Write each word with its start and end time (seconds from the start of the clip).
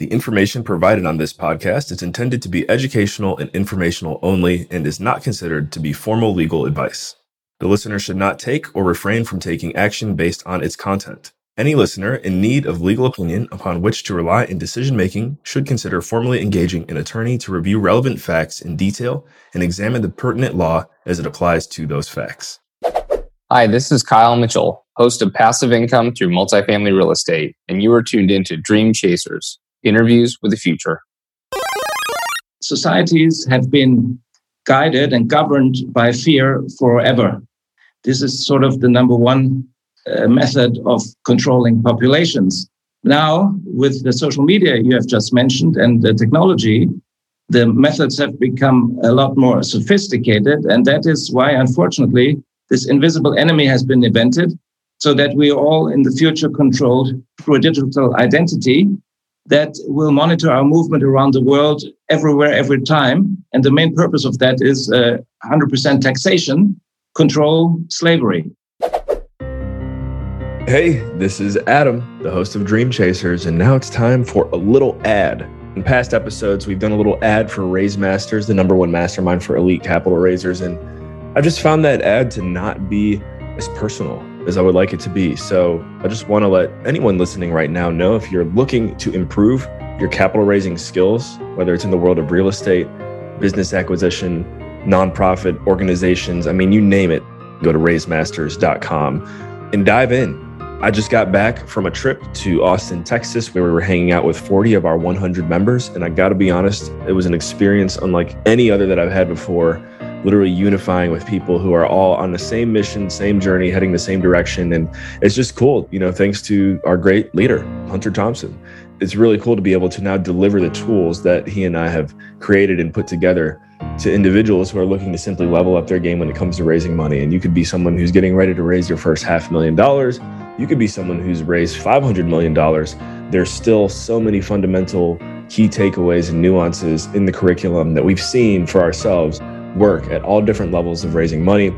The 0.00 0.08
information 0.08 0.64
provided 0.64 1.06
on 1.06 1.18
this 1.18 1.32
podcast 1.32 1.92
is 1.92 2.02
intended 2.02 2.42
to 2.42 2.48
be 2.48 2.68
educational 2.68 3.38
and 3.38 3.48
informational 3.50 4.18
only 4.22 4.66
and 4.68 4.88
is 4.88 4.98
not 4.98 5.22
considered 5.22 5.70
to 5.70 5.78
be 5.78 5.92
formal 5.92 6.34
legal 6.34 6.66
advice. 6.66 7.14
The 7.60 7.68
listener 7.68 8.00
should 8.00 8.16
not 8.16 8.40
take 8.40 8.74
or 8.74 8.82
refrain 8.82 9.22
from 9.22 9.38
taking 9.38 9.76
action 9.76 10.16
based 10.16 10.44
on 10.46 10.64
its 10.64 10.74
content. 10.74 11.30
Any 11.56 11.76
listener 11.76 12.16
in 12.16 12.40
need 12.40 12.66
of 12.66 12.82
legal 12.82 13.06
opinion 13.06 13.46
upon 13.52 13.82
which 13.82 14.02
to 14.04 14.14
rely 14.14 14.46
in 14.46 14.58
decision 14.58 14.96
making 14.96 15.38
should 15.44 15.64
consider 15.64 16.02
formally 16.02 16.42
engaging 16.42 16.90
an 16.90 16.96
attorney 16.96 17.38
to 17.38 17.52
review 17.52 17.78
relevant 17.78 18.20
facts 18.20 18.60
in 18.60 18.74
detail 18.74 19.24
and 19.52 19.62
examine 19.62 20.02
the 20.02 20.08
pertinent 20.08 20.56
law 20.56 20.86
as 21.06 21.20
it 21.20 21.26
applies 21.26 21.68
to 21.68 21.86
those 21.86 22.08
facts. 22.08 22.58
Hi, 23.48 23.68
this 23.68 23.92
is 23.92 24.02
Kyle 24.02 24.34
Mitchell, 24.34 24.84
host 24.96 25.22
of 25.22 25.32
Passive 25.32 25.70
Income 25.70 26.16
Through 26.16 26.30
Multifamily 26.30 26.96
Real 26.96 27.12
Estate, 27.12 27.54
and 27.68 27.80
you 27.80 27.92
are 27.92 28.02
tuned 28.02 28.32
into 28.32 28.56
Dream 28.56 28.92
Chasers 28.92 29.60
Interviews 29.84 30.38
with 30.42 30.50
the 30.50 30.56
Future. 30.56 31.00
Societies 32.62 33.46
have 33.48 33.70
been 33.70 34.18
guided 34.64 35.12
and 35.12 35.28
governed 35.28 35.76
by 35.92 36.12
fear 36.12 36.62
forever. 36.78 37.42
This 38.04 38.22
is 38.22 38.46
sort 38.46 38.64
of 38.64 38.80
the 38.80 38.88
number 38.88 39.14
one 39.14 39.66
uh, 40.06 40.28
method 40.28 40.78
of 40.86 41.02
controlling 41.24 41.82
populations. 41.82 42.68
Now, 43.02 43.54
with 43.64 44.02
the 44.04 44.12
social 44.12 44.44
media 44.44 44.76
you 44.76 44.94
have 44.94 45.06
just 45.06 45.32
mentioned 45.34 45.76
and 45.76 46.02
the 46.02 46.14
technology, 46.14 46.88
the 47.48 47.66
methods 47.66 48.18
have 48.18 48.38
become 48.40 48.98
a 49.02 49.12
lot 49.12 49.36
more 49.36 49.62
sophisticated. 49.62 50.64
And 50.64 50.86
that 50.86 51.04
is 51.06 51.30
why, 51.30 51.50
unfortunately, 51.50 52.42
this 52.70 52.88
invisible 52.88 53.38
enemy 53.38 53.66
has 53.66 53.84
been 53.84 54.02
invented 54.02 54.58
so 54.98 55.12
that 55.14 55.34
we 55.36 55.50
are 55.50 55.58
all 55.58 55.88
in 55.88 56.02
the 56.02 56.10
future 56.12 56.48
controlled 56.48 57.12
through 57.42 57.56
a 57.56 57.60
digital 57.60 58.16
identity 58.16 58.88
that 59.46 59.74
will 59.86 60.12
monitor 60.12 60.50
our 60.50 60.64
movement 60.64 61.02
around 61.02 61.34
the 61.34 61.40
world 61.40 61.82
everywhere, 62.08 62.52
every 62.52 62.80
time. 62.80 63.44
And 63.52 63.62
the 63.62 63.70
main 63.70 63.94
purpose 63.94 64.24
of 64.24 64.38
that 64.38 64.62
is 64.62 64.90
uh, 64.90 65.18
100% 65.44 66.00
taxation, 66.00 66.80
control 67.14 67.78
slavery. 67.88 68.50
Hey, 70.66 71.00
this 71.18 71.40
is 71.40 71.58
Adam, 71.66 72.22
the 72.22 72.30
host 72.30 72.56
of 72.56 72.64
Dream 72.64 72.90
Chasers, 72.90 73.44
and 73.44 73.58
now 73.58 73.74
it's 73.74 73.90
time 73.90 74.24
for 74.24 74.44
a 74.48 74.56
little 74.56 74.98
ad. 75.04 75.42
In 75.76 75.82
past 75.82 76.14
episodes, 76.14 76.66
we've 76.66 76.78
done 76.78 76.92
a 76.92 76.96
little 76.96 77.22
ad 77.22 77.50
for 77.50 77.66
Raise 77.66 77.98
Masters, 77.98 78.46
the 78.46 78.54
number 78.54 78.74
one 78.74 78.90
mastermind 78.90 79.44
for 79.44 79.56
elite 79.56 79.82
capital 79.82 80.16
raisers, 80.16 80.62
and 80.62 80.78
I've 81.36 81.44
just 81.44 81.60
found 81.60 81.84
that 81.84 82.00
ad 82.00 82.30
to 82.32 82.42
not 82.42 82.88
be 82.88 83.20
as 83.58 83.68
personal 83.70 84.20
as 84.46 84.56
I 84.56 84.62
would 84.62 84.74
like 84.74 84.92
it 84.92 85.00
to 85.00 85.08
be. 85.08 85.36
So 85.36 85.84
I 86.02 86.08
just 86.08 86.28
want 86.28 86.42
to 86.42 86.48
let 86.48 86.70
anyone 86.86 87.18
listening 87.18 87.52
right 87.52 87.70
now 87.70 87.90
know 87.90 88.14
if 88.16 88.30
you're 88.30 88.44
looking 88.44 88.96
to 88.98 89.12
improve 89.12 89.68
your 89.98 90.08
capital 90.08 90.44
raising 90.44 90.76
skills, 90.76 91.38
whether 91.54 91.72
it's 91.72 91.84
in 91.84 91.90
the 91.90 91.98
world 91.98 92.18
of 92.18 92.30
real 92.30 92.48
estate, 92.48 92.86
business 93.40 93.72
acquisition, 93.72 94.44
nonprofit 94.86 95.64
organizations, 95.66 96.46
I 96.46 96.52
mean, 96.52 96.72
you 96.72 96.80
name 96.80 97.10
it, 97.10 97.22
go 97.62 97.72
to 97.72 97.78
raisemasters.com 97.78 99.70
and 99.72 99.86
dive 99.86 100.12
in. 100.12 100.44
I 100.82 100.90
just 100.90 101.10
got 101.10 101.32
back 101.32 101.66
from 101.66 101.86
a 101.86 101.90
trip 101.90 102.22
to 102.34 102.62
Austin, 102.62 103.04
Texas, 103.04 103.54
where 103.54 103.64
we 103.64 103.70
were 103.70 103.80
hanging 103.80 104.12
out 104.12 104.24
with 104.24 104.38
40 104.38 104.74
of 104.74 104.84
our 104.84 104.98
100 104.98 105.48
members. 105.48 105.88
And 105.88 106.04
I 106.04 106.10
got 106.10 106.28
to 106.28 106.34
be 106.34 106.50
honest, 106.50 106.92
it 107.06 107.12
was 107.12 107.24
an 107.24 107.32
experience 107.32 107.96
unlike 107.96 108.36
any 108.44 108.70
other 108.70 108.84
that 108.86 108.98
I've 108.98 109.10
had 109.10 109.28
before, 109.28 109.76
literally 110.24 110.50
unifying 110.50 111.10
with 111.10 111.26
people 111.26 111.58
who 111.58 111.72
are 111.72 111.86
all 111.86 112.14
on 112.14 112.32
the 112.32 112.38
same 112.38 112.72
mission, 112.72 113.08
same 113.10 113.40
journey, 113.40 113.70
heading 113.70 113.92
the 113.92 113.98
same 113.98 114.20
direction. 114.20 114.72
And 114.72 114.88
it's 115.22 115.34
just 115.34 115.54
cool, 115.54 115.88
you 115.90 115.98
know, 115.98 116.10
thanks 116.10 116.42
to 116.42 116.80
our 116.84 116.96
great 116.96 117.34
leader, 117.34 117.64
Hunter 117.88 118.10
Thompson. 118.10 118.58
It's 119.00 119.14
really 119.14 119.38
cool 119.38 119.56
to 119.56 119.62
be 119.62 119.72
able 119.72 119.88
to 119.90 120.02
now 120.02 120.16
deliver 120.16 120.60
the 120.60 120.70
tools 120.70 121.22
that 121.24 121.46
he 121.46 121.64
and 121.64 121.76
I 121.76 121.88
have 121.88 122.14
created 122.40 122.80
and 122.80 122.92
put 122.92 123.06
together 123.06 123.60
to 123.98 124.12
individuals 124.12 124.70
who 124.70 124.78
are 124.78 124.86
looking 124.86 125.12
to 125.12 125.18
simply 125.18 125.46
level 125.46 125.76
up 125.76 125.86
their 125.86 125.98
game 125.98 126.18
when 126.18 126.30
it 126.30 126.36
comes 126.36 126.56
to 126.56 126.64
raising 126.64 126.96
money. 126.96 127.22
And 127.22 127.32
you 127.32 127.40
could 127.40 127.52
be 127.52 127.64
someone 127.64 127.98
who's 127.98 128.10
getting 128.10 128.34
ready 128.34 128.54
to 128.54 128.62
raise 128.62 128.88
your 128.88 128.98
first 128.98 129.24
half 129.24 129.50
million 129.50 129.74
dollars 129.74 130.20
you 130.56 130.68
could 130.68 130.78
be 130.78 130.86
someone 130.86 131.18
who's 131.18 131.42
raised 131.42 131.76
$500 131.76 132.26
million. 132.26 132.54
There's 133.30 133.50
still 133.50 133.88
so 133.88 134.20
many 134.20 134.40
fundamental 134.40 135.16
key 135.48 135.68
takeaways 135.68 136.30
and 136.30 136.40
nuances 136.40 137.06
in 137.06 137.26
the 137.26 137.32
curriculum 137.32 137.94
that 137.94 138.04
we've 138.04 138.20
seen 138.20 138.66
for 138.66 138.80
ourselves 138.80 139.40
work 139.74 140.06
at 140.08 140.22
all 140.22 140.42
different 140.42 140.72
levels 140.72 141.04
of 141.04 141.14
raising 141.14 141.44
money. 141.44 141.76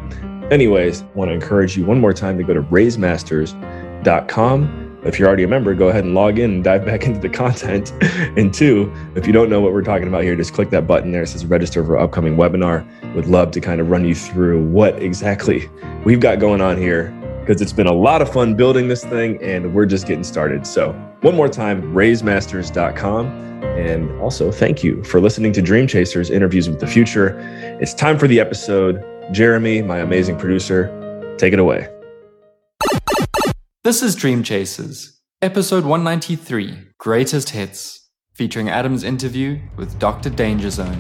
Anyways, 0.51 1.03
I 1.03 1.07
want 1.15 1.31
to 1.31 1.34
encourage 1.34 1.77
you 1.77 1.84
one 1.84 2.01
more 2.01 2.12
time 2.12 2.39
to 2.39 2.45
go 2.45 2.55
to 2.55 2.62
raisemasters.com. 2.62 4.83
If 5.05 5.19
you're 5.19 5.29
already 5.29 5.43
a 5.45 5.49
member, 5.49 5.75
go 5.75 5.89
ahead 5.89 6.05
and 6.05 6.15
log 6.15 6.39
in 6.39 6.51
and 6.51 6.65
dive 6.65 6.85
back 6.85 7.05
into 7.06 7.21
the 7.21 7.29
content. 7.29 7.93
and 8.37 8.53
two, 8.53 8.93
if 9.15 9.27
you 9.27 9.33
don't 9.33 9.51
know 9.51 9.61
what 9.61 9.73
we're 9.73 9.83
talking 9.83 10.09
about 10.09 10.23
here, 10.23 10.37
just 10.37 10.53
click 10.53 10.71
that 10.71 10.87
button 10.87 11.12
there. 11.12 11.23
It 11.23 11.29
says 11.29 11.47
register 11.47 11.85
for 11.85 11.99
upcoming 11.99 12.37
webinar. 12.37 12.87
Would 13.15 13.27
love 13.27 13.51
to 13.53 13.61
kind 13.61 13.81
of 13.81 13.91
run 13.91 14.05
you 14.05 14.15
through 14.15 14.65
what 14.67 15.01
exactly 15.03 15.71
we've 16.05 16.21
got 16.21 16.39
going 16.39 16.61
on 16.61 16.77
here 16.77 17.15
because 17.47 17.62
it's 17.62 17.73
been 17.73 17.87
a 17.87 17.93
lot 17.93 18.21
of 18.21 18.33
fun 18.33 18.57
building 18.57 18.89
this 18.89 19.05
thing 19.05 19.41
and 19.41 19.73
we're 19.73 19.87
just 19.87 20.07
getting 20.07 20.25
started. 20.25 20.67
So, 20.67 20.93
one 21.21 21.37
more 21.37 21.49
time, 21.49 21.81
raisemasters.com. 21.95 23.27
And 23.62 24.11
also, 24.21 24.51
thank 24.51 24.83
you 24.83 25.03
for 25.05 25.21
listening 25.21 25.53
to 25.53 25.62
Dream 25.62 25.87
Chasers 25.87 26.29
Interviews 26.31 26.69
with 26.69 26.81
the 26.81 26.87
Future. 26.87 27.39
It's 27.81 27.95
time 27.95 28.19
for 28.19 28.27
the 28.27 28.41
episode. 28.41 29.05
Jeremy, 29.33 29.83
my 29.83 29.99
amazing 29.99 30.39
producer, 30.39 31.35
take 31.39 31.53
it 31.53 31.59
away. 31.59 31.89
This 33.85 34.03
is 34.03 34.17
Dream 34.17 34.43
Chasers, 34.43 35.21
episode 35.41 35.85
193 35.85 36.89
Greatest 36.99 37.51
Hits, 37.51 38.09
featuring 38.35 38.69
Adam's 38.69 39.05
interview 39.05 39.61
with 39.77 39.99
Dr. 40.01 40.31
Danger 40.31 40.71
Zone. 40.71 40.99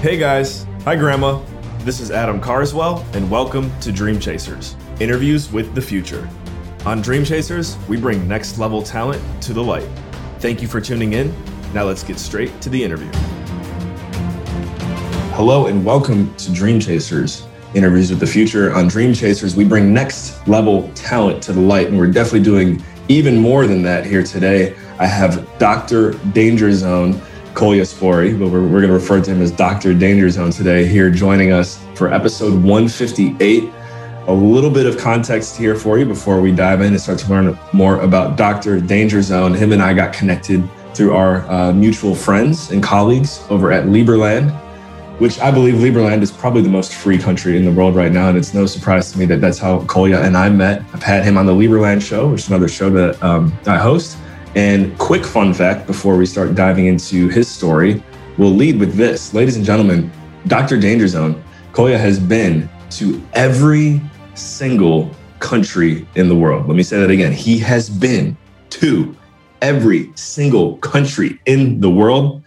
Hey 0.00 0.16
guys. 0.16 0.64
Hi, 0.84 0.94
Grandma. 0.94 1.40
This 1.82 1.98
is 1.98 2.10
Adam 2.10 2.42
Carswell, 2.42 3.06
and 3.14 3.30
welcome 3.30 3.72
to 3.80 3.90
Dream 3.90 4.20
Chasers 4.20 4.76
interviews 5.00 5.50
with 5.50 5.74
the 5.74 5.80
future. 5.80 6.28
On 6.84 7.00
Dream 7.00 7.24
Chasers, 7.24 7.78
we 7.88 7.96
bring 7.96 8.28
next 8.28 8.58
level 8.58 8.82
talent 8.82 9.22
to 9.44 9.54
the 9.54 9.62
light. 9.62 9.88
Thank 10.40 10.60
you 10.60 10.68
for 10.68 10.78
tuning 10.78 11.14
in. 11.14 11.34
Now 11.72 11.84
let's 11.84 12.02
get 12.02 12.18
straight 12.18 12.60
to 12.60 12.68
the 12.68 12.84
interview. 12.84 13.10
Hello, 15.32 15.68
and 15.68 15.82
welcome 15.82 16.34
to 16.34 16.52
Dream 16.52 16.80
Chasers 16.80 17.46
interviews 17.72 18.10
with 18.10 18.20
the 18.20 18.26
future. 18.26 18.74
On 18.74 18.86
Dream 18.86 19.14
Chasers, 19.14 19.56
we 19.56 19.64
bring 19.64 19.94
next 19.94 20.46
level 20.46 20.92
talent 20.94 21.42
to 21.44 21.54
the 21.54 21.62
light, 21.62 21.86
and 21.86 21.96
we're 21.96 22.12
definitely 22.12 22.42
doing 22.42 22.84
even 23.08 23.38
more 23.38 23.66
than 23.66 23.80
that 23.84 24.04
here 24.04 24.22
today. 24.22 24.76
I 24.98 25.06
have 25.06 25.48
Dr. 25.58 26.12
Danger 26.34 26.74
Zone 26.74 27.18
Kolya 27.60 27.82
Spori, 27.82 28.38
but 28.38 28.48
we're, 28.48 28.62
we're 28.62 28.80
going 28.80 28.88
to 28.88 28.94
refer 28.94 29.20
to 29.20 29.30
him 29.30 29.42
as 29.42 29.50
Dr. 29.50 29.92
Danger 29.92 30.30
Zone 30.30 30.50
today, 30.50 30.86
here 30.86 31.10
joining 31.10 31.52
us 31.52 31.78
for 31.94 32.10
episode 32.10 32.54
158 32.54 33.70
a 34.28 34.32
little 34.32 34.70
bit 34.70 34.86
of 34.86 34.96
context 34.96 35.58
here 35.58 35.74
for 35.74 35.98
you 35.98 36.06
before 36.06 36.40
we 36.40 36.52
dive 36.52 36.80
in 36.80 36.94
and 36.94 36.98
start 36.98 37.18
to 37.18 37.28
learn 37.28 37.58
more 37.74 38.00
about 38.00 38.38
Dr. 38.38 38.80
Danger 38.80 39.20
Zone. 39.20 39.52
Him 39.52 39.72
and 39.72 39.82
I 39.82 39.92
got 39.92 40.14
connected 40.14 40.66
through 40.94 41.12
our 41.14 41.46
uh, 41.50 41.70
mutual 41.74 42.14
friends 42.14 42.70
and 42.70 42.82
colleagues 42.82 43.44
over 43.50 43.70
at 43.70 43.84
Liberland, 43.84 44.50
which 45.20 45.38
I 45.40 45.50
believe 45.50 45.74
Liberland 45.74 46.22
is 46.22 46.32
probably 46.32 46.62
the 46.62 46.70
most 46.70 46.94
free 46.94 47.18
country 47.18 47.58
in 47.58 47.66
the 47.66 47.72
world 47.72 47.94
right 47.94 48.10
now. 48.10 48.30
And 48.30 48.38
it's 48.38 48.54
no 48.54 48.64
surprise 48.64 49.12
to 49.12 49.18
me 49.18 49.26
that 49.26 49.42
that's 49.42 49.58
how 49.58 49.84
Kolya 49.84 50.22
and 50.22 50.34
I 50.34 50.48
met. 50.48 50.82
I've 50.94 51.02
had 51.02 51.24
him 51.24 51.36
on 51.36 51.44
the 51.44 51.52
Liberland 51.52 52.00
show, 52.00 52.30
which 52.30 52.40
is 52.40 52.48
another 52.48 52.68
show 52.68 52.88
that 52.88 53.22
um, 53.22 53.52
I 53.66 53.76
host. 53.76 54.16
And 54.56 54.98
quick 54.98 55.24
fun 55.24 55.54
fact 55.54 55.86
before 55.86 56.16
we 56.16 56.26
start 56.26 56.54
diving 56.54 56.86
into 56.86 57.28
his 57.28 57.48
story, 57.48 58.02
we'll 58.36 58.50
lead 58.50 58.80
with 58.80 58.94
this. 58.94 59.32
Ladies 59.32 59.56
and 59.56 59.64
gentlemen, 59.64 60.10
Dr. 60.48 60.78
Danger 60.78 61.06
Zone, 61.06 61.42
Kolya 61.72 61.98
has 61.98 62.18
been 62.18 62.68
to 62.90 63.22
every 63.34 64.00
single 64.34 65.10
country 65.38 66.06
in 66.16 66.28
the 66.28 66.34
world. 66.34 66.66
Let 66.66 66.76
me 66.76 66.82
say 66.82 66.98
that 66.98 67.10
again. 67.10 67.32
He 67.32 67.58
has 67.58 67.88
been 67.88 68.36
to 68.70 69.16
every 69.62 70.10
single 70.16 70.78
country 70.78 71.40
in 71.46 71.80
the 71.80 71.90
world. 71.90 72.42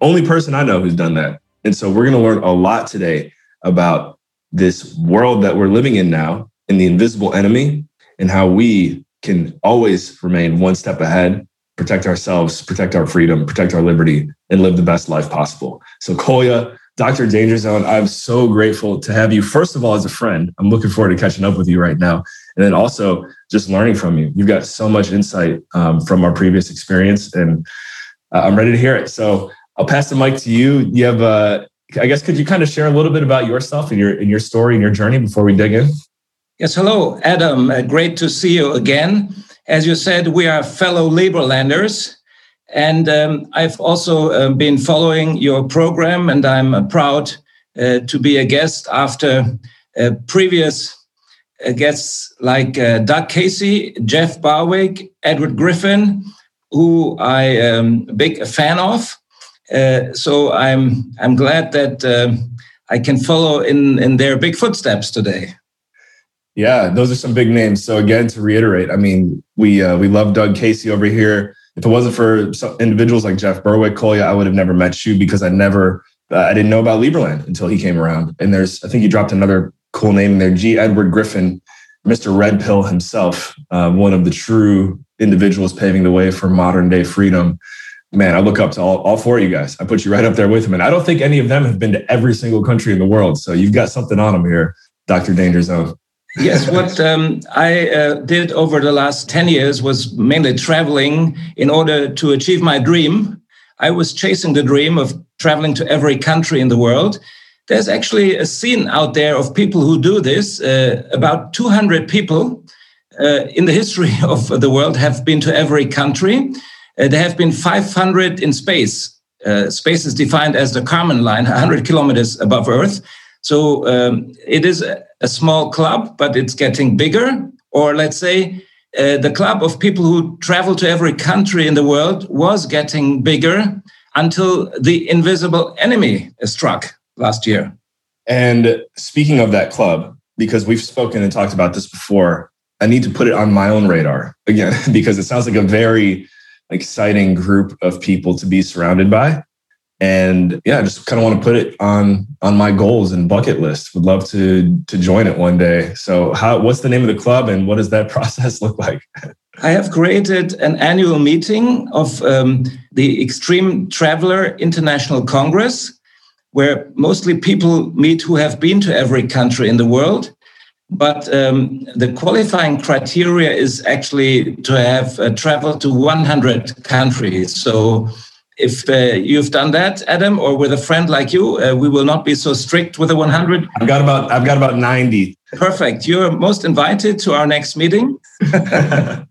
Only 0.00 0.26
person 0.26 0.54
I 0.54 0.62
know 0.62 0.80
who's 0.80 0.94
done 0.94 1.14
that. 1.14 1.40
And 1.64 1.76
so 1.76 1.90
we're 1.90 2.08
going 2.08 2.16
to 2.16 2.18
learn 2.18 2.42
a 2.42 2.52
lot 2.52 2.86
today 2.86 3.32
about 3.62 4.18
this 4.52 4.96
world 4.96 5.42
that 5.42 5.56
we're 5.56 5.68
living 5.68 5.96
in 5.96 6.10
now 6.10 6.50
and 6.68 6.80
the 6.80 6.86
invisible 6.86 7.34
enemy 7.34 7.84
and 8.18 8.30
how 8.30 8.46
we 8.46 9.03
can 9.24 9.58
always 9.62 10.22
remain 10.22 10.60
one 10.60 10.76
step 10.76 11.00
ahead, 11.00 11.48
protect 11.76 12.06
ourselves, 12.06 12.62
protect 12.62 12.94
our 12.94 13.06
freedom, 13.06 13.46
protect 13.46 13.74
our 13.74 13.82
liberty, 13.82 14.28
and 14.50 14.62
live 14.62 14.76
the 14.76 14.82
best 14.82 15.08
life 15.08 15.28
possible. 15.28 15.82
So, 16.00 16.14
Kolya, 16.14 16.78
Dr. 16.96 17.26
Danger 17.26 17.56
Zone, 17.56 17.84
I'm 17.84 18.06
so 18.06 18.46
grateful 18.46 19.00
to 19.00 19.12
have 19.12 19.32
you, 19.32 19.42
first 19.42 19.74
of 19.74 19.84
all, 19.84 19.94
as 19.94 20.04
a 20.04 20.08
friend. 20.08 20.52
I'm 20.58 20.70
looking 20.70 20.90
forward 20.90 21.10
to 21.10 21.20
catching 21.20 21.44
up 21.44 21.56
with 21.56 21.66
you 21.66 21.80
right 21.80 21.98
now. 21.98 22.22
And 22.54 22.64
then 22.64 22.72
also 22.72 23.24
just 23.50 23.68
learning 23.68 23.96
from 23.96 24.16
you. 24.16 24.30
You've 24.36 24.46
got 24.46 24.64
so 24.64 24.88
much 24.88 25.10
insight 25.10 25.60
um, 25.74 26.00
from 26.00 26.24
our 26.24 26.32
previous 26.32 26.70
experience, 26.70 27.34
and 27.34 27.66
uh, 28.32 28.42
I'm 28.42 28.54
ready 28.54 28.70
to 28.70 28.78
hear 28.78 28.94
it. 28.94 29.08
So 29.08 29.50
I'll 29.76 29.86
pass 29.86 30.08
the 30.08 30.16
mic 30.16 30.36
to 30.38 30.50
you. 30.50 30.80
You 30.92 31.06
have, 31.06 31.20
uh, 31.20 31.66
I 32.00 32.06
guess, 32.06 32.22
could 32.22 32.38
you 32.38 32.44
kind 32.44 32.62
of 32.62 32.68
share 32.68 32.86
a 32.86 32.90
little 32.90 33.10
bit 33.10 33.24
about 33.24 33.46
yourself 33.46 33.90
and 33.90 33.98
your, 33.98 34.16
and 34.16 34.30
your 34.30 34.38
story 34.38 34.74
and 34.74 34.82
your 34.82 34.92
journey 34.92 35.18
before 35.18 35.42
we 35.42 35.56
dig 35.56 35.72
in? 35.72 35.88
Yes, 36.60 36.76
hello, 36.76 37.18
Adam. 37.24 37.68
Uh, 37.68 37.82
great 37.82 38.16
to 38.18 38.28
see 38.28 38.54
you 38.54 38.74
again. 38.74 39.34
As 39.66 39.88
you 39.88 39.96
said, 39.96 40.28
we 40.28 40.46
are 40.46 40.62
fellow 40.62 41.10
Liberlanders 41.10 42.14
And 42.72 43.08
um, 43.08 43.46
I've 43.54 43.80
also 43.80 44.30
uh, 44.30 44.50
been 44.50 44.78
following 44.78 45.36
your 45.38 45.64
program, 45.66 46.30
and 46.30 46.44
I'm 46.46 46.74
uh, 46.74 46.82
proud 46.86 47.32
uh, 47.76 48.00
to 48.06 48.18
be 48.20 48.36
a 48.36 48.44
guest 48.44 48.86
after 48.92 49.58
uh, 49.98 50.10
previous 50.28 50.96
uh, 51.66 51.72
guests 51.72 52.32
like 52.40 52.74
Doug 53.04 53.28
Casey, 53.28 53.92
Jeff 54.04 54.40
Berwick, 54.40 55.10
Edward 55.24 55.56
Griffin, 55.56 56.24
who 56.70 57.16
I 57.18 57.42
am 57.42 58.06
a 58.08 58.12
big 58.12 58.46
fan 58.46 58.78
of. 58.78 59.18
so 60.16 60.52
I'm 60.52 61.12
I'm 61.20 61.36
glad 61.36 61.72
that 61.72 62.04
I 62.90 63.00
can 63.00 63.18
follow 63.18 63.60
in 63.60 63.98
in 63.98 64.18
their 64.18 64.38
big 64.38 64.56
footsteps 64.56 65.10
today. 65.10 65.54
Yeah, 66.54 66.88
those 66.88 67.10
are 67.10 67.16
some 67.16 67.34
big 67.34 67.50
names. 67.50 67.84
So 67.84 67.96
again, 67.96 68.28
to 68.28 68.40
reiterate, 68.40 68.90
I 68.90 68.96
mean, 68.96 69.42
we 69.56 69.82
uh, 69.82 69.96
we 69.96 70.06
love 70.08 70.34
Doug 70.34 70.54
Casey 70.54 70.90
over 70.90 71.04
here. 71.04 71.56
If 71.76 71.84
it 71.84 71.88
wasn't 71.88 72.14
for 72.14 72.52
individuals 72.80 73.24
like 73.24 73.36
Jeff 73.36 73.64
Berwick, 73.64 73.96
Kolya, 73.96 74.22
I 74.22 74.32
would 74.32 74.46
have 74.46 74.54
never 74.54 74.72
met 74.72 75.04
you 75.04 75.18
because 75.18 75.42
I 75.42 75.48
never, 75.48 76.04
uh, 76.30 76.38
I 76.38 76.54
didn't 76.54 76.70
know 76.70 76.78
about 76.78 77.00
Liberland 77.00 77.48
until 77.48 77.66
he 77.66 77.78
came 77.78 77.98
around. 77.98 78.36
And 78.38 78.54
there's, 78.54 78.84
I 78.84 78.88
think 78.88 79.02
you 79.02 79.08
dropped 79.08 79.32
another 79.32 79.72
cool 79.92 80.12
name 80.12 80.32
in 80.32 80.38
there, 80.38 80.54
G. 80.54 80.78
Edward 80.78 81.10
Griffin, 81.10 81.60
Mr. 82.06 82.36
Red 82.36 82.60
Pill 82.60 82.84
himself, 82.84 83.56
uh, 83.72 83.90
one 83.90 84.12
of 84.12 84.24
the 84.24 84.30
true 84.30 85.00
individuals 85.18 85.72
paving 85.72 86.04
the 86.04 86.12
way 86.12 86.30
for 86.30 86.48
modern 86.48 86.88
day 86.88 87.02
freedom. 87.02 87.58
Man, 88.12 88.36
I 88.36 88.38
look 88.38 88.60
up 88.60 88.70
to 88.72 88.80
all, 88.80 88.98
all 88.98 89.16
four 89.16 89.38
of 89.38 89.42
you 89.42 89.50
guys. 89.50 89.76
I 89.80 89.84
put 89.84 90.04
you 90.04 90.12
right 90.12 90.24
up 90.24 90.36
there 90.36 90.46
with 90.46 90.64
him. 90.64 90.74
And 90.74 90.82
I 90.84 90.90
don't 90.90 91.04
think 91.04 91.20
any 91.20 91.40
of 91.40 91.48
them 91.48 91.64
have 91.64 91.80
been 91.80 91.90
to 91.90 92.12
every 92.12 92.34
single 92.34 92.62
country 92.62 92.92
in 92.92 93.00
the 93.00 93.06
world. 93.06 93.38
So 93.38 93.52
you've 93.52 93.72
got 93.72 93.88
something 93.88 94.20
on 94.20 94.32
them 94.32 94.44
here, 94.44 94.76
Dr. 95.08 95.34
Danger 95.34 95.62
Zone 95.62 95.96
yes, 96.36 96.70
what 96.70 96.98
um, 97.00 97.40
I 97.54 97.88
uh, 97.90 98.14
did 98.14 98.52
over 98.52 98.80
the 98.80 98.92
last 98.92 99.28
10 99.28 99.48
years 99.48 99.82
was 99.82 100.12
mainly 100.14 100.54
traveling 100.54 101.36
in 101.56 101.70
order 101.70 102.12
to 102.12 102.32
achieve 102.32 102.62
my 102.62 102.78
dream. 102.78 103.40
I 103.78 103.90
was 103.90 104.12
chasing 104.12 104.54
the 104.54 104.62
dream 104.62 104.98
of 104.98 105.14
traveling 105.38 105.74
to 105.74 105.88
every 105.88 106.16
country 106.18 106.60
in 106.60 106.68
the 106.68 106.76
world. 106.76 107.18
There's 107.68 107.88
actually 107.88 108.36
a 108.36 108.46
scene 108.46 108.88
out 108.88 109.14
there 109.14 109.36
of 109.36 109.54
people 109.54 109.80
who 109.80 110.00
do 110.00 110.20
this. 110.20 110.60
Uh, 110.60 111.08
about 111.12 111.52
200 111.54 112.08
people 112.08 112.64
uh, 113.18 113.46
in 113.54 113.64
the 113.64 113.72
history 113.72 114.10
of 114.22 114.48
the 114.60 114.70
world 114.70 114.96
have 114.96 115.24
been 115.24 115.40
to 115.40 115.56
every 115.56 115.86
country. 115.86 116.52
Uh, 116.98 117.08
there 117.08 117.22
have 117.22 117.36
been 117.36 117.52
500 117.52 118.40
in 118.40 118.52
space. 118.52 119.10
Uh, 119.44 119.68
space 119.70 120.06
is 120.06 120.14
defined 120.14 120.56
as 120.56 120.72
the 120.72 120.80
Kármán 120.80 121.22
line, 121.22 121.44
100 121.44 121.84
kilometers 121.84 122.40
above 122.40 122.68
Earth. 122.68 123.02
So 123.44 123.86
um, 123.86 124.32
it 124.46 124.64
is 124.64 124.82
a 124.82 125.28
small 125.28 125.70
club, 125.70 126.16
but 126.16 126.34
it's 126.34 126.54
getting 126.54 126.96
bigger. 126.96 127.46
Or 127.72 127.94
let's 127.94 128.16
say 128.16 128.64
uh, 128.98 129.18
the 129.18 129.30
club 129.30 129.62
of 129.62 129.78
people 129.78 130.02
who 130.02 130.38
travel 130.38 130.74
to 130.76 130.88
every 130.88 131.12
country 131.12 131.68
in 131.68 131.74
the 131.74 131.84
world 131.84 132.26
was 132.30 132.64
getting 132.64 133.22
bigger 133.22 133.82
until 134.14 134.72
the 134.80 135.08
invisible 135.10 135.76
enemy 135.78 136.30
struck 136.44 136.94
last 137.18 137.46
year. 137.46 137.76
And 138.26 138.82
speaking 138.96 139.40
of 139.40 139.52
that 139.52 139.70
club, 139.70 140.16
because 140.38 140.64
we've 140.64 140.82
spoken 140.82 141.22
and 141.22 141.30
talked 141.30 141.52
about 141.52 141.74
this 141.74 141.86
before, 141.86 142.50
I 142.80 142.86
need 142.86 143.02
to 143.02 143.10
put 143.10 143.26
it 143.26 143.34
on 143.34 143.52
my 143.52 143.68
own 143.68 143.88
radar 143.88 144.36
again, 144.46 144.72
because 144.92 145.18
it 145.18 145.24
sounds 145.24 145.46
like 145.46 145.56
a 145.56 145.62
very 145.62 146.26
exciting 146.70 147.34
group 147.34 147.76
of 147.82 148.00
people 148.00 148.38
to 148.38 148.46
be 148.46 148.62
surrounded 148.62 149.10
by 149.10 149.44
and 150.00 150.60
yeah, 150.64 150.78
I 150.78 150.82
just 150.82 151.06
kind 151.06 151.20
of 151.20 151.24
want 151.24 151.40
to 151.40 151.44
put 151.44 151.56
it 151.56 151.76
on 151.80 152.26
on 152.42 152.56
my 152.56 152.72
goals 152.72 153.12
and 153.12 153.28
bucket 153.28 153.60
list. 153.60 153.94
Would 153.94 154.04
love 154.04 154.28
to 154.30 154.78
to 154.86 154.98
join 154.98 155.26
it 155.26 155.38
one 155.38 155.56
day. 155.56 155.94
So, 155.94 156.34
how 156.34 156.58
what's 156.58 156.80
the 156.80 156.88
name 156.88 157.02
of 157.02 157.08
the 157.08 157.22
club, 157.22 157.48
and 157.48 157.66
what 157.66 157.76
does 157.76 157.90
that 157.90 158.08
process 158.16 158.60
look 158.60 158.78
like? 158.78 159.02
I 159.62 159.70
have 159.70 159.90
created 159.90 160.54
an 160.54 160.76
annual 160.76 161.18
meeting 161.18 161.88
of 161.92 162.22
um, 162.22 162.64
the 162.92 163.22
Extreme 163.22 163.88
Traveler 163.90 164.56
International 164.56 165.24
Congress, 165.24 165.96
where 166.50 166.90
mostly 166.94 167.38
people 167.38 167.90
meet 167.92 168.22
who 168.22 168.34
have 168.36 168.58
been 168.58 168.80
to 168.80 168.96
every 168.96 169.26
country 169.26 169.68
in 169.68 169.76
the 169.76 169.86
world. 169.86 170.34
But 170.90 171.32
um, 171.32 171.84
the 171.94 172.12
qualifying 172.12 172.80
criteria 172.80 173.50
is 173.50 173.84
actually 173.86 174.56
to 174.56 174.78
have 174.78 175.18
uh, 175.18 175.30
traveled 175.30 175.80
to 175.80 175.92
100 175.92 176.84
countries. 176.84 177.54
So 177.54 178.08
if 178.56 178.88
uh, 178.88 179.16
you've 179.16 179.50
done 179.50 179.72
that, 179.72 180.02
Adam, 180.02 180.38
or 180.38 180.56
with 180.56 180.72
a 180.72 180.76
friend 180.76 181.10
like 181.10 181.32
you, 181.32 181.58
uh, 181.58 181.74
we 181.74 181.88
will 181.88 182.04
not 182.04 182.24
be 182.24 182.34
so 182.34 182.52
strict 182.52 182.98
with 182.98 183.08
the 183.08 183.16
100. 183.16 183.68
I've 183.80 183.88
got 183.88 184.00
about 184.00 184.30
I've 184.30 184.44
got 184.44 184.56
about 184.56 184.76
90. 184.76 185.36
Perfect. 185.52 186.06
You're 186.06 186.30
most 186.30 186.64
invited 186.64 187.18
to 187.20 187.34
our 187.34 187.46
next 187.46 187.76
meeting. 187.76 188.18
uh, 188.52 189.24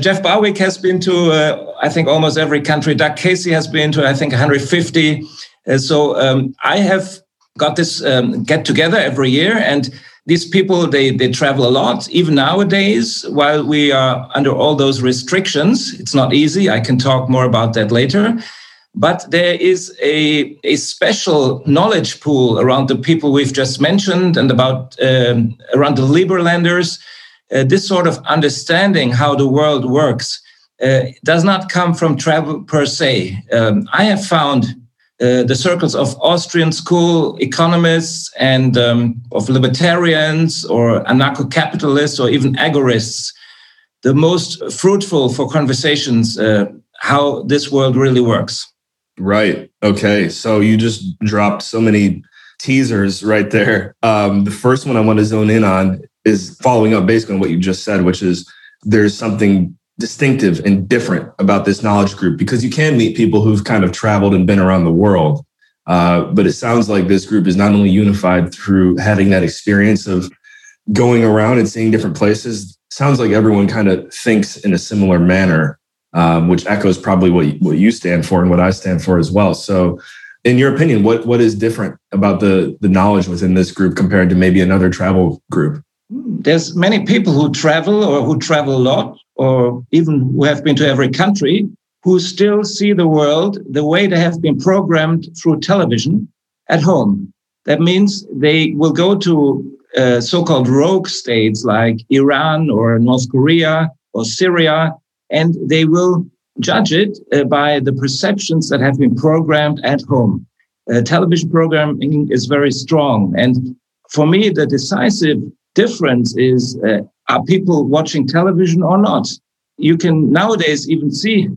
Jeff 0.00 0.22
Berwick 0.22 0.56
has 0.58 0.78
been 0.78 1.00
to, 1.00 1.32
uh, 1.32 1.74
I 1.82 1.88
think, 1.88 2.08
almost 2.08 2.38
every 2.38 2.60
country. 2.60 2.94
Doug 2.94 3.16
Casey 3.16 3.50
has 3.52 3.66
been 3.66 3.92
to, 3.92 4.06
I 4.06 4.14
think, 4.14 4.32
150. 4.32 5.22
Uh, 5.66 5.78
so 5.78 6.18
um, 6.18 6.54
I 6.64 6.78
have 6.78 7.18
got 7.58 7.76
this 7.76 8.02
um, 8.04 8.44
get 8.44 8.64
together 8.64 8.98
every 8.98 9.30
year, 9.30 9.56
and 9.56 9.90
these 10.26 10.44
people 10.44 10.86
they 10.86 11.10
they 11.10 11.30
travel 11.30 11.66
a 11.66 11.70
lot. 11.70 12.08
Even 12.10 12.34
nowadays 12.34 13.24
while 13.28 13.64
we 13.64 13.92
are 13.92 14.28
under 14.34 14.50
all 14.50 14.74
those 14.74 15.00
restrictions 15.00 15.94
it's 16.00 16.14
not 16.14 16.34
easy. 16.34 16.68
I 16.68 16.80
can 16.80 16.98
talk 16.98 17.28
more 17.28 17.44
about 17.44 17.74
that 17.74 17.90
later. 17.90 18.38
But 18.98 19.30
there 19.30 19.54
is 19.54 19.94
a, 20.02 20.58
a 20.64 20.76
special 20.76 21.62
knowledge 21.66 22.20
pool 22.20 22.58
around 22.58 22.88
the 22.88 22.96
people 22.96 23.30
we've 23.30 23.52
just 23.52 23.78
mentioned 23.78 24.38
and 24.38 24.50
about 24.50 24.96
um, 25.02 25.56
around 25.74 25.96
the 25.96 26.06
liberlanders. 26.06 26.98
Uh, 27.54 27.62
this 27.62 27.86
sort 27.86 28.06
of 28.06 28.18
understanding 28.26 29.12
how 29.12 29.34
the 29.34 29.46
world 29.46 29.84
works 29.84 30.42
uh, 30.82 31.02
does 31.24 31.44
not 31.44 31.68
come 31.68 31.94
from 31.94 32.16
travel 32.16 32.62
per 32.64 32.86
se. 32.86 33.42
Um, 33.52 33.88
i 33.92 34.04
have 34.04 34.24
found 34.24 34.74
uh, 35.20 35.42
the 35.44 35.54
circles 35.54 35.94
of 35.94 36.14
Austrian 36.20 36.72
school 36.72 37.36
economists 37.38 38.30
and 38.38 38.76
um, 38.76 39.22
of 39.32 39.48
libertarians 39.48 40.64
or 40.66 41.02
anarcho 41.04 41.50
capitalists 41.50 42.20
or 42.20 42.28
even 42.28 42.54
agorists, 42.56 43.32
the 44.02 44.14
most 44.14 44.70
fruitful 44.72 45.30
for 45.30 45.48
conversations 45.48 46.38
uh, 46.38 46.66
how 47.00 47.42
this 47.44 47.72
world 47.72 47.96
really 47.96 48.20
works. 48.20 48.70
Right. 49.18 49.70
Okay. 49.82 50.28
So 50.28 50.60
you 50.60 50.76
just 50.76 51.18
dropped 51.20 51.62
so 51.62 51.80
many 51.80 52.22
teasers 52.58 53.22
right 53.22 53.50
there. 53.50 53.94
Um, 54.02 54.44
the 54.44 54.50
first 54.50 54.86
one 54.86 54.96
I 54.96 55.00
want 55.00 55.18
to 55.18 55.24
zone 55.24 55.48
in 55.48 55.64
on 55.64 56.02
is 56.24 56.58
following 56.60 56.92
up 56.92 57.06
basically 57.06 57.36
on 57.36 57.40
what 57.40 57.50
you 57.50 57.58
just 57.58 57.84
said, 57.84 58.04
which 58.04 58.22
is 58.22 58.50
there's 58.82 59.16
something 59.16 59.76
distinctive 59.98 60.60
and 60.64 60.88
different 60.88 61.32
about 61.38 61.64
this 61.64 61.82
knowledge 61.82 62.16
group 62.16 62.38
because 62.38 62.62
you 62.64 62.70
can 62.70 62.96
meet 62.96 63.16
people 63.16 63.40
who've 63.40 63.64
kind 63.64 63.84
of 63.84 63.92
traveled 63.92 64.34
and 64.34 64.46
been 64.46 64.58
around 64.58 64.84
the 64.84 64.92
world. 64.92 65.44
Uh, 65.86 66.24
but 66.32 66.46
it 66.46 66.52
sounds 66.52 66.88
like 66.88 67.06
this 67.06 67.24
group 67.24 67.46
is 67.46 67.56
not 67.56 67.72
only 67.72 67.88
unified 67.88 68.52
through 68.52 68.96
having 68.96 69.30
that 69.30 69.42
experience 69.42 70.06
of 70.06 70.30
going 70.92 71.24
around 71.24 71.58
and 71.58 71.68
seeing 71.68 71.90
different 71.90 72.16
places. 72.16 72.78
Sounds 72.90 73.18
like 73.18 73.30
everyone 73.30 73.68
kind 73.68 73.88
of 73.88 74.12
thinks 74.12 74.56
in 74.58 74.72
a 74.72 74.78
similar 74.78 75.18
manner, 75.18 75.78
um, 76.12 76.48
which 76.48 76.66
echoes 76.66 76.98
probably 76.98 77.30
what 77.30 77.46
you, 77.46 77.52
what 77.60 77.78
you 77.78 77.90
stand 77.90 78.26
for 78.26 78.40
and 78.40 78.50
what 78.50 78.60
I 78.60 78.70
stand 78.70 79.02
for 79.02 79.18
as 79.18 79.30
well. 79.30 79.54
So, 79.54 80.00
in 80.44 80.58
your 80.58 80.72
opinion, 80.72 81.02
what 81.02 81.26
what 81.26 81.40
is 81.40 81.56
different 81.56 81.98
about 82.12 82.38
the 82.38 82.76
the 82.80 82.88
knowledge 82.88 83.26
within 83.26 83.54
this 83.54 83.72
group 83.72 83.96
compared 83.96 84.28
to 84.30 84.36
maybe 84.36 84.60
another 84.60 84.90
travel 84.90 85.42
group? 85.50 85.82
There's 86.08 86.76
many 86.76 87.04
people 87.04 87.32
who 87.32 87.50
travel 87.50 88.04
or 88.04 88.22
who 88.22 88.38
travel 88.38 88.76
a 88.76 88.78
lot 88.78 89.18
or 89.36 89.84
even 89.92 90.20
who 90.32 90.44
have 90.44 90.64
been 90.64 90.76
to 90.76 90.86
every 90.86 91.10
country, 91.10 91.68
who 92.02 92.18
still 92.20 92.64
see 92.64 92.92
the 92.92 93.08
world 93.08 93.58
the 93.68 93.84
way 93.84 94.06
they 94.06 94.18
have 94.18 94.40
been 94.40 94.58
programmed 94.58 95.28
through 95.40 95.60
television 95.60 96.28
at 96.68 96.82
home. 96.82 97.32
That 97.64 97.80
means 97.80 98.24
they 98.32 98.72
will 98.76 98.92
go 98.92 99.16
to 99.18 99.78
uh, 99.96 100.20
so-called 100.20 100.68
rogue 100.68 101.08
states 101.08 101.64
like 101.64 101.98
Iran 102.10 102.70
or 102.70 102.98
North 102.98 103.30
Korea 103.30 103.90
or 104.12 104.24
Syria, 104.24 104.92
and 105.30 105.56
they 105.68 105.84
will 105.84 106.24
judge 106.60 106.92
it 106.92 107.18
uh, 107.32 107.44
by 107.44 107.80
the 107.80 107.92
perceptions 107.92 108.68
that 108.70 108.80
have 108.80 108.98
been 108.98 109.14
programmed 109.14 109.80
at 109.84 110.02
home. 110.02 110.46
Uh, 110.92 111.02
television 111.02 111.50
programming 111.50 112.28
is 112.30 112.46
very 112.46 112.70
strong. 112.70 113.34
And 113.36 113.74
for 114.10 114.26
me, 114.26 114.50
the 114.50 114.66
decisive 114.66 115.38
difference 115.74 116.36
is 116.36 116.78
uh, 116.86 117.00
are 117.28 117.42
people 117.44 117.84
watching 117.84 118.26
television 118.26 118.82
or 118.82 118.98
not? 118.98 119.28
You 119.78 119.96
can 119.96 120.32
nowadays 120.32 120.88
even 120.88 121.12
see 121.12 121.48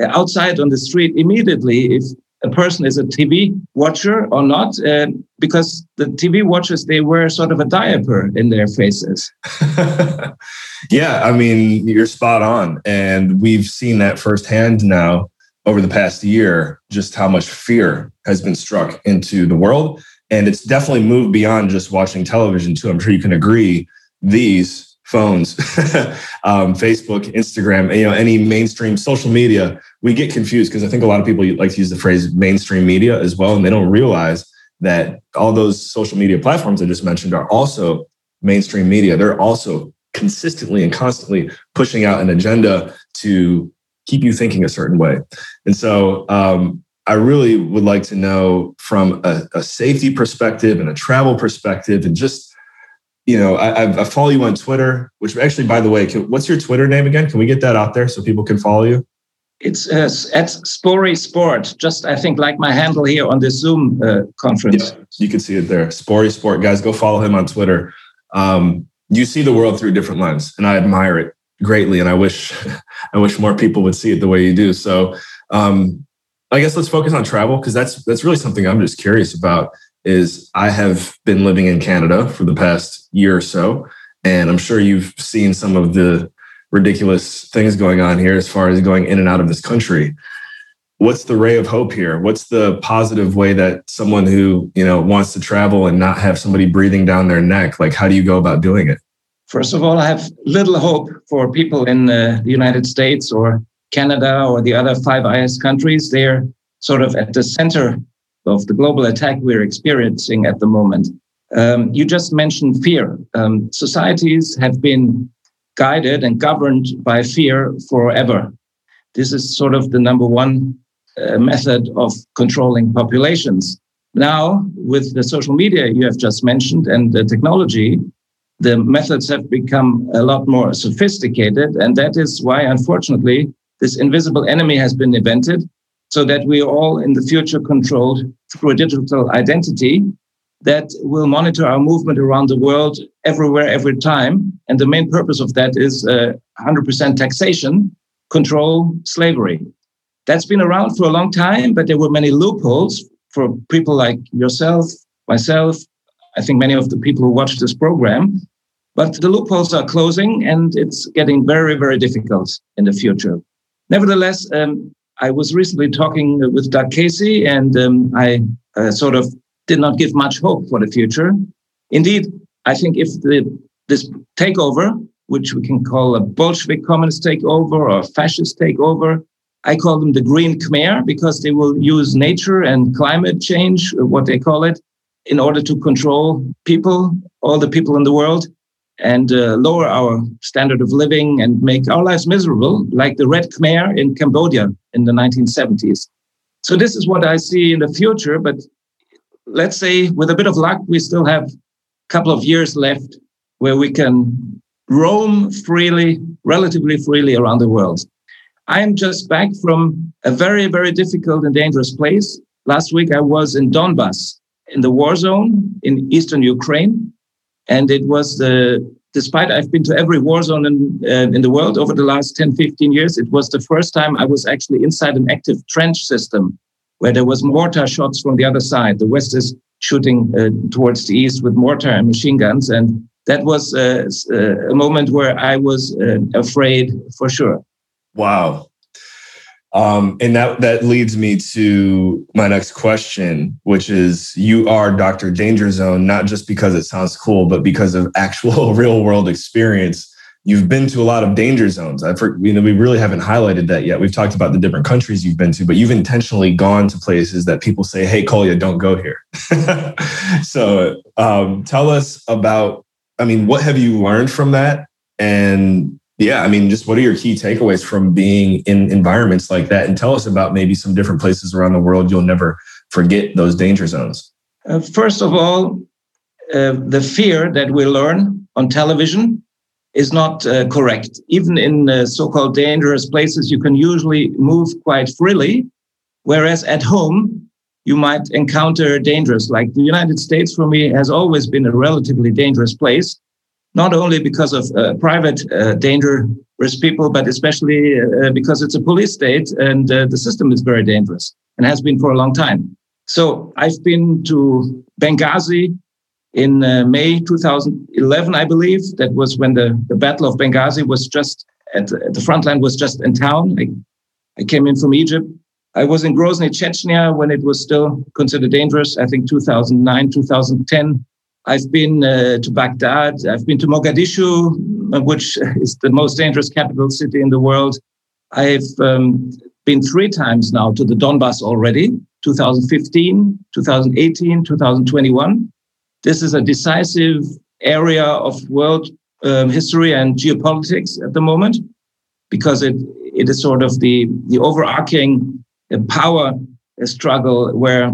uh, 0.00 0.06
outside 0.06 0.60
on 0.60 0.68
the 0.68 0.76
street 0.76 1.14
immediately 1.16 1.94
if 1.94 2.04
a 2.44 2.50
person 2.50 2.84
is 2.84 2.98
a 2.98 3.04
TV 3.04 3.58
watcher 3.74 4.26
or 4.26 4.42
not, 4.42 4.78
uh, 4.84 5.06
because 5.38 5.86
the 5.96 6.06
TV 6.06 6.44
watchers 6.44 6.86
they 6.86 7.00
wear 7.00 7.28
sort 7.28 7.52
of 7.52 7.60
a 7.60 7.64
diaper 7.64 8.30
in 8.36 8.48
their 8.48 8.66
faces. 8.66 9.30
yeah, 10.90 11.22
I 11.24 11.32
mean 11.32 11.86
you're 11.86 12.06
spot 12.06 12.42
on, 12.42 12.80
and 12.84 13.40
we've 13.40 13.66
seen 13.66 13.98
that 13.98 14.18
firsthand 14.18 14.84
now 14.84 15.28
over 15.66 15.80
the 15.80 15.88
past 15.88 16.24
year. 16.24 16.80
Just 16.90 17.14
how 17.14 17.28
much 17.28 17.48
fear 17.48 18.12
has 18.26 18.42
been 18.42 18.56
struck 18.56 19.00
into 19.04 19.46
the 19.46 19.56
world, 19.56 20.02
and 20.30 20.48
it's 20.48 20.64
definitely 20.64 21.04
moved 21.04 21.32
beyond 21.32 21.70
just 21.70 21.92
watching 21.92 22.24
television. 22.24 22.74
Too, 22.74 22.90
I'm 22.90 22.98
sure 22.98 23.12
you 23.12 23.22
can 23.22 23.32
agree. 23.32 23.86
These 24.20 24.91
phones, 25.12 25.58
um, 26.42 26.72
Facebook, 26.74 27.24
Instagram, 27.34 27.94
you 27.94 28.04
know, 28.04 28.12
any 28.12 28.38
mainstream 28.38 28.96
social 28.96 29.30
media, 29.30 29.78
we 30.00 30.14
get 30.14 30.32
confused 30.32 30.72
because 30.72 30.82
I 30.82 30.88
think 30.88 31.02
a 31.02 31.06
lot 31.06 31.20
of 31.20 31.26
people 31.26 31.44
like 31.56 31.70
to 31.72 31.76
use 31.76 31.90
the 31.90 31.96
phrase 31.96 32.34
mainstream 32.34 32.86
media 32.86 33.20
as 33.20 33.36
well, 33.36 33.54
and 33.54 33.64
they 33.64 33.70
don't 33.70 33.90
realize 33.90 34.50
that 34.80 35.20
all 35.36 35.52
those 35.52 35.76
social 35.78 36.16
media 36.16 36.38
platforms 36.38 36.80
I 36.80 36.86
just 36.86 37.04
mentioned 37.04 37.34
are 37.34 37.46
also 37.50 38.06
mainstream 38.40 38.88
media. 38.88 39.16
They're 39.16 39.38
also 39.38 39.92
consistently 40.14 40.82
and 40.82 40.92
constantly 40.92 41.50
pushing 41.74 42.04
out 42.04 42.20
an 42.20 42.30
agenda 42.30 42.94
to 43.14 43.72
keep 44.06 44.24
you 44.24 44.32
thinking 44.32 44.64
a 44.64 44.68
certain 44.68 44.98
way. 44.98 45.20
And 45.66 45.76
so 45.76 46.26
um, 46.28 46.82
I 47.06 47.14
really 47.14 47.56
would 47.56 47.84
like 47.84 48.02
to 48.04 48.16
know 48.16 48.74
from 48.78 49.20
a, 49.24 49.42
a, 49.54 49.62
safety 49.62 50.12
perspective 50.12 50.80
and 50.80 50.88
a 50.88 50.94
travel 50.94 51.36
perspective 51.36 52.04
and 52.04 52.16
just, 52.16 52.51
you 53.26 53.38
know, 53.38 53.56
I, 53.56 54.00
I 54.00 54.04
follow 54.04 54.30
you 54.30 54.42
on 54.44 54.54
Twitter, 54.54 55.12
which 55.18 55.36
actually, 55.36 55.66
by 55.66 55.80
the 55.80 55.90
way, 55.90 56.06
can, 56.06 56.28
what's 56.30 56.48
your 56.48 56.58
Twitter 56.58 56.88
name 56.88 57.06
again? 57.06 57.30
Can 57.30 57.38
we 57.38 57.46
get 57.46 57.60
that 57.60 57.76
out 57.76 57.94
there 57.94 58.08
so 58.08 58.22
people 58.22 58.44
can 58.44 58.58
follow 58.58 58.84
you? 58.84 59.06
It's 59.60 59.88
uh, 59.88 60.10
at 60.34 60.46
Spory 60.48 61.16
Sport, 61.16 61.74
just 61.78 62.04
I 62.04 62.16
think 62.16 62.38
like 62.38 62.58
my 62.58 62.72
handle 62.72 63.04
here 63.04 63.28
on 63.28 63.38
the 63.38 63.48
Zoom 63.48 64.02
uh, 64.02 64.22
conference. 64.36 64.90
Yeah, 64.90 65.04
you 65.18 65.28
can 65.28 65.38
see 65.38 65.54
it 65.56 65.62
there. 65.62 65.86
Spory 65.86 66.32
Sport, 66.32 66.62
guys, 66.62 66.80
go 66.80 66.92
follow 66.92 67.20
him 67.20 67.36
on 67.36 67.46
Twitter. 67.46 67.94
Um, 68.34 68.88
you 69.08 69.24
see 69.24 69.42
the 69.42 69.52
world 69.52 69.78
through 69.78 69.92
different 69.92 70.20
lens, 70.20 70.52
and 70.58 70.66
I 70.66 70.76
admire 70.76 71.16
it 71.16 71.34
greatly. 71.62 72.00
And 72.00 72.08
I 72.08 72.14
wish, 72.14 72.52
I 73.14 73.18
wish 73.18 73.38
more 73.38 73.54
people 73.54 73.84
would 73.84 73.94
see 73.94 74.10
it 74.10 74.18
the 74.18 74.26
way 74.26 74.44
you 74.44 74.52
do. 74.52 74.72
So, 74.72 75.16
um, 75.50 76.04
I 76.50 76.60
guess 76.60 76.76
let's 76.76 76.88
focus 76.88 77.14
on 77.14 77.22
travel 77.22 77.56
because 77.58 77.72
that's 77.72 78.04
that's 78.04 78.24
really 78.24 78.36
something 78.36 78.66
I'm 78.66 78.80
just 78.80 78.98
curious 78.98 79.32
about. 79.32 79.70
Is 80.04 80.50
I 80.54 80.70
have 80.70 81.16
been 81.24 81.44
living 81.44 81.66
in 81.66 81.80
Canada 81.80 82.28
for 82.28 82.44
the 82.44 82.54
past 82.54 83.08
year 83.12 83.36
or 83.36 83.40
so, 83.40 83.86
and 84.24 84.50
I'm 84.50 84.58
sure 84.58 84.80
you've 84.80 85.14
seen 85.18 85.54
some 85.54 85.76
of 85.76 85.94
the 85.94 86.30
ridiculous 86.72 87.48
things 87.50 87.76
going 87.76 88.00
on 88.00 88.18
here 88.18 88.34
as 88.34 88.48
far 88.48 88.68
as 88.68 88.80
going 88.80 89.06
in 89.06 89.18
and 89.18 89.28
out 89.28 89.40
of 89.40 89.46
this 89.46 89.60
country. 89.60 90.16
What's 90.98 91.24
the 91.24 91.36
ray 91.36 91.58
of 91.58 91.66
hope 91.66 91.92
here? 91.92 92.18
What's 92.18 92.48
the 92.48 92.78
positive 92.78 93.36
way 93.36 93.52
that 93.52 93.88
someone 93.90 94.26
who, 94.26 94.72
you 94.74 94.84
know, 94.84 95.00
wants 95.00 95.32
to 95.34 95.40
travel 95.40 95.86
and 95.86 95.98
not 95.98 96.18
have 96.18 96.38
somebody 96.38 96.66
breathing 96.66 97.04
down 97.04 97.28
their 97.28 97.42
neck, 97.42 97.78
like 97.78 97.92
how 97.92 98.08
do 98.08 98.14
you 98.14 98.22
go 98.22 98.38
about 98.38 98.60
doing 98.60 98.88
it? 98.88 98.98
First 99.48 99.74
of 99.74 99.82
all, 99.82 99.98
I 99.98 100.06
have 100.06 100.30
little 100.46 100.78
hope 100.78 101.10
for 101.28 101.50
people 101.50 101.84
in 101.84 102.08
uh, 102.08 102.40
the 102.42 102.50
United 102.50 102.86
States 102.86 103.30
or 103.30 103.62
Canada 103.90 104.44
or 104.44 104.62
the 104.62 104.72
other 104.72 104.94
five 104.94 105.26
Eyes 105.26 105.58
countries. 105.58 106.10
They're 106.10 106.46
sort 106.78 107.02
of 107.02 107.14
at 107.16 107.34
the 107.34 107.42
center 107.42 107.98
of 108.46 108.66
the 108.66 108.74
global 108.74 109.06
attack 109.06 109.38
we're 109.40 109.62
experiencing 109.62 110.46
at 110.46 110.58
the 110.58 110.66
moment. 110.66 111.08
Um, 111.56 111.92
you 111.92 112.04
just 112.04 112.32
mentioned 112.32 112.82
fear. 112.82 113.18
Um, 113.34 113.70
societies 113.72 114.56
have 114.60 114.80
been 114.80 115.30
guided 115.76 116.24
and 116.24 116.40
governed 116.40 116.86
by 116.98 117.22
fear 117.22 117.74
forever. 117.88 118.52
This 119.14 119.32
is 119.32 119.56
sort 119.56 119.74
of 119.74 119.90
the 119.90 119.98
number 119.98 120.26
one 120.26 120.78
uh, 121.18 121.38
method 121.38 121.90
of 121.96 122.12
controlling 122.34 122.92
populations. 122.92 123.78
Now, 124.14 124.66
with 124.74 125.14
the 125.14 125.22
social 125.22 125.54
media 125.54 125.86
you 125.86 126.04
have 126.04 126.16
just 126.16 126.44
mentioned 126.44 126.86
and 126.86 127.12
the 127.12 127.24
technology, 127.24 127.98
the 128.60 128.76
methods 128.78 129.28
have 129.28 129.50
become 129.50 130.10
a 130.14 130.22
lot 130.22 130.46
more 130.46 130.72
sophisticated. 130.72 131.76
And 131.76 131.96
that 131.96 132.16
is 132.16 132.42
why, 132.42 132.62
unfortunately, 132.62 133.52
this 133.80 133.98
invisible 133.98 134.46
enemy 134.46 134.76
has 134.76 134.94
been 134.94 135.14
invented 135.14 135.68
so 136.12 136.26
that 136.26 136.44
we 136.44 136.60
are 136.60 136.68
all 136.68 136.98
in 136.98 137.14
the 137.14 137.22
future 137.22 137.58
controlled 137.58 138.20
through 138.52 138.70
a 138.72 138.74
digital 138.74 139.30
identity 139.30 140.02
that 140.60 140.90
will 141.00 141.26
monitor 141.26 141.64
our 141.66 141.78
movement 141.78 142.18
around 142.18 142.50
the 142.50 142.62
world 142.68 142.98
everywhere, 143.24 143.66
every 143.66 143.96
time. 143.96 144.52
And 144.68 144.78
the 144.78 144.86
main 144.86 145.10
purpose 145.10 145.40
of 145.40 145.54
that 145.54 145.72
is 145.74 146.06
uh, 146.06 146.34
100% 146.60 147.16
taxation, 147.16 147.96
control 148.30 148.94
slavery. 149.04 149.64
That's 150.26 150.44
been 150.44 150.60
around 150.60 150.96
for 150.96 151.04
a 151.04 151.16
long 151.18 151.32
time, 151.32 151.72
but 151.72 151.86
there 151.86 151.98
were 151.98 152.10
many 152.10 152.30
loopholes 152.30 153.02
for 153.30 153.56
people 153.70 153.94
like 153.94 154.18
yourself, 154.32 154.84
myself, 155.28 155.78
I 156.36 156.42
think 156.42 156.58
many 156.58 156.74
of 156.74 156.90
the 156.90 156.98
people 156.98 157.24
who 157.24 157.30
watch 157.30 157.58
this 157.58 157.72
program. 157.72 158.38
But 158.94 159.18
the 159.22 159.30
loopholes 159.30 159.72
are 159.72 159.86
closing 159.86 160.46
and 160.46 160.76
it's 160.76 161.06
getting 161.06 161.46
very, 161.46 161.74
very 161.74 161.96
difficult 161.96 162.60
in 162.76 162.84
the 162.84 162.92
future. 162.92 163.40
Nevertheless, 163.88 164.46
um, 164.52 164.94
I 165.22 165.30
was 165.30 165.54
recently 165.54 165.88
talking 165.88 166.40
with 166.52 166.70
Doug 166.70 166.90
Casey 166.90 167.46
and 167.46 167.76
um, 167.76 168.12
I 168.16 168.42
uh, 168.76 168.90
sort 168.90 169.14
of 169.14 169.32
did 169.68 169.78
not 169.78 169.96
give 169.96 170.12
much 170.14 170.40
hope 170.40 170.68
for 170.68 170.80
the 170.80 170.88
future. 170.88 171.30
Indeed, 171.90 172.26
I 172.66 172.74
think 172.74 172.96
if 172.96 173.08
the, 173.22 173.46
this 173.86 174.10
takeover, 174.36 174.84
which 175.28 175.54
we 175.54 175.62
can 175.62 175.84
call 175.84 176.16
a 176.16 176.20
Bolshevik 176.20 176.84
communist 176.84 177.22
takeover 177.22 177.74
or 177.74 178.00
a 178.00 178.02
fascist 178.02 178.58
takeover, 178.58 179.24
I 179.62 179.76
call 179.76 180.00
them 180.00 180.12
the 180.12 180.20
Green 180.20 180.58
Khmer 180.58 181.06
because 181.06 181.40
they 181.40 181.52
will 181.52 181.78
use 181.78 182.16
nature 182.16 182.60
and 182.60 182.94
climate 182.96 183.40
change, 183.40 183.94
what 183.94 184.26
they 184.26 184.40
call 184.40 184.64
it, 184.64 184.80
in 185.26 185.38
order 185.38 185.62
to 185.62 185.76
control 185.76 186.44
people, 186.64 187.16
all 187.42 187.58
the 187.58 187.68
people 187.68 187.96
in 187.96 188.02
the 188.02 188.12
world, 188.12 188.48
and 189.02 189.32
uh, 189.32 189.56
lower 189.56 189.86
our 189.86 190.22
standard 190.40 190.80
of 190.80 190.92
living 190.92 191.42
and 191.42 191.60
make 191.60 191.90
our 191.90 192.04
lives 192.04 192.26
miserable, 192.26 192.86
like 192.92 193.16
the 193.16 193.26
Red 193.26 193.50
Khmer 193.50 193.98
in 193.98 194.14
Cambodia 194.14 194.68
in 194.92 195.04
the 195.04 195.12
1970s. 195.12 196.08
So 196.62 196.76
this 196.76 196.94
is 196.94 197.08
what 197.08 197.26
I 197.26 197.36
see 197.36 197.72
in 197.72 197.80
the 197.80 197.88
future, 197.88 198.38
but 198.38 198.56
let's 199.46 199.76
say 199.76 200.10
with 200.10 200.30
a 200.30 200.36
bit 200.36 200.46
of 200.46 200.56
luck, 200.56 200.78
we 200.86 201.00
still 201.00 201.24
have 201.24 201.44
a 201.44 201.56
couple 202.08 202.32
of 202.32 202.44
years 202.44 202.76
left 202.76 203.16
where 203.58 203.76
we 203.76 203.90
can 203.90 204.60
roam 204.88 205.50
freely, 205.50 206.20
relatively 206.44 206.96
freely 206.96 207.34
around 207.34 207.58
the 207.58 207.68
world. 207.68 208.04
I'm 208.68 208.94
just 208.94 209.28
back 209.28 209.50
from 209.60 210.12
a 210.24 210.30
very, 210.30 210.66
very 210.68 210.92
difficult 210.92 211.44
and 211.44 211.54
dangerous 211.54 211.94
place. 211.94 212.40
Last 212.66 212.92
week, 212.92 213.12
I 213.12 213.20
was 213.20 213.56
in 213.56 213.72
Donbass, 213.72 214.38
in 214.68 214.80
the 214.80 214.90
war 214.90 215.16
zone 215.16 215.74
in 215.82 216.12
eastern 216.12 216.42
Ukraine. 216.42 217.12
And 217.68 217.90
it 217.90 218.04
was 218.06 218.38
the, 218.38 218.80
despite 219.12 219.50
I've 219.50 219.70
been 219.70 219.84
to 219.84 219.96
every 219.96 220.18
war 220.18 220.42
zone 220.42 220.66
in, 220.66 221.00
uh, 221.06 221.30
in 221.36 221.42
the 221.42 221.50
world 221.50 221.78
over 221.78 221.94
the 221.94 222.04
last 222.04 222.36
10, 222.36 222.56
15 222.56 222.92
years, 222.92 223.18
it 223.18 223.30
was 223.30 223.48
the 223.48 223.60
first 223.60 223.94
time 223.94 224.16
I 224.16 224.24
was 224.24 224.46
actually 224.46 224.82
inside 224.82 225.16
an 225.16 225.30
active 225.30 225.64
trench 225.68 226.04
system 226.04 226.58
where 226.98 227.12
there 227.12 227.24
was 227.24 227.42
mortar 227.42 227.86
shots 227.86 228.20
from 228.20 228.36
the 228.36 228.44
other 228.44 228.60
side. 228.60 228.98
The 228.98 229.06
West 229.06 229.34
is 229.34 229.54
shooting 229.80 230.32
uh, 230.38 230.50
towards 230.70 231.06
the 231.06 231.18
east 231.18 231.42
with 231.42 231.54
mortar 231.54 231.90
and 231.90 232.06
machine 232.06 232.36
guns. 232.36 232.70
And 232.70 233.08
that 233.26 233.44
was 233.44 233.74
uh, 233.74 234.08
uh 234.32 234.70
a 234.70 234.74
moment 234.74 235.10
where 235.10 235.38
I 235.38 235.56
was 235.56 235.96
uh, 235.96 236.18
afraid 236.34 236.92
for 237.18 237.28
sure. 237.28 237.64
Wow. 238.14 238.68
Um, 239.74 240.18
and 240.20 240.36
that 240.36 240.60
that 240.60 240.84
leads 240.84 241.16
me 241.16 241.38
to 241.52 242.26
my 242.34 242.46
next 242.46 242.72
question, 242.72 243.58
which 243.62 243.88
is 243.88 244.36
you 244.36 244.68
are 244.68 244.94
Dr. 244.94 245.30
Danger 245.30 245.70
Zone, 245.70 246.06
not 246.06 246.26
just 246.26 246.46
because 246.46 246.74
it 246.74 246.82
sounds 246.82 247.16
cool, 247.16 247.46
but 247.46 247.62
because 247.62 247.94
of 247.94 248.12
actual 248.14 248.74
real 248.82 249.02
world 249.02 249.28
experience 249.28 250.12
you've 250.44 250.68
been 250.68 250.86
to 250.88 251.00
a 251.00 251.04
lot 251.04 251.22
of 251.22 251.34
danger 251.34 251.68
zones. 251.68 252.02
I've 252.02 252.18
heard, 252.18 252.44
you 252.44 252.52
know, 252.52 252.60
we 252.60 252.72
really 252.72 252.98
haven't 252.98 253.20
highlighted 253.20 253.68
that 253.68 253.84
yet. 253.84 254.00
We've 254.00 254.12
talked 254.12 254.34
about 254.34 254.52
the 254.52 254.58
different 254.58 254.84
countries 254.84 255.24
you've 255.24 255.36
been 255.36 255.52
to, 255.52 255.64
but 255.64 255.76
you've 255.76 255.90
intentionally 255.90 256.52
gone 256.54 256.88
to 256.88 256.98
places 256.98 257.44
that 257.44 257.60
people 257.60 257.84
say, 257.84 258.04
"Hey, 258.04 258.24
Kolya, 258.24 258.56
don't 258.56 258.78
go 258.78 258.96
here." 258.96 259.22
so, 260.42 261.00
um, 261.16 261.64
tell 261.64 261.90
us 261.90 262.22
about. 262.28 262.84
I 263.18 263.24
mean, 263.24 263.46
what 263.46 263.62
have 263.62 263.78
you 263.78 264.02
learned 264.02 264.30
from 264.30 264.50
that? 264.52 264.86
And 265.18 266.00
yeah, 266.22 266.42
I 266.42 266.48
mean, 266.48 266.70
just 266.70 266.86
what 266.86 266.98
are 266.98 267.00
your 267.00 267.16
key 267.16 267.34
takeaways 267.34 267.84
from 267.84 268.14
being 268.14 268.62
in 268.66 268.90
environments 268.90 269.50
like 269.50 269.68
that? 269.68 269.88
And 269.88 269.96
tell 269.96 270.14
us 270.14 270.26
about 270.26 270.52
maybe 270.52 270.74
some 270.74 270.94
different 270.94 271.20
places 271.20 271.54
around 271.54 271.72
the 271.72 271.80
world 271.80 272.10
you'll 272.10 272.22
never 272.22 272.58
forget 272.90 273.34
those 273.36 273.54
danger 273.54 273.86
zones. 273.86 274.32
Uh, 274.66 274.80
first 274.80 275.22
of 275.22 275.34
all, 275.34 275.80
uh, 276.54 276.72
the 276.86 277.00
fear 277.00 277.52
that 277.52 277.70
we 277.70 277.86
learn 277.86 278.46
on 278.56 278.68
television 278.68 279.42
is 279.94 280.12
not 280.12 280.46
uh, 280.46 280.66
correct. 280.68 281.20
Even 281.28 281.58
in 281.58 281.88
uh, 281.88 282.06
so 282.06 282.28
called 282.28 282.54
dangerous 282.54 283.06
places, 283.06 283.50
you 283.50 283.58
can 283.58 283.74
usually 283.74 284.28
move 284.30 284.68
quite 284.84 285.10
freely. 285.18 285.66
Whereas 286.22 286.62
at 286.64 286.82
home, 286.82 287.50
you 287.84 287.96
might 287.96 288.30
encounter 288.30 288.98
dangers. 288.98 289.50
Like 289.50 289.74
the 289.74 289.82
United 289.82 290.18
States, 290.18 290.54
for 290.54 290.66
me, 290.66 290.88
has 290.90 291.10
always 291.10 291.46
been 291.46 291.66
a 291.66 291.76
relatively 291.76 292.30
dangerous 292.30 292.74
place, 292.74 293.18
not 293.74 293.94
only 293.94 294.18
because 294.18 294.52
of 294.52 294.70
uh, 294.76 294.94
private 294.94 295.40
uh, 295.52 295.74
dangerous 295.74 296.78
people, 296.80 297.10
but 297.10 297.26
especially 297.26 297.98
uh, 298.00 298.30
because 298.32 298.62
it's 298.62 298.74
a 298.74 298.80
police 298.80 299.12
state 299.14 299.50
and 299.52 299.90
uh, 299.90 300.06
the 300.06 300.18
system 300.18 300.52
is 300.52 300.60
very 300.60 300.82
dangerous 300.82 301.34
and 301.56 301.66
has 301.66 301.80
been 301.80 301.98
for 301.98 302.10
a 302.10 302.16
long 302.16 302.32
time. 302.34 302.76
So 303.06 303.52
I've 303.56 303.82
been 303.82 304.22
to 304.24 304.84
Benghazi, 305.00 305.76
in 306.34 306.64
uh, 306.64 306.84
May 306.84 307.20
2011, 307.20 308.34
I 308.34 308.44
believe. 308.44 308.80
That 308.96 309.12
was 309.12 309.38
when 309.38 309.54
the, 309.54 309.78
the 309.88 309.96
Battle 309.96 310.26
of 310.26 310.36
Benghazi 310.36 310.86
was 310.86 311.06
just 311.06 311.46
at, 311.74 311.92
at 311.92 312.14
the 312.14 312.20
front 312.20 312.44
line 312.44 312.60
was 312.60 312.76
just 312.76 313.02
in 313.02 313.14
town. 313.14 313.56
I, 313.58 313.68
I 314.40 314.44
came 314.44 314.66
in 314.66 314.76
from 314.76 314.94
Egypt. 314.94 315.26
I 315.74 315.84
was 315.84 316.04
in 316.04 316.14
Grozny, 316.14 316.50
Chechnya 316.50 317.16
when 317.16 317.30
it 317.30 317.42
was 317.42 317.60
still 317.60 318.04
considered 318.14 318.50
dangerous. 318.50 318.96
I 318.98 319.06
think 319.06 319.28
2009, 319.28 320.10
2010. 320.10 321.04
I've 321.46 321.70
been 321.72 322.04
uh, 322.04 322.38
to 322.38 322.50
Baghdad. 322.50 323.26
I've 323.26 323.46
been 323.46 323.58
to 323.58 323.66
Mogadishu 323.66 324.72
which 325.00 325.38
is 325.56 325.76
the 325.78 325.90
most 325.90 326.16
dangerous 326.16 326.48
capital 326.48 326.90
city 326.90 327.20
in 327.20 327.30
the 327.30 327.40
world. 327.40 327.78
I've 328.32 328.62
um, 328.80 329.30
been 329.64 329.82
three 329.82 330.08
times 330.08 330.52
now 330.52 330.72
to 330.72 330.84
the 330.84 330.94
Donbass 330.94 331.42
already 331.42 331.90
2015, 332.24 333.38
2018, 333.54 334.44
2021. 334.44 335.52
This 336.02 336.22
is 336.22 336.34
a 336.34 336.40
decisive 336.40 337.24
area 337.60 338.04
of 338.04 338.48
world 338.48 338.88
um, 339.24 339.50
history 339.50 339.92
and 339.92 340.16
geopolitics 340.16 341.02
at 341.04 341.12
the 341.12 341.20
moment 341.20 341.58
because 342.30 342.62
it, 342.62 342.74
it 343.14 343.28
is 343.28 343.40
sort 343.40 343.62
of 343.62 343.78
the, 343.80 344.08
the 344.26 344.38
overarching 344.38 345.44
uh, 345.72 345.78
power 345.88 346.32
struggle 346.84 347.56
where 347.56 347.92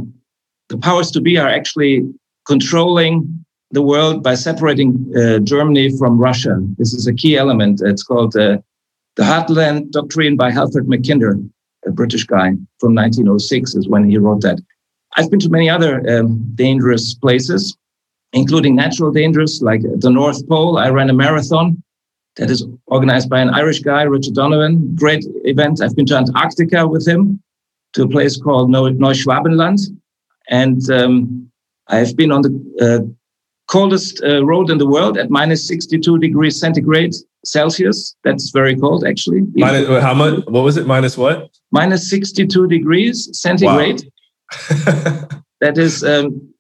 the 0.69 0.79
powers 0.79 1.11
to 1.11 1.21
be 1.21 1.37
are 1.37 1.49
actually 1.49 2.09
controlling 2.49 3.45
the 3.71 3.83
world 3.83 4.23
by 4.23 4.35
separating 4.35 5.13
uh, 5.17 5.39
Germany 5.41 5.97
from 5.99 6.19
Russia. 6.19 6.57
This 6.79 6.95
is 6.95 7.07
a 7.07 7.13
key 7.13 7.37
element. 7.37 7.83
It's 7.85 8.03
called 8.03 8.35
uh, 8.35 8.59
the 9.17 9.23
Heartland 9.23 9.91
Doctrine 9.91 10.37
by 10.37 10.51
Halford 10.51 10.87
Mackinder, 10.87 11.35
a 11.87 11.91
British 11.91 12.25
guy 12.25 12.49
from 12.81 12.95
1906 12.95 13.75
is 13.75 13.89
when 13.89 14.09
he 14.09 14.17
wrote 14.17 14.41
that. 14.43 14.59
I've 15.17 15.31
been 15.31 15.41
to 15.41 15.51
many 15.51 15.69
other 15.69 15.93
um, 16.09 16.51
dangerous 16.55 17.15
places, 17.15 17.77
including 18.33 18.75
natural 18.75 19.11
dangers 19.13 19.61
like 19.63 19.83
the 19.83 20.11
North 20.11 20.47
Pole. 20.49 20.79
I 20.79 20.89
ran 20.89 21.11
a 21.11 21.15
marathon 21.15 21.83
that 22.37 22.51
is 22.51 22.67
organized 22.87 23.29
by 23.29 23.41
an 23.41 23.51
Irish 23.51 23.81
guy, 23.81 24.03
Richard 24.03 24.35
Donovan. 24.35 24.95
Great 24.95 25.25
event. 25.45 25.83
I've 25.83 25.97
been 25.97 26.07
to 26.07 26.17
Antarctica 26.17 26.87
with 26.87 27.07
him 27.07 27.43
to 27.95 28.05
a 28.05 28.09
place 28.09 28.41
called 28.41 28.71
Neuschwabenland. 28.71 29.81
And 30.49 30.91
um, 30.91 31.48
I've 31.89 32.17
been 32.17 32.33
on 32.33 32.43
the 32.43 32.53
uh, 32.81 33.01
coldest 33.69 34.23
uh, 34.23 34.45
road 34.45 34.71
in 34.71 34.79
the 34.79 34.87
world 34.87 35.17
at 35.19 35.31
minus 35.31 35.67
62 35.67 36.19
degrees 36.19 36.59
centigrade 36.59 37.15
Celsius. 37.45 38.17
That's 38.25 38.51
very 38.51 38.77
cold, 38.77 39.05
actually. 39.05 39.43
Minus, 39.55 40.03
how 40.03 40.15
much? 40.15 40.45
What 40.47 40.65
was 40.65 40.77
it? 40.77 40.87
Minus 40.87 41.17
what? 41.17 41.51
Minus 41.71 42.11
62 42.11 42.67
degrees 42.67 43.29
centigrade. 43.33 44.03
Wow. 44.71 45.29
that 45.61 45.79
is, 45.79 46.03
um, 46.03 46.53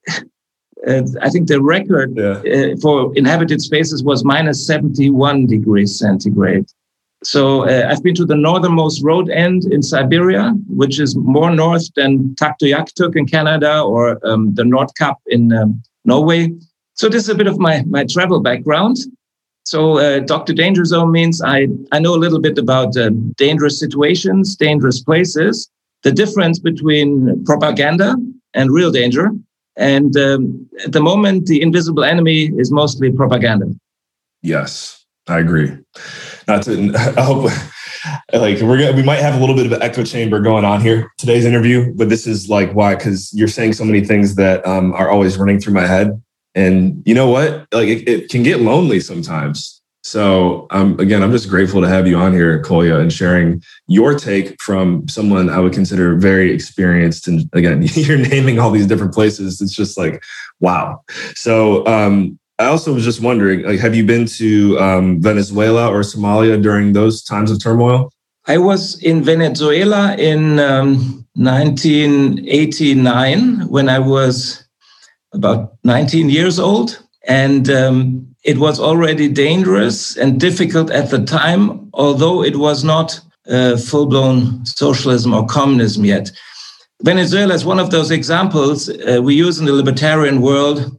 uh, 0.87 1.03
I 1.23 1.31
think 1.31 1.49
the 1.49 1.61
record 1.61 2.15
yeah. 2.17 2.43
uh, 2.73 2.77
for 2.81 3.13
inhabited 3.17 3.61
spaces 3.63 4.05
was 4.05 4.25
minus 4.25 4.67
71 4.67 5.47
degrees 5.47 5.99
centigrade. 5.99 6.67
So 7.25 7.69
uh, 7.69 7.89
I've 7.91 8.03
been 8.03 8.15
to 8.15 8.25
the 8.25 8.37
northernmost 8.37 9.03
road 9.03 9.29
end 9.29 9.65
in 9.65 9.83
Siberia, 9.83 10.53
which 10.69 11.01
is 11.01 11.17
more 11.17 11.51
north 11.51 11.93
than 11.95 12.35
Tuktoyaktuk 12.37 13.17
in 13.17 13.27
Canada 13.27 13.83
or 13.83 14.25
um, 14.27 14.55
the 14.55 14.63
Nordkapp 14.63 15.17
in 15.27 15.53
um, 15.53 15.83
Norway. 16.05 16.53
So 16.95 17.09
this 17.09 17.25
is 17.25 17.29
a 17.29 17.35
bit 17.35 17.49
of 17.49 17.59
my, 17.59 17.83
my 17.87 18.05
travel 18.05 18.41
background. 18.41 18.99
So 19.65 19.99
uh, 19.99 20.21
Dr. 20.21 20.55
Danger 20.55 20.85
Zone 20.85 21.11
means 21.11 21.43
I, 21.43 21.69
I 21.93 21.99
know 21.99 22.15
a 22.15 22.23
little 22.25 22.41
bit 22.41 22.57
about 22.57 22.97
uh, 22.97 23.11
dangerous 23.37 23.79
situations, 23.79 24.57
dangerous 24.57 25.03
places, 25.03 25.69
the 26.05 26.13
difference 26.13 26.59
between 26.59 27.45
propaganda 27.45 28.17
and 28.55 28.71
real 28.71 28.91
danger. 28.91 29.31
And 29.77 30.17
um, 30.17 30.69
at 30.85 30.93
the 30.93 31.01
moment, 31.01 31.47
the 31.47 31.61
invisible 31.61 32.05
enemy 32.05 32.51
is 32.57 32.73
mostly 32.73 33.13
propaganda. 33.13 33.67
Yes, 34.43 35.05
I 35.27 35.41
agree. 35.41 35.77
Not 36.49 36.62
to, 36.64 36.93
I 37.17 37.23
hope 37.23 37.50
like 38.33 38.61
we're 38.61 38.78
gonna 38.78 38.93
we 38.93 39.02
might 39.02 39.21
have 39.21 39.37
a 39.37 39.40
little 39.40 39.55
bit 39.55 39.67
of 39.67 39.73
an 39.73 39.83
echo 39.83 40.02
chamber 40.05 40.40
going 40.40 40.64
on 40.64 40.81
here 40.81 41.11
today's 41.19 41.45
interview 41.45 41.93
but 41.97 42.09
this 42.09 42.28
is 42.28 42.49
like 42.49 42.71
why 42.73 42.95
because 42.95 43.33
you're 43.35 43.49
saying 43.49 43.73
so 43.73 43.85
many 43.85 44.05
things 44.05 44.37
that 44.37 44.64
um, 44.67 44.93
are 44.93 45.11
always 45.11 45.37
running 45.37 45.59
through 45.59 45.75
my 45.75 45.87
head 45.87 46.12
and 46.59 47.02
you 47.07 47.14
know 47.14 47.28
what? 47.28 47.69
Like 47.73 47.88
it, 47.88 48.09
it 48.09 48.31
can 48.31 48.43
get 48.43 48.61
lonely 48.61 48.99
sometimes. 48.99 49.81
So 50.02 50.67
um, 50.71 50.99
again, 50.99 51.23
I'm 51.23 51.31
just 51.31 51.49
grateful 51.49 51.81
to 51.83 51.88
have 51.88 52.07
you 52.07 52.17
on 52.17 52.33
here, 52.33 52.61
Kolya, 52.62 52.99
and 52.99 53.12
sharing 53.12 53.62
your 53.87 54.19
take 54.19 54.61
from 54.61 55.07
someone 55.07 55.50
I 55.50 55.61
would 55.61 55.73
consider 55.73 56.17
very 56.17 56.52
experienced. 56.52 57.28
And 57.28 57.49
again, 57.52 57.83
you're 57.95 58.19
naming 58.19 58.59
all 58.59 58.71
these 58.71 58.87
different 58.87 59.14
places. 59.14 59.61
It's 59.61 59.75
just 59.75 59.97
like, 59.97 60.23
wow. 60.61 61.03
So 61.35 61.87
um, 61.87 62.38
I 62.59 62.66
also 62.66 62.92
was 62.92 63.05
just 63.05 63.21
wondering, 63.21 63.62
like, 63.62 63.79
have 63.79 63.94
you 63.94 64.05
been 64.05 64.27
to 64.27 64.77
um, 64.81 65.23
Venezuela 65.23 65.88
or 65.88 66.01
Somalia 66.01 66.61
during 66.61 66.92
those 66.92 67.23
times 67.23 67.53
of 67.53 67.62
turmoil? 67.62 68.12
I 68.47 68.59
was 68.59 69.01
in 69.03 69.23
Venezuela 69.23 70.16
in 70.16 70.57
1989 70.57 73.38
um, 73.38 73.61
when 73.68 73.88
I 73.88 74.01
was 74.01 74.64
about 75.33 75.75
19 75.85 76.31
years 76.31 76.59
old. 76.59 77.01
And 77.29 77.71
um, 77.71 78.27
it 78.44 78.59
was 78.59 78.81
already 78.81 79.29
dangerous 79.29 80.16
and 80.16 80.40
difficult 80.40 80.90
at 80.90 81.11
the 81.11 81.25
time, 81.25 81.88
although 81.92 82.42
it 82.42 82.57
was 82.57 82.83
not 82.83 83.21
uh, 83.49 83.77
full 83.77 84.07
blown 84.07 84.64
socialism 84.64 85.35
or 85.35 85.47
communism 85.47 86.05
yet. 86.05 86.33
Venezuela 87.03 87.55
is 87.55 87.64
one 87.64 87.79
of 87.79 87.90
those 87.90 88.11
examples 88.11 88.88
uh, 88.88 89.21
we 89.23 89.35
use 89.35 89.61
in 89.61 89.66
the 89.66 89.73
libertarian 89.73 90.40
world 90.40 90.98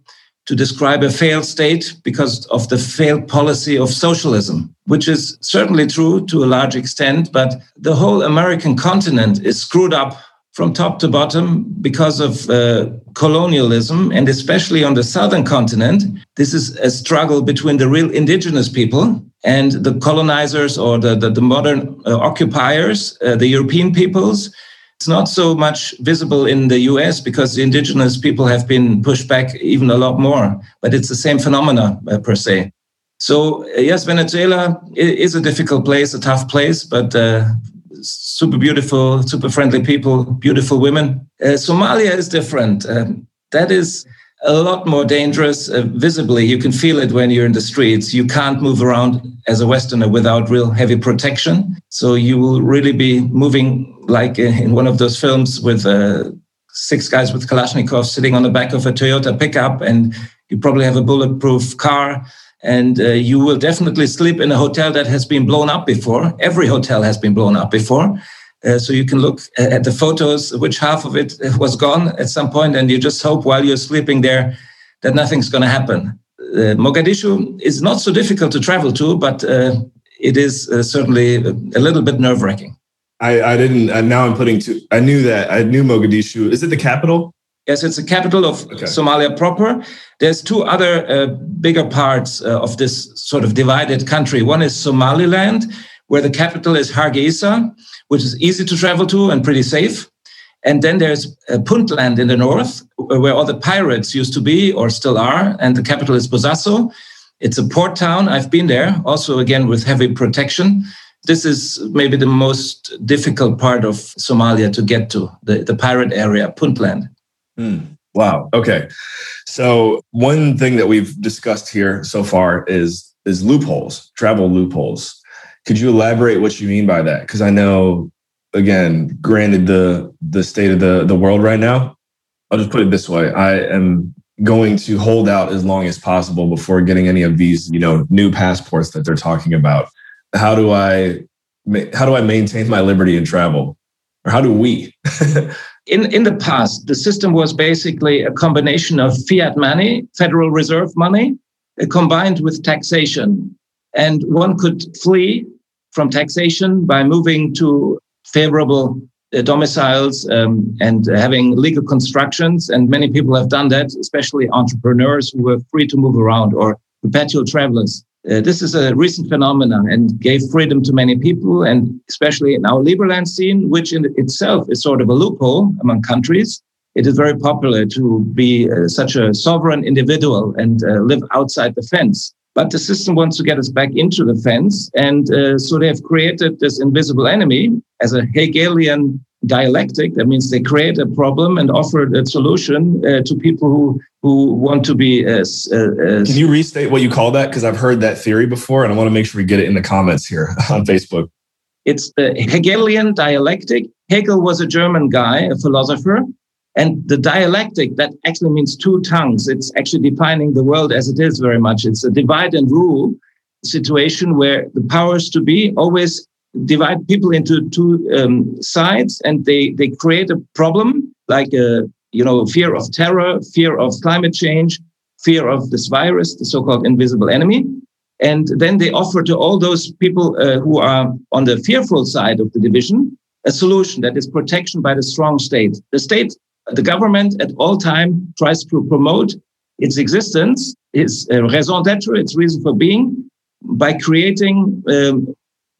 to 0.50 0.56
describe 0.56 1.04
a 1.04 1.12
failed 1.12 1.46
state 1.46 1.94
because 2.04 2.48
of 2.48 2.68
the 2.70 2.78
failed 2.80 3.28
policy 3.28 3.78
of 3.78 3.88
socialism, 3.88 4.74
which 4.86 5.08
is 5.08 5.38
certainly 5.42 5.86
true 5.86 6.26
to 6.26 6.44
a 6.44 6.52
large 6.58 6.76
extent, 6.76 7.32
but 7.32 7.62
the 7.78 7.96
whole 7.96 8.24
American 8.24 8.76
continent 8.76 9.46
is 9.46 9.62
screwed 9.62 9.94
up 9.94 10.18
from 10.54 10.74
top 10.74 10.98
to 10.98 11.08
bottom 11.08 11.66
because 11.82 12.20
of 12.20 12.50
uh, 12.50 12.90
colonialism, 13.14 14.12
and 14.12 14.28
especially 14.28 14.84
on 14.84 14.96
the 14.96 15.04
southern 15.04 15.46
continent. 15.46 16.02
This 16.36 16.56
is 16.56 16.76
a 16.78 16.90
struggle 16.90 17.44
between 17.44 17.78
the 17.78 17.88
real 17.88 18.10
indigenous 18.10 18.70
people 18.70 19.24
and 19.44 19.74
the 19.74 20.00
colonizers 20.00 20.80
or 20.80 20.98
the, 20.98 21.14
the, 21.14 21.30
the 21.30 21.44
modern 21.44 22.02
uh, 22.08 22.18
occupiers, 22.18 23.16
uh, 23.22 23.36
the 23.36 23.46
European 23.46 23.94
peoples. 23.94 24.52
It's 25.00 25.08
not 25.08 25.30
so 25.30 25.56
much 25.56 25.96
visible 26.00 26.46
in 26.46 26.68
the 26.68 26.80
US 26.92 27.22
because 27.22 27.56
the 27.56 27.64
indigenous 27.64 28.18
people 28.18 28.46
have 28.48 28.68
been 28.68 29.02
pushed 29.02 29.30
back 29.30 29.56
even 29.56 29.90
a 29.90 29.96
lot 29.96 30.20
more, 30.20 30.60
but 30.82 30.94
it's 30.94 31.08
the 31.08 31.16
same 31.16 31.40
phenomena 31.40 31.98
uh, 32.12 32.18
per 32.18 32.36
se. 32.36 32.74
So, 33.18 33.64
uh, 33.64 33.80
yes, 33.80 34.04
Venezuela 34.04 34.82
is 34.96 35.36
a 35.36 35.42
difficult 35.42 35.86
place, 35.86 36.14
a 36.14 36.20
tough 36.20 36.50
place, 36.50 36.84
but 36.84 37.16
uh, 37.16 37.46
super 38.02 38.58
beautiful, 38.58 39.24
super 39.24 39.50
friendly 39.50 39.82
people, 39.82 40.26
beautiful 40.34 40.82
women. 40.82 41.26
Uh, 41.42 41.56
Somalia 41.56 42.14
is 42.18 42.28
different. 42.28 42.86
Um, 42.86 43.26
that 43.52 43.72
is 43.72 44.06
a 44.44 44.54
lot 44.54 44.88
more 44.88 45.04
dangerous 45.04 45.70
uh, 45.70 45.84
visibly. 45.86 46.46
You 46.46 46.58
can 46.58 46.72
feel 46.72 47.00
it 47.00 47.12
when 47.12 47.30
you're 47.30 47.46
in 47.46 47.52
the 47.52 47.62
streets. 47.62 48.14
You 48.14 48.26
can't 48.26 48.62
move 48.62 48.82
around 48.82 49.22
as 49.48 49.60
a 49.60 49.68
Westerner 49.68 50.08
without 50.08 50.50
real 50.50 50.72
heavy 50.72 50.98
protection. 50.98 51.78
So 51.90 52.16
you 52.16 52.38
will 52.38 52.62
really 52.62 52.94
be 52.94 53.22
moving 53.22 53.96
like 54.08 54.40
in 54.40 54.72
one 54.72 54.88
of 54.88 54.98
those 54.98 55.20
films 55.20 55.60
with 55.60 55.86
uh, 55.86 56.32
six 56.70 57.10
guys 57.10 57.34
with 57.34 57.50
Kalashnikovs 57.50 58.06
sitting 58.06 58.34
on 58.34 58.44
the 58.44 58.50
back 58.50 58.74
of 58.74 58.86
a 58.86 58.92
Toyota 58.92 59.38
pickup, 59.38 59.82
and 59.82 60.16
you 60.50 60.58
probably 60.58 60.86
have 60.86 60.96
a 60.96 61.02
bulletproof 61.02 61.78
car 61.78 62.26
and 62.62 63.00
uh, 63.00 63.12
you 63.12 63.40
will 63.40 63.58
definitely 63.58 64.08
sleep 64.08 64.40
in 64.40 64.52
a 64.52 64.58
hotel 64.58 64.92
that 64.92 65.08
has 65.08 65.26
been 65.26 65.46
blown 65.46 65.70
up 65.70 65.86
before. 65.86 66.34
Every 66.40 66.68
hotel 66.68 67.04
has 67.04 67.18
been 67.18 67.34
blown 67.34 67.56
up 67.56 67.72
before. 67.72 68.20
Uh, 68.66 68.78
so 68.78 68.92
you 68.92 69.06
can 69.06 69.20
look 69.20 69.40
at 69.58 69.84
the 69.84 69.92
photos, 69.92 70.56
which 70.58 70.80
half 70.80 71.06
of 71.06 71.16
it 71.16 71.40
was 71.58 71.76
gone 71.76 72.10
at 72.20 72.30
some 72.30 72.50
point, 72.50 72.76
and 72.76 72.92
you 72.92 73.00
just 73.00 73.24
hope 73.24 73.46
while 73.46 73.64
you're 73.64 73.78
sleeping 73.78 74.22
there 74.22 74.58
that 75.02 75.16
nothing's 75.16 75.50
going 75.50 75.62
to 75.62 75.68
happen. 75.68 76.20
Uh, 76.40 76.76
Mogadishu 76.76 77.62
is 77.62 77.82
not 77.82 78.02
so 78.02 78.12
difficult 78.12 78.52
to 78.52 78.60
travel 78.60 78.92
to, 78.94 79.18
but 79.18 79.44
uh, 79.44 79.76
it 80.20 80.36
is 80.36 80.70
uh, 80.70 80.84
certainly 80.84 81.36
a 81.36 81.80
little 81.80 82.02
bit 82.02 82.20
nerve 82.20 82.42
wracking. 82.42 82.76
I, 83.22 83.42
I 83.42 83.58
didn't. 83.58 84.08
now 84.08 84.26
I'm 84.26 84.36
putting 84.36 84.60
two. 84.60 84.82
I 84.92 85.00
knew 85.00 85.22
that. 85.24 85.52
I 85.52 85.64
knew 85.64 85.84
Mogadishu. 85.84 86.52
Is 86.52 86.64
it 86.64 86.68
the 86.68 86.78
capital? 86.78 87.34
Yes, 87.68 87.84
it's 87.84 87.98
the 87.98 88.04
capital 88.04 88.46
of 88.46 88.66
okay. 88.72 88.86
Somalia 88.86 89.38
proper. 89.38 89.84
There's 90.20 90.42
two 90.42 90.64
other 90.64 91.08
uh, 91.08 91.28
bigger 91.62 91.86
parts 91.86 92.42
uh, 92.42 92.60
of 92.60 92.78
this 92.78 93.12
sort 93.16 93.44
of 93.44 93.54
divided 93.54 94.08
country. 94.08 94.42
One 94.42 94.62
is 94.62 94.76
Somaliland, 94.76 95.72
where 96.08 96.22
the 96.22 96.30
capital 96.30 96.76
is 96.76 96.92
Hargeisa, 96.92 97.72
which 98.10 98.24
is 98.24 98.40
easy 98.40 98.66
to 98.66 98.78
travel 98.78 99.08
to 99.08 99.32
and 99.32 99.44
pretty 99.44 99.64
safe. 99.64 100.10
And 100.66 100.82
then 100.82 100.98
there's 100.98 101.38
uh, 101.48 101.58
Puntland 101.60 102.20
in 102.20 102.28
the 102.28 102.36
north, 102.36 102.84
where 102.98 103.34
all 103.34 103.46
the 103.46 103.58
pirates 103.58 104.14
used 104.14 104.34
to 104.34 104.42
be 104.42 104.74
or 104.74 104.90
still 104.90 105.18
are, 105.18 105.56
and 105.60 105.76
the 105.76 105.82
capital 105.82 106.16
is 106.16 106.28
Bosaso. 106.28 106.92
It's 107.40 107.58
a 107.58 107.64
port 107.64 107.96
town. 107.96 108.28
I've 108.28 108.52
been 108.52 108.68
there, 108.68 109.02
also 109.06 109.40
again 109.40 109.68
with 109.68 109.86
heavy 109.86 110.14
protection. 110.14 110.84
This 111.24 111.46
is 111.46 111.80
maybe 111.92 112.18
the 112.18 112.26
most 112.26 112.94
difficult 113.06 113.58
part 113.58 113.86
of 113.86 113.96
Somalia 113.96 114.72
to 114.74 114.82
get 114.82 115.10
to, 115.12 115.30
the, 115.44 115.64
the 115.64 115.76
pirate 115.76 116.12
area, 116.12 116.54
Puntland. 116.58 117.10
Mm. 117.58 117.98
Wow. 118.14 118.50
Okay. 118.54 118.90
So 119.46 120.02
one 120.12 120.58
thing 120.58 120.76
that 120.76 120.88
we've 120.88 121.20
discussed 121.22 121.70
here 121.70 122.04
so 122.04 122.24
far 122.24 122.64
is 122.66 123.06
is 123.26 123.44
loopholes, 123.44 124.12
travel 124.16 124.50
loopholes. 124.50 125.19
Could 125.66 125.80
you 125.80 125.90
elaborate 125.90 126.42
what 126.42 126.60
you 126.60 126.68
mean 126.68 126.86
by 126.86 127.02
that? 127.02 127.22
Because 127.22 127.42
I 127.42 127.50
know, 127.50 128.12
again, 128.54 129.18
granted 129.22 129.68
the 129.68 130.14
the 130.22 130.44
state 130.44 130.72
of 130.72 130.80
the 130.80 131.04
the 131.06 131.16
world 131.16 131.44
right 131.44 131.60
now, 131.60 131.98
I'll 132.52 132.58
just 132.58 132.72
put 132.72 132.82
it 132.82 132.92
this 132.92 133.08
way: 133.08 133.32
I 133.34 133.60
am 133.60 134.14
going 134.44 134.78
to 134.78 134.98
hold 134.98 135.28
out 135.28 135.52
as 135.52 135.66
long 135.66 135.86
as 135.86 135.98
possible 135.98 136.48
before 136.48 136.82
getting 136.82 137.08
any 137.08 137.24
of 137.24 137.38
these, 137.38 137.70
you 137.72 137.80
know, 137.80 138.06
new 138.10 138.32
passports 138.32 138.92
that 138.92 139.06
they're 139.06 139.16
talking 139.16 139.54
about. 139.54 139.90
How 140.34 140.56
do 140.56 140.72
I 140.72 141.24
how 141.94 142.06
do 142.06 142.16
I 142.16 142.22
maintain 142.22 142.70
my 142.70 142.82
liberty 142.82 143.18
in 143.18 143.26
travel? 143.26 143.78
Or 144.26 144.32
how 144.32 144.42
do 144.42 144.52
we? 144.52 144.94
in 145.86 146.12
in 146.14 146.24
the 146.24 146.36
past, 146.40 146.88
the 146.88 146.96
system 146.96 147.34
was 147.34 147.54
basically 147.54 148.24
a 148.24 148.32
combination 148.32 149.00
of 149.00 149.18
fiat 149.28 149.58
money, 149.58 150.08
Federal 150.18 150.52
Reserve 150.52 150.96
money, 150.96 151.38
uh, 151.82 151.86
combined 151.90 152.40
with 152.42 152.64
taxation. 152.64 153.56
And 153.96 154.24
one 154.28 154.58
could 154.58 154.84
flee 154.98 155.46
from 155.92 156.10
taxation 156.10 156.86
by 156.86 157.04
moving 157.04 157.54
to 157.56 158.00
favorable 158.26 159.02
uh, 159.36 159.42
domiciles 159.42 160.28
um, 160.30 160.76
and 160.80 161.06
having 161.08 161.56
legal 161.56 161.84
constructions. 161.84 162.70
And 162.70 162.90
many 162.90 163.10
people 163.10 163.36
have 163.36 163.50
done 163.50 163.70
that, 163.70 163.94
especially 164.00 164.50
entrepreneurs 164.50 165.32
who 165.32 165.44
were 165.44 165.60
free 165.72 165.88
to 165.88 165.98
move 165.98 166.18
around 166.18 166.54
or 166.54 166.78
perpetual 167.04 167.46
travelers. 167.46 168.04
Uh, 168.30 168.42
this 168.42 168.62
is 168.62 168.76
a 168.76 168.94
recent 168.96 169.30
phenomenon 169.30 169.90
and 169.90 170.20
gave 170.20 170.42
freedom 170.52 170.84
to 170.84 170.92
many 170.92 171.18
people, 171.18 171.64
and 171.64 172.00
especially 172.10 172.54
in 172.54 172.66
our 172.66 172.80
Liberland 172.80 173.28
scene, 173.28 173.70
which 173.70 173.94
in 173.94 174.14
itself 174.18 174.68
is 174.70 174.82
sort 174.82 175.02
of 175.02 175.10
a 175.10 175.14
loophole 175.14 175.74
among 175.82 176.02
countries. 176.02 176.62
It 176.96 177.08
is 177.08 177.16
very 177.16 177.38
popular 177.38 177.86
to 177.86 178.26
be 178.34 178.70
uh, 178.70 178.88
such 178.88 179.16
a 179.16 179.34
sovereign 179.34 179.86
individual 179.86 180.54
and 180.58 180.84
uh, 180.84 181.00
live 181.02 181.24
outside 181.32 181.76
the 181.76 181.84
fence. 181.84 182.34
But 182.56 182.72
the 182.72 182.80
system 182.80 183.16
wants 183.16 183.38
to 183.38 183.44
get 183.44 183.60
us 183.60 183.70
back 183.70 183.92
into 183.96 184.26
the 184.26 184.36
fence. 184.36 184.90
And 184.96 185.32
uh, 185.32 185.58
so 185.58 185.78
they 185.78 185.88
have 185.88 186.04
created 186.04 186.60
this 186.60 186.82
invisible 186.82 187.28
enemy 187.28 187.82
as 188.02 188.14
a 188.14 188.26
Hegelian 188.34 189.24
dialectic. 189.46 190.16
That 190.16 190.26
means 190.26 190.50
they 190.50 190.60
create 190.60 190.98
a 190.98 191.06
problem 191.06 191.58
and 191.58 191.72
offer 191.72 192.14
a 192.14 192.26
solution 192.26 193.06
uh, 193.06 193.22
to 193.24 193.36
people 193.36 193.70
who, 193.70 194.02
who 194.22 194.54
want 194.54 194.84
to 194.86 194.96
be. 194.96 195.26
Uh, 195.26 195.40
uh, 195.42 196.26
Can 196.26 196.26
you 196.26 196.50
restate 196.50 196.92
what 196.92 197.02
you 197.02 197.10
call 197.10 197.32
that? 197.32 197.48
Because 197.48 197.64
I've 197.64 197.78
heard 197.78 198.02
that 198.02 198.18
theory 198.18 198.46
before 198.46 198.84
and 198.84 198.92
I 198.92 198.96
want 198.98 199.08
to 199.08 199.12
make 199.12 199.26
sure 199.26 199.40
we 199.40 199.46
get 199.46 199.60
it 199.60 199.66
in 199.66 199.76
the 199.76 199.82
comments 199.82 200.26
here 200.26 200.56
on 200.70 200.86
Facebook. 200.86 201.30
It's 201.86 202.12
the 202.18 202.34
Hegelian 202.36 203.14
dialectic. 203.14 203.86
Hegel 204.10 204.42
was 204.42 204.60
a 204.60 204.68
German 204.68 205.10
guy, 205.10 205.40
a 205.42 205.56
philosopher, 205.56 206.22
and 206.76 207.08
the 207.08 207.18
dialectic, 207.18 207.96
that 207.96 208.14
actually 208.26 208.52
means 208.52 208.76
two 208.76 209.02
tongues. 209.02 209.48
It's 209.48 209.72
actually 209.78 210.10
defining 210.10 210.54
the 210.54 210.64
world 210.64 210.94
as 210.94 211.10
it 211.10 211.20
is 211.20 211.40
very 211.40 211.60
much. 211.60 211.86
It's 211.86 212.04
a 212.04 212.12
divide 212.12 212.54
and 212.54 212.70
rule 212.70 213.14
situation 213.64 214.38
where 214.38 214.70
the 214.74 214.84
powers 214.84 215.30
to 215.32 215.42
be 215.42 215.74
always 215.76 216.26
divide 216.66 217.08
people 217.08 217.32
into 217.32 217.70
two 217.70 218.10
um, 218.16 218.62
sides 218.62 219.22
and 219.26 219.46
they, 219.46 219.72
they 219.72 219.90
create 219.90 220.30
a 220.30 220.42
problem 220.56 221.14
like 221.28 221.54
a, 221.54 221.90
you 222.12 222.24
know, 222.24 222.46
fear 222.46 222.74
of 222.76 222.92
terror, 222.92 223.40
fear 223.54 223.78
of 223.78 223.94
climate 224.02 224.34
change, 224.34 224.80
fear 225.20 225.48
of 225.48 225.70
this 225.72 225.88
virus, 225.88 226.36
the 226.36 226.46
so-called 226.46 226.86
invisible 226.86 227.30
enemy. 227.30 227.66
And 228.22 228.48
then 228.58 228.78
they 228.78 228.92
offer 228.92 229.24
to 229.24 229.38
all 229.38 229.60
those 229.60 229.92
people 229.94 230.36
uh, 230.40 230.60
who 230.60 230.80
are 230.80 231.14
on 231.32 231.44
the 231.46 231.58
fearful 231.58 232.06
side 232.06 232.40
of 232.40 232.52
the 232.54 232.60
division 232.60 233.18
a 233.46 233.52
solution 233.52 234.02
that 234.02 234.18
is 234.18 234.28
protection 234.28 234.82
by 234.82 234.94
the 234.94 235.04
strong 235.04 235.40
state. 235.40 235.78
The 235.92 236.00
state 236.00 236.36
the 236.74 236.82
government 236.82 237.42
at 237.42 237.52
all 237.58 237.78
time 237.78 238.34
tries 238.38 238.64
to 238.66 238.86
promote 238.90 239.34
its 239.80 239.98
existence, 239.98 240.76
its 240.94 241.28
uh, 241.32 241.44
raison 241.44 241.84
d'etre, 241.84 242.20
its 242.20 242.36
reason 242.36 242.62
for 242.62 242.76
being, 242.76 243.30
by 243.64 243.94
creating 243.94 244.84
um, 244.88 245.36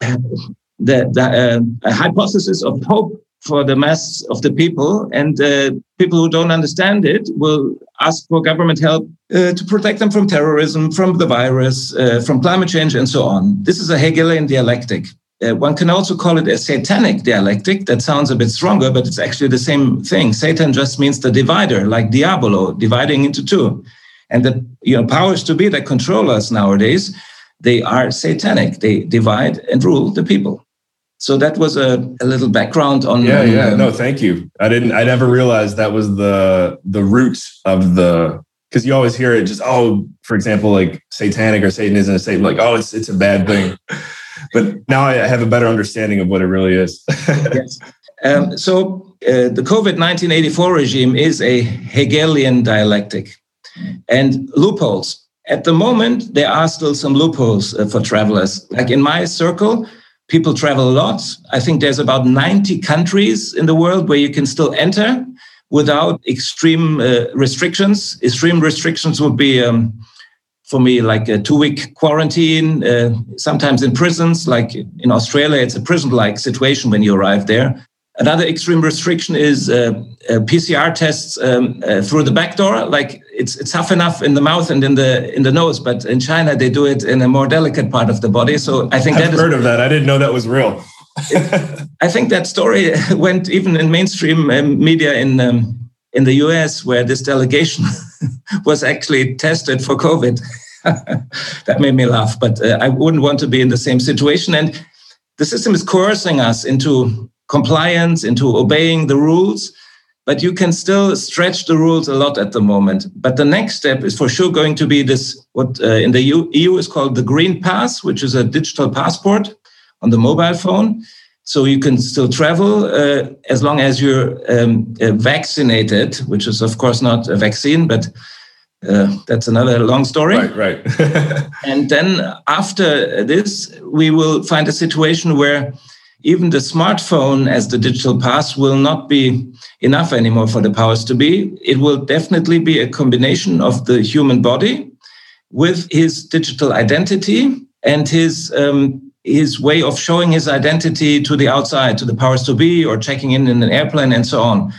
the, 0.78 1.08
the 1.12 1.70
uh, 1.84 1.92
hypothesis 1.92 2.62
of 2.62 2.82
hope 2.84 3.22
for 3.42 3.64
the 3.64 3.76
mass 3.76 4.22
of 4.30 4.42
the 4.42 4.52
people. 4.52 5.08
And 5.12 5.40
uh, 5.40 5.72
people 5.98 6.18
who 6.18 6.28
don't 6.28 6.50
understand 6.50 7.04
it 7.04 7.28
will 7.36 7.74
ask 8.00 8.26
for 8.28 8.42
government 8.42 8.80
help 8.80 9.08
uh, 9.34 9.52
to 9.52 9.64
protect 9.64 9.98
them 9.98 10.10
from 10.10 10.26
terrorism, 10.26 10.90
from 10.90 11.18
the 11.18 11.26
virus, 11.26 11.94
uh, 11.94 12.22
from 12.26 12.40
climate 12.40 12.68
change, 12.68 12.94
and 12.94 13.08
so 13.08 13.22
on. 13.22 13.62
This 13.62 13.78
is 13.78 13.90
a 13.90 13.98
Hegelian 13.98 14.46
dialectic. 14.46 15.06
Uh, 15.42 15.56
one 15.56 15.74
can 15.74 15.88
also 15.88 16.14
call 16.14 16.36
it 16.36 16.46
a 16.48 16.58
satanic 16.58 17.22
dialectic. 17.22 17.86
That 17.86 18.02
sounds 18.02 18.30
a 18.30 18.36
bit 18.36 18.50
stronger, 18.50 18.90
but 18.90 19.06
it's 19.06 19.18
actually 19.18 19.48
the 19.48 19.58
same 19.58 20.02
thing. 20.04 20.34
Satan 20.34 20.72
just 20.72 20.98
means 20.98 21.20
the 21.20 21.30
divider, 21.30 21.86
like 21.86 22.10
diabolo, 22.10 22.72
dividing 22.72 23.24
into 23.24 23.44
two. 23.44 23.82
And 24.28 24.44
the 24.44 24.64
you 24.82 24.96
know 24.96 25.06
powers 25.06 25.42
to 25.44 25.54
be 25.54 25.68
that 25.68 25.86
control 25.86 26.30
us 26.30 26.50
nowadays, 26.50 27.16
they 27.58 27.82
are 27.82 28.10
satanic. 28.10 28.80
They 28.80 29.00
divide 29.00 29.58
and 29.70 29.82
rule 29.82 30.10
the 30.10 30.22
people. 30.22 30.64
So 31.18 31.36
that 31.38 31.58
was 31.58 31.76
a, 31.76 31.98
a 32.20 32.26
little 32.26 32.48
background 32.48 33.04
on. 33.04 33.24
Yeah, 33.24 33.42
yeah. 33.42 33.68
Um, 33.68 33.78
no, 33.78 33.90
thank 33.90 34.20
you. 34.20 34.50
I 34.60 34.68
didn't. 34.68 34.92
I 34.92 35.04
never 35.04 35.26
realized 35.26 35.78
that 35.78 35.92
was 35.92 36.16
the 36.16 36.78
the 36.84 37.02
root 37.02 37.38
of 37.64 37.94
the 37.94 38.42
because 38.70 38.86
you 38.86 38.94
always 38.94 39.16
hear 39.16 39.34
it 39.34 39.44
just 39.44 39.62
oh, 39.64 40.06
for 40.22 40.34
example, 40.34 40.70
like 40.70 41.02
satanic 41.10 41.62
or 41.62 41.70
Satanism, 41.70 42.18
Satan, 42.18 42.42
like 42.42 42.58
oh, 42.58 42.74
it's 42.74 42.92
it's 42.92 43.08
a 43.08 43.14
bad 43.14 43.46
thing 43.46 43.76
but 44.52 44.88
now 44.88 45.02
I 45.02 45.14
have 45.14 45.42
a 45.42 45.46
better 45.46 45.66
understanding 45.66 46.20
of 46.20 46.28
what 46.28 46.42
it 46.42 46.46
really 46.46 46.74
is. 46.74 47.04
yes. 47.08 47.78
Um, 48.22 48.58
so 48.58 49.16
uh, 49.26 49.48
the 49.48 49.62
COVID 49.62 49.98
1984 49.98 50.74
regime 50.74 51.16
is 51.16 51.40
a 51.40 51.62
Hegelian 51.62 52.62
dialectic 52.62 53.36
and 54.08 54.50
loopholes. 54.56 55.26
At 55.46 55.64
the 55.64 55.72
moment, 55.72 56.34
there 56.34 56.50
are 56.50 56.68
still 56.68 56.94
some 56.94 57.14
loopholes 57.14 57.74
uh, 57.74 57.86
for 57.86 58.00
travelers. 58.00 58.66
Like 58.70 58.90
in 58.90 59.00
my 59.00 59.24
circle, 59.24 59.86
people 60.28 60.54
travel 60.54 60.88
a 60.88 60.92
lot. 60.92 61.22
I 61.50 61.60
think 61.60 61.80
there's 61.80 61.98
about 61.98 62.26
90 62.26 62.78
countries 62.80 63.54
in 63.54 63.66
the 63.66 63.74
world 63.74 64.08
where 64.08 64.18
you 64.18 64.30
can 64.30 64.46
still 64.46 64.72
enter 64.74 65.26
without 65.70 66.20
extreme 66.26 67.00
uh, 67.00 67.26
restrictions. 67.34 68.20
Extreme 68.22 68.60
restrictions 68.60 69.20
would 69.20 69.36
be 69.36 69.62
um, 69.62 69.98
for 70.70 70.80
me 70.80 71.02
like 71.02 71.28
a 71.28 71.38
two 71.38 71.58
week 71.58 71.94
quarantine, 71.96 72.84
uh, 72.84 73.12
sometimes 73.36 73.82
in 73.82 73.92
prisons, 73.92 74.46
like 74.46 74.74
in 74.74 75.10
Australia, 75.10 75.60
it's 75.60 75.74
a 75.74 75.82
prison 75.82 76.10
like 76.10 76.38
situation 76.38 76.90
when 76.90 77.02
you 77.02 77.14
arrive 77.14 77.46
there. 77.48 77.84
Another 78.18 78.44
extreme 78.44 78.80
restriction 78.80 79.34
is 79.34 79.68
uh, 79.68 79.92
uh, 80.28 80.34
PCR 80.50 80.94
tests 80.94 81.38
um, 81.38 81.82
uh, 81.86 82.02
through 82.02 82.22
the 82.22 82.30
back 82.30 82.54
door. 82.56 82.86
Like 82.86 83.20
it's 83.32 83.56
it's 83.56 83.72
tough 83.72 83.90
enough 83.90 84.22
in 84.22 84.34
the 84.34 84.40
mouth 84.40 84.70
and 84.70 84.84
in 84.84 84.94
the 84.94 85.34
in 85.34 85.42
the 85.42 85.52
nose, 85.52 85.80
but 85.80 86.04
in 86.04 86.20
China 86.20 86.54
they 86.54 86.70
do 86.70 86.86
it 86.86 87.02
in 87.02 87.20
a 87.22 87.28
more 87.28 87.48
delicate 87.48 87.90
part 87.90 88.10
of 88.10 88.20
the 88.20 88.28
body. 88.28 88.58
So 88.58 88.88
I 88.92 89.00
think 89.00 89.16
I've 89.16 89.30
that 89.30 89.40
heard 89.40 89.52
is, 89.52 89.58
of 89.58 89.62
that. 89.64 89.80
I 89.80 89.88
didn't 89.88 90.06
know 90.06 90.18
that 90.18 90.32
was 90.32 90.46
real. 90.46 90.84
I 92.00 92.08
think 92.08 92.28
that 92.28 92.46
story 92.46 92.92
went 93.16 93.48
even 93.48 93.76
in 93.76 93.90
mainstream 93.90 94.50
um, 94.50 94.78
media 94.78 95.14
in 95.14 95.40
um, 95.40 95.90
in 96.12 96.24
the 96.24 96.34
US, 96.34 96.84
where 96.84 97.04
this 97.04 97.22
delegation 97.22 97.84
was 98.64 98.84
actually 98.84 99.34
tested 99.34 99.82
for 99.82 99.96
COVID. 99.96 100.40
that 101.66 101.80
made 101.80 101.94
me 101.94 102.06
laugh, 102.06 102.38
but 102.38 102.60
uh, 102.62 102.78
I 102.80 102.88
wouldn't 102.88 103.22
want 103.22 103.38
to 103.40 103.46
be 103.46 103.60
in 103.60 103.68
the 103.68 103.76
same 103.76 104.00
situation. 104.00 104.54
And 104.54 104.80
the 105.38 105.44
system 105.44 105.74
is 105.74 105.82
coercing 105.82 106.40
us 106.40 106.64
into 106.64 107.30
compliance, 107.48 108.24
into 108.24 108.56
obeying 108.56 109.06
the 109.06 109.16
rules, 109.16 109.72
but 110.26 110.42
you 110.42 110.52
can 110.52 110.72
still 110.72 111.16
stretch 111.16 111.66
the 111.66 111.76
rules 111.76 112.08
a 112.08 112.14
lot 112.14 112.38
at 112.38 112.52
the 112.52 112.60
moment. 112.60 113.06
But 113.16 113.36
the 113.36 113.44
next 113.44 113.76
step 113.76 114.04
is 114.04 114.16
for 114.16 114.28
sure 114.28 114.52
going 114.52 114.74
to 114.76 114.86
be 114.86 115.02
this, 115.02 115.38
what 115.52 115.80
uh, 115.80 115.86
in 115.86 116.12
the 116.12 116.20
EU, 116.20 116.48
EU 116.52 116.76
is 116.78 116.86
called 116.86 117.14
the 117.14 117.22
Green 117.22 117.60
Pass, 117.60 118.04
which 118.04 118.22
is 118.22 118.34
a 118.34 118.44
digital 118.44 118.90
passport 118.90 119.54
on 120.02 120.10
the 120.10 120.18
mobile 120.18 120.54
phone 120.54 121.02
so 121.50 121.64
you 121.64 121.80
can 121.80 121.98
still 121.98 122.28
travel 122.28 122.84
uh, 122.84 123.28
as 123.48 123.60
long 123.60 123.80
as 123.80 124.00
you're 124.00 124.38
um, 124.48 124.94
uh, 125.00 125.10
vaccinated, 125.12 126.14
which 126.28 126.46
is 126.46 126.62
of 126.62 126.78
course 126.78 127.02
not 127.02 127.28
a 127.28 127.34
vaccine, 127.34 127.88
but 127.88 128.08
uh, 128.88 129.14
that's 129.26 129.46
another 129.46 129.78
long 129.80 130.04
story. 130.04 130.36
Right, 130.36 130.56
right. 130.56 131.00
and 131.64 131.90
then 131.90 132.20
after 132.46 133.22
this, 133.24 133.70
we 133.82 134.10
will 134.10 134.42
find 134.42 134.68
a 134.68 134.72
situation 134.72 135.36
where 135.36 135.74
even 136.22 136.50
the 136.50 136.58
smartphone 136.58 137.50
as 137.50 137.68
the 137.68 137.78
digital 137.78 138.18
pass 138.20 138.56
will 138.56 138.76
not 138.76 139.08
be 139.08 139.52
enough 139.80 140.12
anymore 140.12 140.46
for 140.46 140.60
the 140.60 140.70
powers 140.70 141.04
to 141.04 141.14
be. 141.14 141.56
It 141.62 141.78
will 141.78 141.96
definitely 141.96 142.58
be 142.58 142.78
a 142.78 142.88
combination 142.88 143.60
of 143.60 143.86
the 143.86 144.02
human 144.02 144.42
body 144.42 144.90
with 145.50 145.90
his 145.90 146.24
digital 146.24 146.72
identity 146.72 147.56
and 147.82 148.08
his 148.08 148.52
um, 148.52 149.10
his 149.24 149.60
way 149.60 149.82
of 149.82 149.98
showing 149.98 150.32
his 150.32 150.48
identity 150.48 151.22
to 151.22 151.36
the 151.36 151.48
outside, 151.48 151.98
to 151.98 152.06
the 152.06 152.14
powers 152.14 152.42
to 152.44 152.54
be, 152.54 152.84
or 152.84 152.96
checking 152.96 153.32
in 153.32 153.46
in 153.48 153.62
an 153.62 153.70
airplane 153.70 154.12
and 154.12 154.26
so 154.26 154.40
on. 154.40 154.72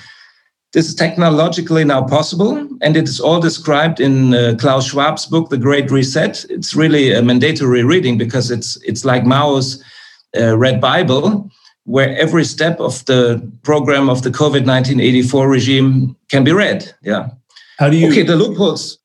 This 0.73 0.87
is 0.87 0.95
technologically 0.95 1.83
now 1.83 2.01
possible, 2.01 2.55
and 2.81 2.95
it 2.95 3.03
is 3.03 3.19
all 3.19 3.41
described 3.41 3.99
in 3.99 4.33
uh, 4.33 4.55
Klaus 4.57 4.89
Schwab's 4.89 5.25
book, 5.25 5.49
The 5.49 5.57
Great 5.57 5.91
Reset. 5.91 6.45
It's 6.49 6.73
really 6.73 7.11
a 7.11 7.21
mandatory 7.21 7.83
reading 7.83 8.17
because 8.17 8.49
it's 8.51 8.77
it's 8.83 9.03
like 9.03 9.25
Mao's 9.25 9.83
uh, 10.37 10.57
Red 10.57 10.79
Bible, 10.79 11.51
where 11.83 12.17
every 12.17 12.45
step 12.45 12.79
of 12.79 13.03
the 13.05 13.41
program 13.63 14.09
of 14.09 14.21
the 14.21 14.29
COVID 14.29 14.65
1984 14.65 15.49
regime 15.49 16.15
can 16.29 16.45
be 16.45 16.53
read. 16.53 16.89
Yeah. 17.01 17.31
How 17.77 17.89
do 17.89 17.97
you? 17.97 18.09
Okay, 18.09 18.23
the 18.23 18.37
loopholes. 18.37 18.97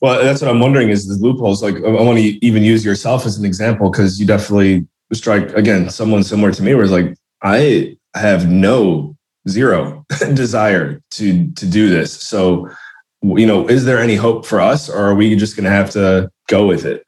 Well, 0.00 0.24
that's 0.24 0.42
what 0.42 0.50
I'm 0.50 0.58
wondering 0.58 0.88
is 0.88 1.06
the 1.06 1.14
loopholes. 1.24 1.62
Like, 1.62 1.76
I 1.76 2.02
want 2.02 2.18
to 2.18 2.44
even 2.44 2.64
use 2.64 2.84
yourself 2.84 3.26
as 3.26 3.38
an 3.38 3.44
example 3.44 3.90
because 3.90 4.18
you 4.18 4.26
definitely 4.26 4.88
strike 5.12 5.52
again 5.52 5.88
someone 5.88 6.24
similar 6.24 6.50
to 6.52 6.62
me, 6.64 6.74
where 6.74 6.82
it's 6.82 6.92
like 6.92 7.14
I 7.42 7.96
have 8.14 8.50
no 8.50 9.16
zero 9.48 10.04
desire 10.34 11.00
to 11.12 11.50
to 11.52 11.66
do 11.66 11.88
this. 11.88 12.12
So 12.22 12.68
you 13.22 13.46
know, 13.46 13.68
is 13.68 13.84
there 13.84 14.00
any 14.00 14.16
hope 14.16 14.44
for 14.44 14.60
us 14.60 14.88
or 14.88 14.98
are 14.98 15.14
we 15.14 15.36
just 15.36 15.56
going 15.56 15.64
to 15.64 15.70
have 15.70 15.90
to 15.90 16.30
go 16.48 16.66
with 16.66 16.84
it? 16.84 17.06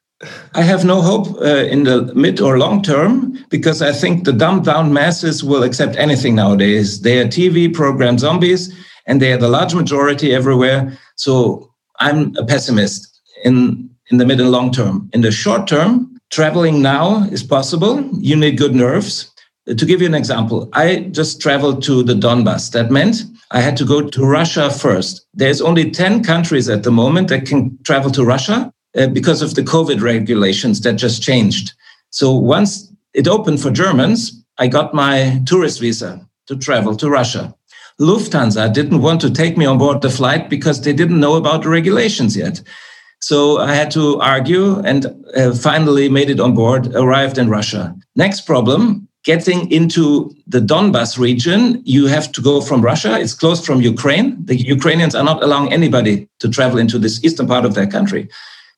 I 0.55 0.63
have 0.63 0.85
no 0.85 1.03
hope 1.03 1.37
uh, 1.41 1.67
in 1.67 1.85
the 1.85 2.13
mid 2.15 2.41
or 2.41 2.59
long 2.59 2.83
term 2.83 3.37
because 3.51 3.83
I 3.83 3.93
think 3.93 4.25
the 4.25 4.33
dumbed 4.33 4.65
down 4.65 4.93
masses 4.93 5.43
will 5.43 5.63
accept 5.63 5.97
anything 5.97 6.35
nowadays. 6.35 7.03
They 7.03 7.19
are 7.19 7.27
TV 7.27 7.73
program 7.73 8.19
zombies 8.19 8.73
and 9.07 9.21
they 9.21 9.33
are 9.33 9.37
the 9.39 9.49
large 9.49 9.75
majority 9.75 10.33
everywhere. 10.33 10.97
So 11.17 11.71
I'm 12.01 12.35
a 12.37 12.45
pessimist 12.45 13.21
in, 13.45 13.91
in 14.11 14.19
the 14.19 14.25
mid 14.25 14.41
and 14.41 14.51
long 14.51 14.73
term. 14.73 15.11
In 15.13 15.21
the 15.21 15.33
short 15.33 15.67
term, 15.67 16.17
traveling 16.31 16.81
now 16.81 17.25
is 17.25 17.43
possible. 17.43 18.03
You 18.19 18.37
need 18.37 18.57
good 18.57 18.75
nerves. 18.75 19.31
To 19.67 19.87
give 19.87 20.03
you 20.03 20.07
an 20.07 20.15
example, 20.15 20.69
I 20.75 21.09
just 21.11 21.41
traveled 21.41 21.83
to 21.85 22.03
the 22.03 22.13
Donbass. 22.13 22.71
That 22.73 22.91
meant 22.91 23.23
I 23.51 23.61
had 23.61 23.77
to 23.79 23.87
go 23.87 24.03
to 24.03 24.25
Russia 24.27 24.71
first. 24.71 25.27
There's 25.33 25.63
only 25.63 25.91
10 25.91 26.23
countries 26.23 26.69
at 26.69 26.83
the 26.83 26.91
moment 26.91 27.29
that 27.29 27.47
can 27.47 27.79
travel 27.83 28.11
to 28.11 28.25
Russia 28.25 28.71
uh, 28.95 29.07
because 29.07 29.41
of 29.41 29.55
the 29.55 29.63
COVID 29.63 30.03
regulations 30.03 30.83
that 30.83 30.95
just 30.95 31.23
changed. 31.23 31.73
So 32.11 32.35
once 32.35 32.93
it 33.15 33.27
opened 33.27 33.63
for 33.63 33.71
Germans, 33.71 34.45
I 34.59 34.67
got 34.67 34.93
my 34.93 35.41
tourist 35.47 35.81
visa 35.81 36.27
to 36.47 36.57
travel 36.57 36.95
to 36.97 37.09
Russia. 37.09 37.55
Lufthansa 37.99 38.73
didn't 38.73 39.01
want 39.01 39.21
to 39.23 39.31
take 39.31 39.57
me 39.57 39.65
on 39.65 39.79
board 39.79 40.03
the 40.03 40.11
flight 40.11 40.51
because 40.51 40.83
they 40.83 40.93
didn't 40.93 41.21
know 41.21 41.37
about 41.37 41.63
the 41.63 41.71
regulations 41.71 42.37
yet. 42.37 42.61
So 43.21 43.59
I 43.59 43.75
had 43.75 43.91
to 43.93 44.21
argue 44.21 44.81
and 44.81 45.07
uh, 45.35 45.55
finally 45.55 46.11
made 46.11 46.29
it 46.29 46.41
on 46.41 46.55
board, 46.55 46.95
arrived 46.95 47.39
in 47.39 47.49
Russia. 47.49 47.95
Next 48.15 48.43
problem 48.43 49.04
getting 49.25 49.71
into 49.73 50.35
the 50.47 50.61
Donbas 50.61 51.19
region, 51.19 51.83
you 51.85 52.07
have 52.07 52.31
to 52.33 52.43
go 52.43 52.61
from 52.61 52.83
Russia. 52.83 53.19
It's 53.19 53.35
closed 53.35 53.65
from 53.65 53.81
Ukraine. 53.81 54.37
The 54.45 54.57
Ukrainians 54.57 55.15
are 55.15 55.25
not 55.25 55.43
allowing 55.43 55.73
anybody 55.73 56.29
to 56.41 56.49
travel 56.49 56.79
into 56.79 56.99
this 56.99 57.25
eastern 57.25 57.47
part 57.47 57.65
of 57.65 57.75
their 57.75 57.87
country. 57.87 58.29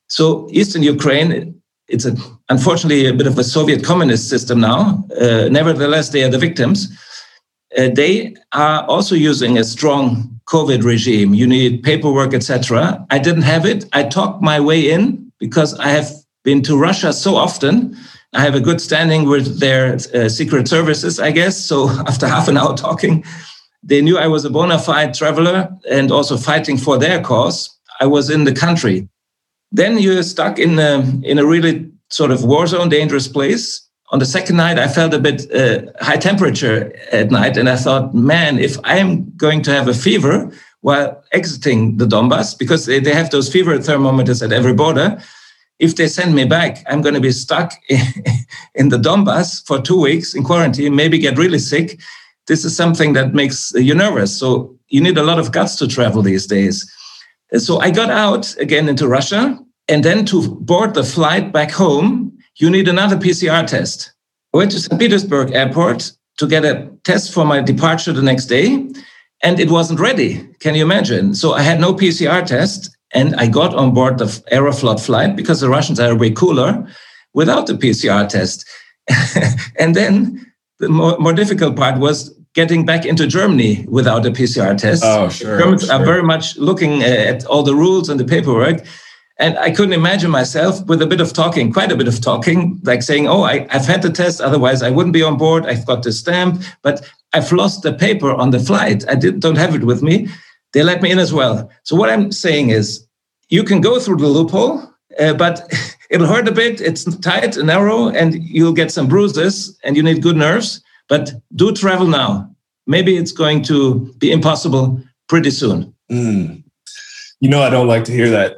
So 0.09 0.49
Eastern 0.51 0.83
Ukraine, 0.83 1.61
it's 1.89 2.05
a, 2.05 2.17
unfortunately 2.49 3.07
a 3.07 3.13
bit 3.13 3.27
of 3.27 3.37
a 3.39 3.45
Soviet 3.45 3.85
communist 3.85 4.29
system 4.29 4.61
now. 4.61 5.05
Uh, 5.21 5.49
nevertheless, 5.51 6.11
they 6.11 6.23
are 6.23 6.31
the 6.31 6.39
victims. 6.39 6.89
Uh, 7.77 7.89
they 7.93 8.35
are 8.53 8.85
also 8.85 9.15
using 9.17 9.59
a 9.59 9.65
strong 9.65 10.41
COVID 10.47 10.85
regime. 10.85 11.35
You 11.35 11.47
need 11.47 11.83
paperwork, 11.83 12.33
etc. 12.35 13.05
I 13.11 13.19
didn't 13.19 13.43
have 13.43 13.67
it. 13.67 13.85
I 13.93 14.05
talked 14.05 14.43
my 14.43 14.61
way 14.61 14.91
in 14.91 15.33
because 15.41 15.77
I 15.81 15.89
have 15.89 16.09
been 16.45 16.63
to 16.63 16.79
Russia 16.79 17.13
so 17.13 17.35
often. 17.35 17.97
I 18.37 18.41
have 18.41 18.55
a 18.55 18.61
good 18.61 18.81
standing 18.81 19.29
with 19.29 19.61
their 19.61 19.95
uh, 20.15 20.29
secret 20.29 20.69
services, 20.69 21.19
I 21.19 21.31
guess. 21.31 21.57
So 21.57 21.89
after 22.07 22.27
half 22.29 22.49
an 22.49 22.57
hour 22.57 22.77
talking, 22.77 23.25
they 23.83 24.01
knew 24.03 24.19
I 24.19 24.29
was 24.29 24.45
a 24.45 24.51
bona 24.51 24.79
fide 24.79 25.15
traveler 25.15 25.69
and 25.91 26.11
also 26.11 26.37
fighting 26.37 26.77
for 26.77 26.99
their 26.99 27.21
cause. 27.23 27.71
I 28.01 28.07
was 28.07 28.31
in 28.31 28.45
the 28.45 28.53
country 28.53 29.09
then 29.73 29.99
you're 29.99 30.23
stuck 30.23 30.59
in 30.59 30.79
a, 30.79 31.01
in 31.23 31.39
a 31.39 31.47
really 31.47 31.91
sort 32.11 32.31
of 32.31 32.45
war 32.45 32.67
zone, 32.67 32.89
dangerous 32.89 33.29
place. 33.29 33.83
On 34.11 34.19
the 34.21 34.27
second 34.27 34.57
night, 34.57 34.79
I 34.79 34.87
felt 34.87 35.13
a 35.13 35.19
bit 35.19 35.53
uh, 35.53 35.91
high 36.01 36.17
temperature 36.17 36.97
at 37.11 37.31
night, 37.31 37.57
and 37.57 37.69
I 37.69 37.77
thought, 37.77 38.15
man, 38.15 38.59
if 38.59 38.77
I'm 38.85 39.33
going 39.37 39.63
to 39.63 39.73
have 39.73 39.89
a 39.89 39.95
fever 39.95 40.53
while 40.81 41.23
exiting 41.33 41.97
the 41.97 42.07
Donbass, 42.07 42.57
because 42.57 42.87
they, 42.87 43.01
they 43.01 43.13
have 43.13 43.31
those 43.31 43.53
fever 43.53 43.77
thermometers 43.79 44.43
at 44.43 44.53
every 44.53 44.75
border, 44.75 45.21
if 45.79 45.97
they 45.97 46.09
send 46.09 46.35
me 46.35 46.45
back, 46.45 46.83
I'm 46.87 47.03
going 47.03 47.15
to 47.15 47.21
be 47.21 47.33
stuck 47.33 47.73
in 48.75 48.89
the 48.89 48.99
Donbass 48.99 49.67
for 49.67 49.81
two 49.81 50.01
weeks 50.01 50.35
in 50.35 50.43
quarantine, 50.43 50.95
maybe 50.95 51.19
get 51.19 51.39
really 51.39 51.59
sick. 51.59 52.01
This 52.47 52.65
is 52.65 52.77
something 52.77 53.13
that 53.15 53.35
makes 53.35 53.73
you 53.75 53.95
nervous. 53.95 54.37
So 54.37 54.77
you 54.89 55.01
need 55.01 55.19
a 55.19 55.23
lot 55.23 55.39
of 55.39 55.53
guts 55.53 55.77
to 55.77 55.89
travel 55.89 56.23
these 56.23 56.47
days. 56.47 56.91
So 57.59 57.79
I 57.81 57.91
got 57.91 58.11
out 58.11 58.57
again 58.59 58.89
into 58.89 59.09
Russia. 59.09 59.59
And 59.89 60.05
then 60.05 60.25
to 60.27 60.49
board 60.57 60.95
the 60.95 61.05
flight 61.05 61.53
back 61.53 61.71
home, 61.71 62.37
you 62.57 62.71
need 62.71 62.89
another 62.89 63.17
PCR 63.17 63.67
test. 63.67 64.13
I 64.53 64.59
went 64.59 64.71
to 64.73 64.81
St. 64.81 64.99
Petersburg 64.99 65.53
airport 65.53 66.13
to 66.39 66.47
get 66.47 66.65
a 66.65 66.91
test 67.05 67.33
for 67.33 67.45
my 67.45 67.61
departure 67.61 68.13
the 68.13 68.23
next 68.23 68.47
day, 68.47 68.89
and 69.43 69.61
it 69.61 69.71
wasn't 69.71 70.01
ready. 70.01 70.49
Can 70.61 70.75
you 70.75 70.83
imagine? 70.83 71.35
So 71.35 71.53
I 71.53 71.63
had 71.63 71.81
no 71.81 71.93
PCR 71.95 72.45
test, 72.45 72.96
and 73.13 73.35
I 73.37 73.47
got 73.47 73.75
on 73.75 73.95
board 73.95 74.19
the 74.19 74.27
Aeroflot 74.53 75.01
flight 75.01 75.37
because 75.37 75.61
the 75.61 75.69
Russians 75.69 76.01
are 76.01 76.15
way 76.17 76.31
cooler 76.31 76.87
without 77.35 77.67
the 77.67 77.75
PCR 77.75 78.29
test. 78.29 78.67
and 79.79 79.95
then 79.95 80.47
the 80.79 80.89
more, 80.89 81.19
more 81.19 81.33
difficult 81.33 81.77
part 81.77 82.01
was 82.01 82.35
getting 82.55 82.87
back 82.87 83.05
into 83.05 83.27
Germany 83.27 83.85
without 83.89 84.25
a 84.27 84.31
PCR 84.31 84.77
test. 84.77 85.03
Oh, 85.05 85.29
sure. 85.29 85.59
Germans 85.59 85.87
sure. 85.87 85.95
are 85.95 86.05
very 86.05 86.23
much 86.23 86.57
looking 86.57 87.03
uh, 87.03 87.07
at 87.07 87.45
all 87.47 87.63
the 87.63 87.75
rules 87.75 88.09
and 88.09 88.19
the 88.19 88.25
paperwork. 88.25 88.85
And 89.39 89.59
I 89.59 89.71
couldn't 89.71 89.93
imagine 89.93 90.31
myself 90.31 90.85
with 90.87 91.03
a 91.03 91.07
bit 91.07 91.21
of 91.21 91.35
talking, 91.35 91.71
quite 91.71 91.93
a 91.93 91.97
bit 91.97 92.09
of 92.09 92.23
talking, 92.23 92.81
like 92.85 93.03
saying, 93.03 93.29
Oh, 93.29 93.43
I, 93.43 93.67
have 93.71 93.85
had 93.85 94.01
the 94.01 94.11
test, 94.11 94.41
otherwise 94.41 94.83
I 94.83 94.89
wouldn't 94.89 95.13
be 95.13 95.23
on 95.23 95.37
board. 95.37 95.67
I've 95.67 95.85
got 95.85 96.03
the 96.03 96.13
stamp, 96.13 96.63
but 96.81 97.07
I've 97.35 97.53
lost 97.53 97.83
the 97.83 97.93
paper 97.93 98.33
on 98.33 98.51
the 98.51 98.59
flight. 98.59 99.05
I 99.07 99.15
did, 99.15 99.41
don't 99.41 99.59
have 99.59 99.75
it 99.75 99.85
with 99.85 100.03
me. 100.03 100.29
They 100.77 100.83
let 100.83 101.01
me 101.01 101.11
in 101.11 101.19
as 101.19 101.33
well. 101.33 101.71
So, 101.85 101.97
what 101.97 102.11
I'm 102.11 102.31
saying 102.31 102.69
is, 102.69 103.07
you 103.49 103.65
can 103.65 103.81
go 103.81 103.99
through 103.99 104.19
the 104.19 104.27
loophole, 104.27 104.83
uh, 105.19 105.33
but 105.33 105.73
it'll 106.11 106.27
hurt 106.27 106.47
a 106.49 106.53
bit. 106.53 106.83
It's 106.83 107.05
tight 107.21 107.57
and 107.57 107.69
narrow, 107.69 108.11
and 108.11 108.35
you'll 108.45 108.75
get 108.75 108.91
some 108.91 109.09
bruises, 109.09 109.75
and 109.85 109.97
you 109.97 110.03
need 110.03 110.23
good 110.23 110.37
nerves. 110.37 110.83
But 111.09 111.33
do 111.55 111.73
travel 111.73 112.07
now. 112.07 112.55
Maybe 112.87 113.17
it's 113.17 113.33
going 113.33 113.63
to 113.63 114.13
be 114.19 114.31
impossible 114.31 115.01
pretty 115.31 115.51
soon. 115.51 115.95
Mm. 116.13 116.63
You 117.41 117.49
know, 117.49 117.63
I 117.63 117.71
don't 117.71 117.89
like 117.89 118.05
to 118.05 118.13
hear 118.13 118.29
that, 118.29 118.57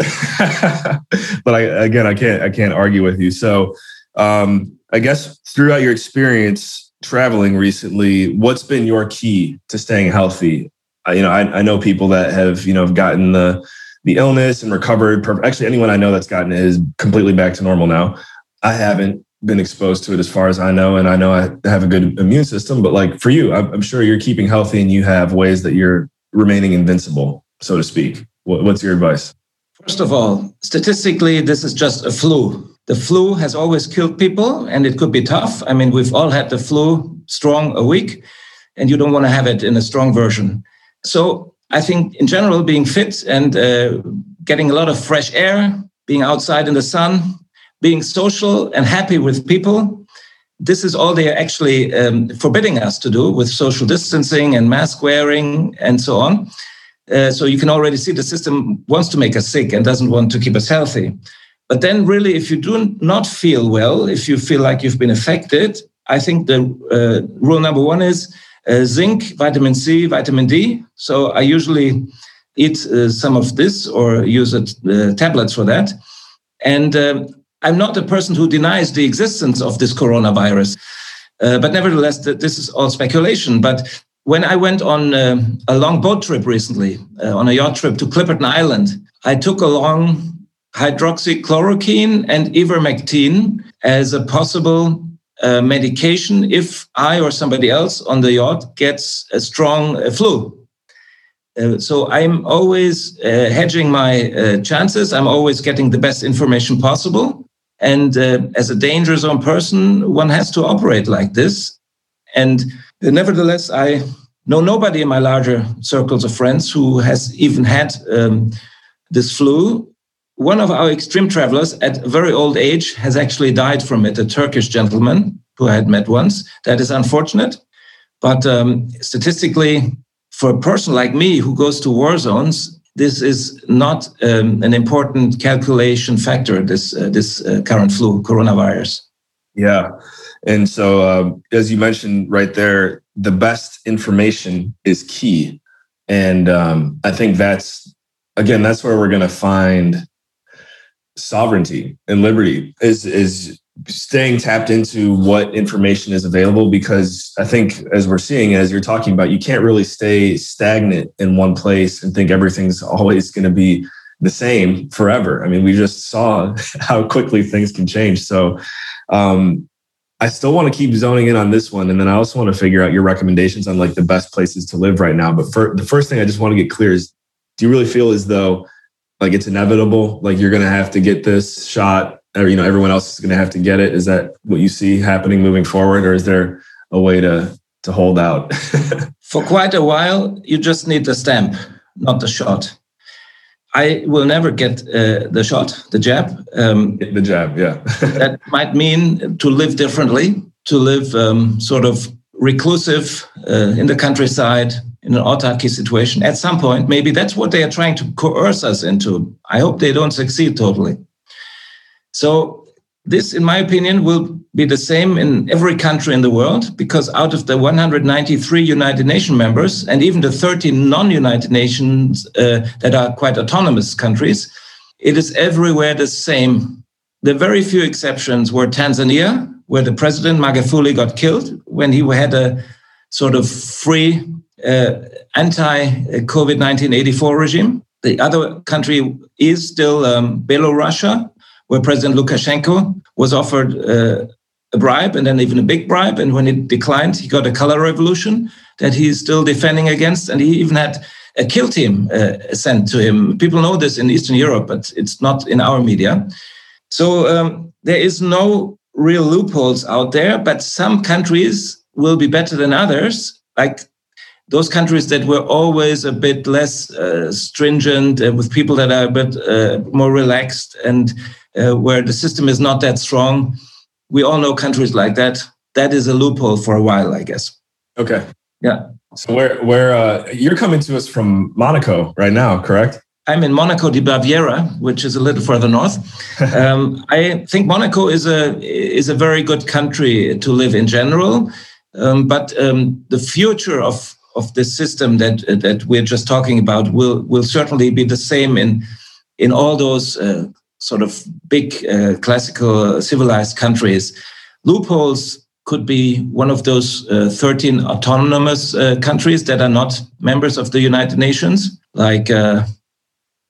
but 1.44 1.54
I, 1.54 1.60
again, 1.60 2.08
I 2.08 2.14
can't, 2.14 2.42
I 2.42 2.50
can't 2.50 2.72
argue 2.72 3.04
with 3.04 3.20
you. 3.20 3.30
So, 3.30 3.76
um, 4.16 4.76
I 4.92 4.98
guess 4.98 5.38
throughout 5.54 5.82
your 5.82 5.92
experience 5.92 6.92
traveling 7.00 7.56
recently, 7.56 8.36
what's 8.36 8.64
been 8.64 8.88
your 8.88 9.06
key 9.06 9.60
to 9.68 9.78
staying 9.78 10.10
healthy? 10.10 10.72
You 11.14 11.22
know, 11.22 11.30
I, 11.30 11.58
I 11.58 11.62
know 11.62 11.78
people 11.78 12.08
that 12.08 12.32
have, 12.32 12.66
you 12.66 12.74
know, 12.74 12.84
have 12.84 12.94
gotten 12.94 13.32
the 13.32 13.66
the 14.04 14.16
illness 14.16 14.62
and 14.62 14.72
recovered. 14.72 15.26
Actually, 15.44 15.66
anyone 15.66 15.90
I 15.90 15.96
know 15.96 16.12
that's 16.12 16.26
gotten 16.26 16.52
it 16.52 16.60
is 16.60 16.80
completely 16.98 17.32
back 17.32 17.54
to 17.54 17.64
normal 17.64 17.86
now. 17.86 18.16
I 18.62 18.72
haven't 18.72 19.24
been 19.44 19.60
exposed 19.60 20.04
to 20.04 20.14
it 20.14 20.18
as 20.18 20.28
far 20.28 20.48
as 20.48 20.58
I 20.58 20.70
know, 20.72 20.96
and 20.96 21.08
I 21.08 21.16
know 21.16 21.32
I 21.32 21.68
have 21.68 21.82
a 21.82 21.86
good 21.86 22.18
immune 22.18 22.44
system. 22.44 22.82
But 22.82 22.92
like 22.92 23.20
for 23.20 23.30
you, 23.30 23.52
I'm, 23.52 23.72
I'm 23.74 23.82
sure 23.82 24.02
you're 24.02 24.20
keeping 24.20 24.46
healthy, 24.46 24.80
and 24.80 24.90
you 24.90 25.04
have 25.04 25.32
ways 25.32 25.62
that 25.62 25.74
you're 25.74 26.08
remaining 26.32 26.72
invincible, 26.72 27.44
so 27.60 27.76
to 27.76 27.84
speak. 27.84 28.26
What's 28.44 28.82
your 28.82 28.94
advice? 28.94 29.34
First 29.82 30.00
of 30.00 30.12
all, 30.12 30.54
statistically, 30.62 31.40
this 31.40 31.62
is 31.62 31.74
just 31.74 32.04
a 32.04 32.10
flu. 32.10 32.68
The 32.86 32.94
flu 32.94 33.34
has 33.34 33.54
always 33.54 33.86
killed 33.86 34.18
people, 34.18 34.64
and 34.66 34.86
it 34.86 34.98
could 34.98 35.12
be 35.12 35.22
tough. 35.22 35.62
I 35.66 35.74
mean, 35.74 35.90
we've 35.90 36.14
all 36.14 36.30
had 36.30 36.48
the 36.48 36.58
flu 36.58 37.20
strong 37.26 37.76
a 37.76 37.82
week, 37.82 38.24
and 38.76 38.88
you 38.88 38.96
don't 38.96 39.12
want 39.12 39.26
to 39.26 39.30
have 39.30 39.46
it 39.46 39.62
in 39.62 39.76
a 39.76 39.82
strong 39.82 40.14
version. 40.14 40.64
So 41.04 41.54
I 41.70 41.80
think, 41.80 42.14
in 42.16 42.26
general, 42.26 42.62
being 42.62 42.84
fit 42.84 43.24
and 43.24 43.56
uh, 43.56 43.98
getting 44.44 44.70
a 44.70 44.74
lot 44.74 44.88
of 44.88 44.98
fresh 44.98 45.32
air, 45.34 45.82
being 46.06 46.22
outside 46.22 46.68
in 46.68 46.74
the 46.74 46.82
sun, 46.82 47.34
being 47.80 48.02
social 48.02 48.72
and 48.72 48.86
happy 48.86 49.18
with 49.18 49.46
people. 49.46 50.06
This 50.58 50.82
is 50.82 50.94
all 50.94 51.14
they 51.14 51.30
are 51.30 51.38
actually 51.38 51.94
um, 51.94 52.30
forbidding 52.30 52.78
us 52.78 52.98
to 53.00 53.10
do 53.10 53.30
with 53.30 53.48
social 53.48 53.86
distancing 53.86 54.56
and 54.56 54.68
mask 54.68 55.02
wearing 55.02 55.76
and 55.78 56.00
so 56.00 56.16
on. 56.16 56.50
Uh, 57.10 57.30
so 57.30 57.44
you 57.44 57.58
can 57.58 57.70
already 57.70 57.96
see 57.96 58.12
the 58.12 58.22
system 58.22 58.84
wants 58.88 59.08
to 59.08 59.18
make 59.18 59.36
us 59.36 59.48
sick 59.48 59.72
and 59.72 59.84
doesn't 59.84 60.10
want 60.10 60.32
to 60.32 60.40
keep 60.40 60.56
us 60.56 60.68
healthy. 60.68 61.16
But 61.68 61.80
then, 61.82 62.06
really, 62.06 62.34
if 62.34 62.50
you 62.50 62.56
do 62.56 62.96
not 63.00 63.26
feel 63.26 63.70
well, 63.70 64.08
if 64.08 64.26
you 64.28 64.38
feel 64.38 64.62
like 64.62 64.82
you've 64.82 64.98
been 64.98 65.10
affected, 65.10 65.78
I 66.06 66.18
think 66.18 66.46
the 66.46 66.60
uh, 66.90 67.26
rule 67.40 67.60
number 67.60 67.82
one 67.82 68.02
is 68.02 68.34
uh, 68.66 68.84
zinc, 68.84 69.36
vitamin 69.36 69.74
C, 69.74 70.06
vitamin 70.06 70.46
D. 70.46 70.82
So 70.94 71.30
I 71.30 71.40
usually 71.40 72.06
eat 72.56 72.86
uh, 72.86 73.08
some 73.08 73.36
of 73.36 73.56
this 73.56 73.86
or 73.86 74.24
use 74.24 74.52
it, 74.54 74.74
uh, 74.88 75.14
tablets 75.14 75.54
for 75.54 75.64
that. 75.64 75.92
And 76.64 76.96
um, 76.96 77.28
I'm 77.62 77.78
not 77.78 77.96
a 77.96 78.02
person 78.02 78.34
who 78.34 78.48
denies 78.48 78.92
the 78.92 79.04
existence 79.04 79.62
of 79.62 79.78
this 79.78 79.94
coronavirus. 79.94 80.76
Uh, 81.40 81.58
but 81.58 81.72
nevertheless, 81.72 82.18
this 82.18 82.58
is 82.58 82.68
all 82.70 82.90
speculation. 82.90 83.60
But 83.60 84.02
when 84.24 84.44
I 84.44 84.56
went 84.56 84.82
on 84.82 85.14
uh, 85.14 85.40
a 85.68 85.78
long 85.78 86.00
boat 86.00 86.22
trip 86.22 86.46
recently, 86.46 86.98
uh, 87.22 87.36
on 87.36 87.48
a 87.48 87.52
yacht 87.52 87.76
trip 87.76 87.96
to 87.98 88.06
Clipperton 88.06 88.44
Island, 88.44 88.88
I 89.24 89.36
took 89.36 89.60
along 89.60 90.38
hydroxychloroquine 90.74 92.26
and 92.28 92.48
ivermectin 92.54 93.64
as 93.84 94.12
a 94.12 94.24
possible 94.24 95.07
uh, 95.42 95.62
medication 95.62 96.50
if 96.50 96.88
I 96.96 97.20
or 97.20 97.30
somebody 97.30 97.70
else 97.70 98.00
on 98.02 98.20
the 98.20 98.32
yacht 98.32 98.76
gets 98.76 99.26
a 99.32 99.40
strong 99.40 99.96
uh, 99.96 100.10
flu. 100.10 100.54
Uh, 101.58 101.78
so 101.78 102.10
I'm 102.10 102.46
always 102.46 103.18
uh, 103.20 103.50
hedging 103.50 103.90
my 103.90 104.60
chances. 104.64 105.12
I'm 105.12 105.26
always 105.26 105.60
getting 105.60 105.90
the 105.90 105.98
best 105.98 106.22
information 106.22 106.80
possible. 106.80 107.48
And 107.80 108.16
uh, 108.16 108.40
as 108.56 108.70
a 108.70 108.76
danger 108.76 109.16
zone 109.16 109.40
person, 109.40 110.12
one 110.12 110.28
has 110.30 110.50
to 110.52 110.64
operate 110.64 111.06
like 111.06 111.34
this. 111.34 111.78
And 112.34 112.64
uh, 113.04 113.10
nevertheless, 113.10 113.70
I 113.70 114.02
know 114.46 114.60
nobody 114.60 115.02
in 115.02 115.08
my 115.08 115.18
larger 115.18 115.64
circles 115.80 116.24
of 116.24 116.34
friends 116.34 116.72
who 116.72 116.98
has 116.98 117.34
even 117.36 117.64
had 117.64 117.94
um, 118.10 118.50
this 119.10 119.36
flu. 119.36 119.92
One 120.38 120.60
of 120.60 120.70
our 120.70 120.88
extreme 120.88 121.28
travelers 121.28 121.74
at 121.80 122.04
a 122.04 122.08
very 122.08 122.32
old 122.32 122.56
age 122.56 122.94
has 122.94 123.16
actually 123.16 123.50
died 123.50 123.82
from 123.82 124.06
it, 124.06 124.18
a 124.18 124.24
Turkish 124.24 124.68
gentleman 124.68 125.36
who 125.56 125.66
I 125.66 125.74
had 125.74 125.88
met 125.88 126.06
once. 126.06 126.48
That 126.64 126.80
is 126.80 126.92
unfortunate. 126.92 127.56
But 128.20 128.46
um, 128.46 128.88
statistically, 129.00 129.96
for 130.30 130.50
a 130.50 130.60
person 130.60 130.94
like 130.94 131.12
me 131.12 131.38
who 131.38 131.56
goes 131.56 131.80
to 131.80 131.90
war 131.90 132.16
zones, 132.18 132.80
this 132.94 133.20
is 133.20 133.60
not 133.66 134.08
um, 134.22 134.62
an 134.62 134.74
important 134.74 135.40
calculation 135.40 136.16
factor. 136.16 136.62
This 136.62 136.94
uh, 136.94 137.08
this 137.08 137.44
uh, 137.44 137.62
current 137.62 137.90
flu, 137.90 138.22
coronavirus. 138.22 139.00
Yeah, 139.56 139.90
and 140.46 140.68
so 140.68 141.02
um, 141.02 141.42
as 141.50 141.72
you 141.72 141.78
mentioned 141.78 142.30
right 142.30 142.54
there, 142.54 143.02
the 143.16 143.32
best 143.32 143.80
information 143.86 144.76
is 144.84 145.02
key, 145.08 145.60
and 146.06 146.48
um, 146.48 147.00
I 147.02 147.10
think 147.10 147.38
that's 147.38 147.92
again 148.36 148.62
that's 148.62 148.84
where 148.84 148.96
we're 148.96 149.08
going 149.08 149.28
to 149.28 149.28
find 149.28 150.07
sovereignty 151.18 151.98
and 152.08 152.22
liberty 152.22 152.74
is 152.80 153.04
is 153.04 153.60
staying 153.86 154.38
tapped 154.38 154.70
into 154.70 155.14
what 155.14 155.54
information 155.54 156.12
is 156.12 156.24
available 156.24 156.68
because 156.70 157.32
I 157.38 157.44
think 157.44 157.84
as 157.92 158.08
we're 158.08 158.18
seeing 158.18 158.54
as 158.54 158.72
you're 158.72 158.80
talking 158.80 159.12
about 159.12 159.30
you 159.30 159.38
can't 159.38 159.62
really 159.62 159.84
stay 159.84 160.36
stagnant 160.36 161.12
in 161.18 161.36
one 161.36 161.54
place 161.54 162.02
and 162.02 162.14
think 162.14 162.30
everything's 162.30 162.82
always 162.82 163.30
going 163.30 163.44
to 163.44 163.50
be 163.50 163.86
the 164.20 164.30
same 164.30 164.88
forever. 164.90 165.44
I 165.44 165.48
mean, 165.48 165.62
we 165.62 165.72
just 165.72 166.08
saw 166.08 166.54
how 166.80 167.06
quickly 167.06 167.42
things 167.42 167.72
can 167.72 167.86
change. 167.86 168.22
So 168.22 168.58
um, 169.10 169.68
I 170.20 170.28
still 170.28 170.52
want 170.52 170.72
to 170.72 170.76
keep 170.76 170.94
zoning 170.94 171.28
in 171.28 171.36
on 171.36 171.50
this 171.50 171.70
one, 171.70 171.90
and 171.90 172.00
then 172.00 172.08
I 172.08 172.14
also 172.14 172.38
want 172.38 172.52
to 172.52 172.58
figure 172.58 172.82
out 172.82 172.92
your 172.92 173.02
recommendations 173.02 173.68
on 173.68 173.78
like 173.78 173.94
the 173.94 174.02
best 174.02 174.32
places 174.32 174.66
to 174.66 174.76
live 174.76 174.98
right 174.98 175.14
now. 175.14 175.32
But 175.32 175.52
for 175.52 175.76
the 175.76 175.84
first 175.84 176.08
thing, 176.10 176.18
I 176.18 176.24
just 176.24 176.40
want 176.40 176.52
to 176.52 176.60
get 176.60 176.70
clear 176.70 176.92
is: 176.92 177.12
Do 177.56 177.66
you 177.66 177.70
really 177.70 177.86
feel 177.86 178.10
as 178.10 178.26
though 178.26 178.66
like 179.20 179.32
it's 179.32 179.46
inevitable, 179.46 180.20
like 180.22 180.38
you're 180.38 180.50
going 180.50 180.62
to 180.62 180.68
have 180.68 180.90
to 180.92 181.00
get 181.00 181.24
this 181.24 181.66
shot. 181.66 182.20
Or 182.36 182.46
you 182.46 182.56
know 182.56 182.64
everyone 182.64 182.90
else 182.90 183.14
is 183.14 183.20
going 183.20 183.30
to 183.30 183.36
have 183.36 183.50
to 183.50 183.58
get 183.58 183.80
it. 183.80 183.94
Is 183.94 184.04
that 184.04 184.34
what 184.42 184.60
you 184.60 184.68
see 184.68 185.00
happening 185.00 185.40
moving 185.40 185.64
forward 185.64 186.04
or 186.04 186.12
is 186.12 186.24
there 186.24 186.62
a 186.90 187.00
way 187.00 187.20
to 187.20 187.58
to 187.82 187.92
hold 187.92 188.18
out? 188.18 188.52
For 189.20 189.42
quite 189.44 189.74
a 189.74 189.82
while 189.82 190.40
you 190.44 190.58
just 190.58 190.86
need 190.86 191.04
the 191.04 191.14
stamp 191.14 191.54
not 191.98 192.20
the 192.20 192.28
shot. 192.28 192.78
I 193.74 194.04
will 194.06 194.24
never 194.24 194.50
get 194.50 194.80
uh, 194.88 195.28
the 195.28 195.44
shot 195.44 195.84
the 195.90 195.98
jab 195.98 196.30
um, 196.54 196.96
the 196.96 197.20
jab 197.20 197.58
yeah. 197.58 197.74
that 198.00 198.40
might 198.48 198.74
mean 198.74 199.36
to 199.38 199.50
live 199.50 199.76
differently 199.76 200.42
to 200.64 200.78
live 200.78 201.14
um, 201.14 201.60
sort 201.60 201.84
of 201.84 202.08
reclusive 202.32 203.26
uh, 203.48 203.74
in 203.76 203.86
the 203.86 203.96
countryside 203.96 204.72
in 205.02 205.14
an 205.14 205.22
autarky 205.22 205.70
situation. 205.70 206.22
At 206.22 206.36
some 206.36 206.58
point 206.60 206.88
maybe 206.88 207.10
that's 207.10 207.36
what 207.36 207.50
they 207.50 207.62
are 207.62 207.70
trying 207.70 207.94
to 207.96 208.12
coerce 208.12 208.64
us 208.64 208.82
into. 208.82 209.34
I 209.50 209.60
hope 209.60 209.78
they 209.78 209.92
don't 209.92 210.10
succeed 210.10 210.56
totally. 210.56 210.96
So 212.12 212.66
this, 213.08 213.32
in 213.32 213.42
my 213.42 213.56
opinion, 213.56 214.04
will 214.04 214.38
be 214.54 214.66
the 214.66 214.76
same 214.76 215.16
in 215.16 215.50
every 215.50 215.76
country 215.76 216.12
in 216.12 216.20
the 216.20 216.30
world 216.30 216.76
because 216.76 217.08
out 217.14 217.32
of 217.32 217.46
the 217.46 217.56
193 217.56 218.60
United 218.60 219.06
Nations 219.06 219.38
members 219.38 219.88
and 219.88 220.02
even 220.02 220.20
the 220.20 220.32
13 220.32 220.90
non-United 220.90 221.50
Nations 221.50 222.26
uh, 222.36 222.66
that 222.80 222.94
are 222.94 223.14
quite 223.14 223.38
autonomous 223.38 223.94
countries, 223.94 224.52
it 224.98 225.16
is 225.16 225.32
everywhere 225.36 225.94
the 225.94 226.06
same. 226.06 226.84
The 227.22 227.34
very 227.34 227.62
few 227.62 227.82
exceptions 227.82 228.52
were 228.52 228.66
Tanzania, 228.66 229.48
where 229.66 229.82
the 229.82 229.92
president 229.92 230.38
Magufuli 230.38 230.94
got 230.94 231.16
killed 231.16 231.60
when 231.64 231.92
he 231.92 232.00
had 232.00 232.34
a 232.34 232.62
sort 233.10 233.34
of 233.34 233.48
free 233.48 234.22
uh, 234.64 235.08
anti-COVID 235.36 236.58
1984 236.58 237.38
regime. 237.38 237.82
The 238.02 238.20
other 238.20 238.60
country 238.60 239.16
is 239.38 239.68
still 239.68 240.04
um, 240.04 240.42
Belarus, 240.42 241.30
where 241.66 241.80
President 241.80 242.18
Lukashenko 242.18 243.00
was 243.16 243.32
offered 243.32 243.76
uh, 243.78 244.26
a 244.72 244.78
bribe 244.78 245.16
and 245.16 245.26
then 245.26 245.40
even 245.40 245.58
a 245.58 245.62
big 245.62 245.88
bribe. 245.88 246.18
And 246.18 246.32
when 246.34 246.46
he 246.46 246.52
declined, 246.52 247.16
he 247.16 247.28
got 247.28 247.46
a 247.46 247.52
color 247.52 247.80
revolution 247.80 248.50
that 248.78 248.94
he's 248.94 249.20
still 249.20 249.44
defending 249.44 249.88
against. 249.88 250.28
And 250.28 250.40
he 250.40 250.60
even 250.60 250.76
had 250.76 251.04
a 251.36 251.44
kill 251.44 251.68
team 251.68 252.08
uh, 252.12 252.38
sent 252.52 252.88
to 252.88 252.98
him. 252.98 253.38
People 253.38 253.62
know 253.62 253.76
this 253.76 253.98
in 253.98 254.10
Eastern 254.10 254.36
Europe, 254.36 254.66
but 254.66 254.92
it's 254.96 255.22
not 255.22 255.48
in 255.48 255.60
our 255.60 255.80
media. 255.82 256.28
So 256.90 257.26
um, 257.28 257.72
there 257.82 257.96
is 257.96 258.20
no 258.20 258.78
real 258.94 259.22
loopholes 259.22 259.84
out 259.86 260.12
there, 260.12 260.38
but 260.38 260.62
some 260.62 261.02
countries 261.02 261.82
will 261.94 262.16
be 262.16 262.26
better 262.26 262.56
than 262.56 262.72
others. 262.72 263.40
Like 263.56 263.80
those 264.48 264.68
countries 264.68 265.08
that 265.08 265.26
were 265.26 265.40
always 265.40 266.04
a 266.04 266.12
bit 266.12 266.46
less 266.46 266.90
uh, 266.90 267.30
stringent 267.30 268.20
uh, 268.20 268.32
with 268.32 268.50
people 268.50 268.74
that 268.76 268.90
are 268.90 269.04
a 269.04 269.10
bit 269.10 269.36
uh, 269.36 269.78
more 269.92 270.12
relaxed 270.12 270.76
and 270.84 271.12
uh, 271.56 271.76
where 271.76 272.02
the 272.02 272.12
system 272.12 272.48
is 272.48 272.58
not 272.58 272.80
that 272.80 272.98
strong. 272.98 273.56
We 274.10 274.22
all 274.22 274.38
know 274.38 274.54
countries 274.54 274.94
like 274.94 275.14
that. 275.16 275.42
That 275.74 275.92
is 275.92 276.06
a 276.08 276.14
loophole 276.14 276.56
for 276.56 276.74
a 276.74 276.82
while, 276.82 277.14
I 277.14 277.22
guess. 277.22 277.56
Okay. 277.98 278.26
Yeah. 278.60 278.88
So 279.14 279.34
where 279.34 279.62
where 279.64 279.94
uh, 279.94 280.26
you're 280.32 280.56
coming 280.56 280.80
to 280.80 280.96
us 280.96 281.08
from 281.08 281.52
Monaco 281.56 282.14
right 282.16 282.32
now, 282.32 282.62
correct? 282.62 283.00
I'm 283.26 283.44
in 283.44 283.52
Monaco 283.52 283.90
di 283.90 284.00
Baviera, 284.00 284.80
which 284.80 285.04
is 285.04 285.14
a 285.14 285.20
little 285.20 285.42
further 285.42 285.68
north. 285.68 285.98
um, 286.54 287.04
I 287.10 287.44
think 287.46 287.66
Monaco 287.66 288.08
is 288.08 288.26
a 288.26 288.58
is 288.60 289.08
a 289.08 289.14
very 289.14 289.42
good 289.42 289.66
country 289.66 290.38
to 290.38 290.52
live 290.52 290.74
in 290.74 290.86
general, 290.86 291.50
um, 291.94 292.26
but 292.26 292.58
um, 292.58 293.04
the 293.10 293.18
future 293.18 293.82
of 293.82 294.17
of 294.34 294.52
this 294.54 294.76
system 294.76 295.18
that 295.18 295.44
that 295.60 295.84
we're 295.86 296.02
just 296.02 296.26
talking 296.26 296.58
about 296.58 296.92
will 296.92 297.22
will 297.22 297.42
certainly 297.42 297.90
be 297.90 298.04
the 298.04 298.16
same 298.16 298.56
in 298.56 298.84
in 299.38 299.52
all 299.52 299.76
those 299.76 300.16
uh, 300.16 300.46
sort 300.78 301.02
of 301.02 301.24
big 301.48 301.84
uh, 301.86 302.16
classical 302.18 303.00
civilized 303.02 303.56
countries. 303.56 304.12
Loopholes 304.64 305.46
could 305.68 305.84
be 305.84 306.20
one 306.32 306.50
of 306.50 306.64
those 306.64 307.06
uh, 307.10 307.28
13 307.30 307.84
autonomous 307.84 308.74
uh, 308.74 308.96
countries 309.02 309.44
that 309.44 309.60
are 309.60 309.68
not 309.68 310.00
members 310.18 310.56
of 310.56 310.70
the 310.70 310.80
United 310.80 311.18
Nations, 311.18 311.78
like 311.92 312.30
uh, 312.30 312.64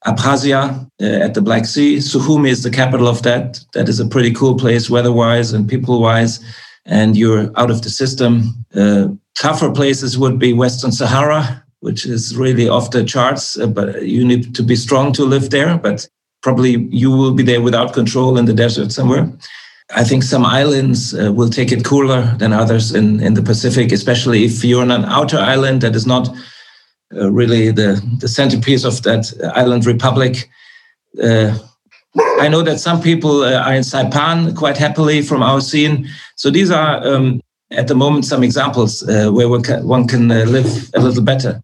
Abkhazia 0.05 0.85
uh, 1.01 1.05
at 1.05 1.33
the 1.33 1.41
Black 1.41 1.65
Sea. 1.65 1.97
Sukhumi 1.97 2.49
is 2.49 2.63
the 2.63 2.69
capital 2.69 3.07
of 3.07 3.23
that. 3.23 3.63
That 3.73 3.87
is 3.87 4.01
a 4.01 4.05
pretty 4.05 4.33
cool 4.33 4.57
place, 4.57 4.89
weather-wise 4.89 5.53
and 5.53 5.67
people-wise. 5.67 6.43
And 6.85 7.15
you're 7.15 7.51
out 7.57 7.71
of 7.71 7.83
the 7.83 7.89
system. 7.89 8.65
Tougher 9.39 9.71
places 9.71 10.17
would 10.17 10.37
be 10.37 10.53
Western 10.53 10.91
Sahara, 10.91 11.63
which 11.79 12.05
is 12.05 12.35
really 12.35 12.67
off 12.67 12.91
the 12.91 13.03
charts, 13.03 13.57
uh, 13.57 13.67
but 13.67 14.03
you 14.03 14.25
need 14.25 14.53
to 14.55 14.63
be 14.63 14.75
strong 14.75 15.13
to 15.13 15.23
live 15.23 15.49
there. 15.49 15.77
But 15.77 16.07
probably 16.41 16.87
you 16.91 17.09
will 17.09 17.33
be 17.33 17.43
there 17.43 17.61
without 17.61 17.93
control 17.93 18.37
in 18.37 18.45
the 18.45 18.53
desert 18.53 18.91
somewhere. 18.91 19.31
I 19.95 20.03
think 20.03 20.23
some 20.23 20.45
islands 20.45 21.15
uh, 21.15 21.31
will 21.33 21.49
take 21.49 21.71
it 21.71 21.83
cooler 21.83 22.35
than 22.37 22.53
others 22.53 22.93
in, 22.93 23.21
in 23.21 23.33
the 23.33 23.41
Pacific, 23.41 23.91
especially 23.91 24.45
if 24.45 24.63
you're 24.63 24.81
on 24.81 24.91
an 24.91 25.05
outer 25.05 25.37
island 25.37 25.81
that 25.81 25.95
is 25.95 26.05
not 26.05 26.29
uh, 27.15 27.31
really 27.31 27.71
the, 27.71 28.01
the 28.19 28.27
centerpiece 28.27 28.83
of 28.83 29.01
that 29.03 29.33
island 29.55 29.85
republic. 29.85 30.49
Uh, 31.21 31.57
I 32.39 32.49
know 32.49 32.61
that 32.61 32.79
some 32.79 33.01
people 33.01 33.43
uh, 33.43 33.59
are 33.61 33.73
in 33.73 33.83
Saipan 33.83 34.55
quite 34.55 34.77
happily 34.77 35.21
from 35.21 35.41
our 35.41 35.61
scene. 35.61 36.07
So 36.35 36.51
these 36.51 36.69
are, 36.71 37.05
um, 37.07 37.41
at 37.71 37.87
the 37.87 37.95
moment, 37.95 38.25
some 38.25 38.43
examples 38.43 39.07
uh, 39.07 39.29
where 39.31 39.49
one 39.49 39.63
can, 39.63 39.87
one 39.87 40.07
can 40.07 40.31
uh, 40.31 40.45
live 40.45 40.89
a 40.95 40.99
little 40.99 41.23
better. 41.23 41.61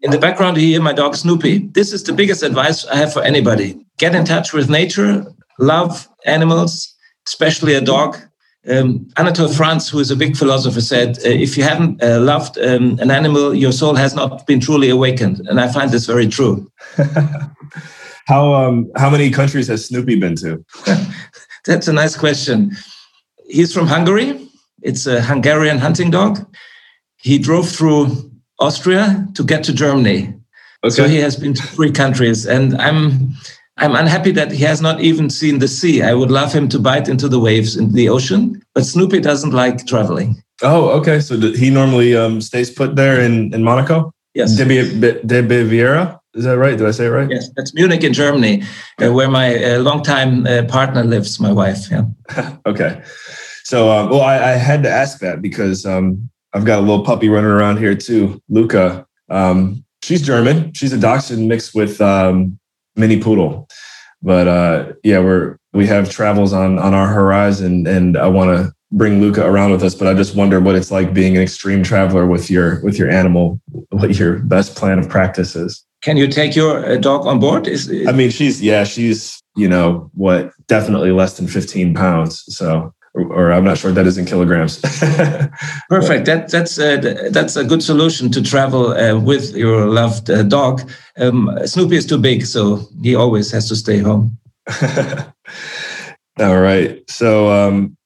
In 0.00 0.10
the 0.12 0.18
background, 0.18 0.56
you 0.56 0.68
hear 0.68 0.80
my 0.80 0.92
dog 0.92 1.16
Snoopy. 1.16 1.58
This 1.72 1.92
is 1.92 2.04
the 2.04 2.12
biggest 2.12 2.42
advice 2.42 2.86
I 2.86 2.96
have 2.96 3.12
for 3.12 3.22
anybody 3.22 3.84
get 3.98 4.14
in 4.14 4.24
touch 4.24 4.52
with 4.52 4.70
nature, 4.70 5.26
love 5.58 6.08
animals, 6.24 6.94
especially 7.26 7.74
a 7.74 7.80
dog. 7.80 8.16
Um, 8.68 9.08
Anatole 9.16 9.48
France, 9.48 9.88
who 9.88 9.98
is 9.98 10.10
a 10.10 10.16
big 10.16 10.36
philosopher, 10.36 10.80
said, 10.80 11.18
uh, 11.18 11.28
if 11.28 11.56
you 11.56 11.62
haven't 11.62 12.02
uh, 12.02 12.20
loved 12.20 12.58
um, 12.58 12.98
an 13.00 13.10
animal, 13.10 13.54
your 13.54 13.72
soul 13.72 13.94
has 13.94 14.14
not 14.14 14.46
been 14.46 14.60
truly 14.60 14.90
awakened. 14.90 15.40
And 15.48 15.60
I 15.60 15.70
find 15.72 15.90
this 15.90 16.06
very 16.06 16.28
true. 16.28 16.70
how, 18.26 18.54
um, 18.54 18.90
how 18.96 19.10
many 19.10 19.30
countries 19.30 19.68
has 19.68 19.86
Snoopy 19.86 20.18
been 20.20 20.36
to? 20.36 20.64
That's 21.64 21.88
a 21.88 21.92
nice 21.92 22.16
question. 22.16 22.76
He's 23.48 23.72
from 23.72 23.86
Hungary. 23.86 24.47
It's 24.88 25.06
a 25.06 25.20
Hungarian 25.20 25.78
hunting 25.78 26.10
dog. 26.10 26.34
He 27.18 27.38
drove 27.38 27.68
through 27.68 28.30
Austria 28.58 29.28
to 29.34 29.44
get 29.44 29.62
to 29.64 29.72
Germany. 29.74 30.34
Okay. 30.82 30.94
So 30.94 31.08
he 31.08 31.18
has 31.18 31.36
been 31.36 31.54
to 31.54 31.62
three 31.62 31.92
countries. 31.92 32.46
And 32.46 32.74
I'm 32.80 33.34
I'm 33.76 33.94
unhappy 33.94 34.32
that 34.32 34.50
he 34.50 34.64
has 34.64 34.80
not 34.80 35.00
even 35.00 35.30
seen 35.30 35.58
the 35.58 35.68
sea. 35.68 36.02
I 36.02 36.14
would 36.14 36.30
love 36.30 36.52
him 36.52 36.68
to 36.70 36.78
bite 36.78 37.08
into 37.08 37.28
the 37.28 37.38
waves 37.38 37.76
in 37.76 37.92
the 37.92 38.08
ocean, 38.08 38.60
but 38.74 38.84
Snoopy 38.84 39.20
doesn't 39.20 39.52
like 39.52 39.86
traveling. 39.86 40.42
Oh, 40.62 40.88
okay. 40.98 41.20
So 41.20 41.36
he 41.36 41.70
normally 41.70 42.16
um, 42.16 42.40
stays 42.40 42.70
put 42.70 42.96
there 42.96 43.20
in, 43.20 43.54
in 43.54 43.62
Monaco? 43.62 44.12
Yes. 44.34 44.56
De, 44.56 44.64
De 44.64 45.42
Baviera? 45.42 46.18
Is 46.34 46.44
that 46.44 46.58
right? 46.58 46.76
Did 46.78 46.86
I 46.86 46.92
say 46.92 47.06
it 47.06 47.10
right? 47.10 47.30
Yes, 47.30 47.50
that's 47.56 47.74
Munich 47.74 48.04
in 48.04 48.12
Germany, 48.12 48.62
uh, 49.02 49.12
where 49.12 49.30
my 49.30 49.48
uh, 49.62 49.78
longtime 49.80 50.46
uh, 50.46 50.62
partner 50.64 51.04
lives, 51.04 51.40
my 51.40 51.52
wife. 51.52 51.90
Yeah. 51.90 52.04
okay. 52.66 53.02
So, 53.68 53.90
um, 53.90 54.08
well, 54.08 54.22
I, 54.22 54.36
I, 54.36 54.52
had 54.52 54.82
to 54.84 54.88
ask 54.88 55.18
that 55.18 55.42
because 55.42 55.84
um, 55.84 56.30
I've 56.54 56.64
got 56.64 56.78
a 56.78 56.80
little 56.80 57.04
puppy 57.04 57.28
running 57.28 57.50
around 57.50 57.76
here 57.76 57.94
too, 57.94 58.42
Luca. 58.48 59.06
Um, 59.28 59.84
she's 60.02 60.22
German. 60.22 60.72
She's 60.72 60.94
a 60.94 60.98
dachshund 60.98 61.48
mixed 61.48 61.74
with 61.74 62.00
um, 62.00 62.58
mini 62.96 63.20
poodle. 63.20 63.68
But 64.22 64.48
uh, 64.48 64.92
yeah, 65.04 65.18
we're 65.18 65.58
we 65.74 65.86
have 65.86 66.10
travels 66.10 66.54
on 66.54 66.78
on 66.78 66.94
our 66.94 67.08
horizon, 67.08 67.86
and 67.86 68.16
I 68.16 68.26
want 68.26 68.56
to 68.56 68.72
bring 68.90 69.20
Luca 69.20 69.44
around 69.44 69.72
with 69.72 69.82
us. 69.82 69.94
But 69.94 70.08
I 70.08 70.14
just 70.14 70.34
wonder 70.34 70.60
what 70.60 70.74
it's 70.74 70.90
like 70.90 71.12
being 71.12 71.36
an 71.36 71.42
extreme 71.42 71.82
traveler 71.82 72.26
with 72.26 72.50
your 72.50 72.82
with 72.82 72.98
your 72.98 73.10
animal. 73.10 73.60
What 73.90 74.16
your 74.18 74.38
best 74.38 74.76
plan 74.76 74.98
of 74.98 75.10
practice 75.10 75.54
is. 75.54 75.84
Can 76.00 76.16
you 76.16 76.26
take 76.26 76.56
your 76.56 76.86
uh, 76.86 76.96
dog 76.96 77.26
on 77.26 77.38
board? 77.38 77.68
Is, 77.68 77.92
I 78.08 78.12
mean, 78.12 78.30
she's 78.30 78.62
yeah, 78.62 78.84
she's 78.84 79.42
you 79.56 79.68
know 79.68 80.10
what, 80.14 80.52
definitely 80.68 81.12
less 81.12 81.36
than 81.36 81.46
fifteen 81.46 81.92
pounds. 81.92 82.44
So 82.48 82.94
or 83.24 83.52
I'm 83.52 83.64
not 83.64 83.78
sure 83.78 83.92
that 83.92 84.06
is 84.06 84.18
in 84.18 84.24
kilograms. 84.24 84.80
Perfect. 85.88 86.26
That 86.26 86.48
that's 86.50 86.78
uh, 86.78 87.28
that's 87.30 87.56
a 87.56 87.64
good 87.64 87.82
solution 87.82 88.30
to 88.32 88.42
travel 88.42 88.92
uh, 88.92 89.18
with 89.18 89.54
your 89.56 89.86
loved 89.86 90.30
uh, 90.30 90.42
dog. 90.42 90.90
Um, 91.18 91.50
Snoopy 91.64 91.96
is 91.96 92.06
too 92.06 92.18
big, 92.18 92.46
so 92.46 92.88
he 93.02 93.14
always 93.14 93.50
has 93.50 93.68
to 93.68 93.76
stay 93.76 93.98
home. 93.98 94.38
All 96.40 96.60
right. 96.60 97.02
So 97.10 97.50
um, 97.50 97.96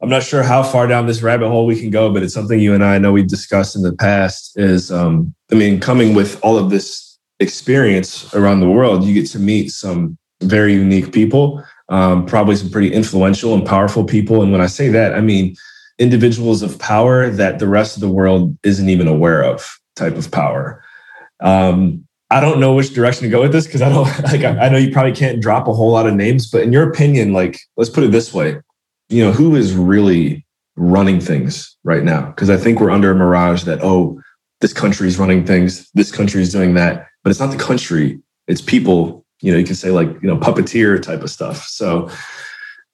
I'm 0.00 0.08
not 0.08 0.22
sure 0.22 0.42
how 0.42 0.62
far 0.62 0.86
down 0.86 1.06
this 1.06 1.22
rabbit 1.22 1.48
hole 1.48 1.66
we 1.66 1.80
can 1.80 1.90
go, 1.90 2.12
but 2.12 2.22
it's 2.22 2.34
something 2.34 2.60
you 2.60 2.74
and 2.74 2.84
I 2.84 2.98
know 2.98 3.12
we've 3.12 3.26
discussed 3.26 3.74
in 3.74 3.82
the 3.82 3.94
past. 3.94 4.52
Is 4.56 4.92
um, 4.92 5.34
I 5.50 5.54
mean, 5.54 5.80
coming 5.80 6.14
with 6.14 6.38
all 6.42 6.58
of 6.58 6.70
this 6.70 7.18
experience 7.40 8.32
around 8.34 8.60
the 8.60 8.68
world, 8.68 9.04
you 9.04 9.14
get 9.14 9.28
to 9.30 9.38
meet 9.38 9.70
some 9.70 10.16
very 10.42 10.74
unique 10.74 11.12
people 11.12 11.62
um, 11.88 12.26
probably 12.26 12.56
some 12.56 12.70
pretty 12.70 12.92
influential 12.92 13.54
and 13.54 13.66
powerful 13.66 14.04
people. 14.04 14.42
And 14.42 14.52
when 14.52 14.60
I 14.60 14.66
say 14.66 14.88
that, 14.88 15.14
I 15.14 15.20
mean 15.20 15.56
individuals 15.98 16.62
of 16.62 16.78
power 16.78 17.30
that 17.30 17.58
the 17.58 17.68
rest 17.68 17.96
of 17.96 18.00
the 18.00 18.08
world 18.08 18.56
isn't 18.62 18.88
even 18.88 19.08
aware 19.08 19.42
of 19.42 19.78
type 19.94 20.16
of 20.16 20.30
power. 20.30 20.82
Um, 21.40 22.06
I 22.30 22.40
don't 22.40 22.60
know 22.60 22.74
which 22.74 22.92
direction 22.92 23.22
to 23.22 23.30
go 23.30 23.42
with 23.42 23.52
this 23.52 23.66
because 23.66 23.82
I 23.82 23.88
don't 23.88 24.04
like 24.24 24.44
I, 24.44 24.66
I 24.66 24.68
know 24.68 24.78
you 24.78 24.92
probably 24.92 25.12
can't 25.12 25.40
drop 25.40 25.68
a 25.68 25.72
whole 25.72 25.92
lot 25.92 26.06
of 26.06 26.14
names, 26.14 26.50
but 26.50 26.62
in 26.62 26.72
your 26.72 26.88
opinion, 26.88 27.32
like 27.32 27.60
let's 27.76 27.90
put 27.90 28.04
it 28.04 28.10
this 28.10 28.34
way, 28.34 28.56
you 29.08 29.24
know, 29.24 29.32
who 29.32 29.54
is 29.54 29.74
really 29.74 30.44
running 30.76 31.20
things 31.20 31.76
right 31.84 32.02
now? 32.02 32.26
Because 32.26 32.50
I 32.50 32.56
think 32.56 32.80
we're 32.80 32.90
under 32.90 33.10
a 33.10 33.14
mirage 33.14 33.64
that, 33.64 33.82
oh, 33.82 34.20
this 34.60 34.72
country 34.72 35.06
is 35.06 35.18
running 35.18 35.44
things, 35.44 35.90
this 35.92 36.10
country 36.10 36.42
is 36.42 36.52
doing 36.52 36.74
that, 36.74 37.06
but 37.22 37.30
it's 37.30 37.40
not 37.40 37.50
the 37.50 37.62
country, 37.62 38.20
it's 38.46 38.60
people 38.60 39.25
you 39.40 39.52
know, 39.52 39.58
you 39.58 39.64
can 39.64 39.74
say 39.74 39.90
like, 39.90 40.08
you 40.22 40.28
know, 40.28 40.36
puppeteer 40.36 41.00
type 41.00 41.22
of 41.22 41.30
stuff. 41.30 41.66
So 41.66 42.10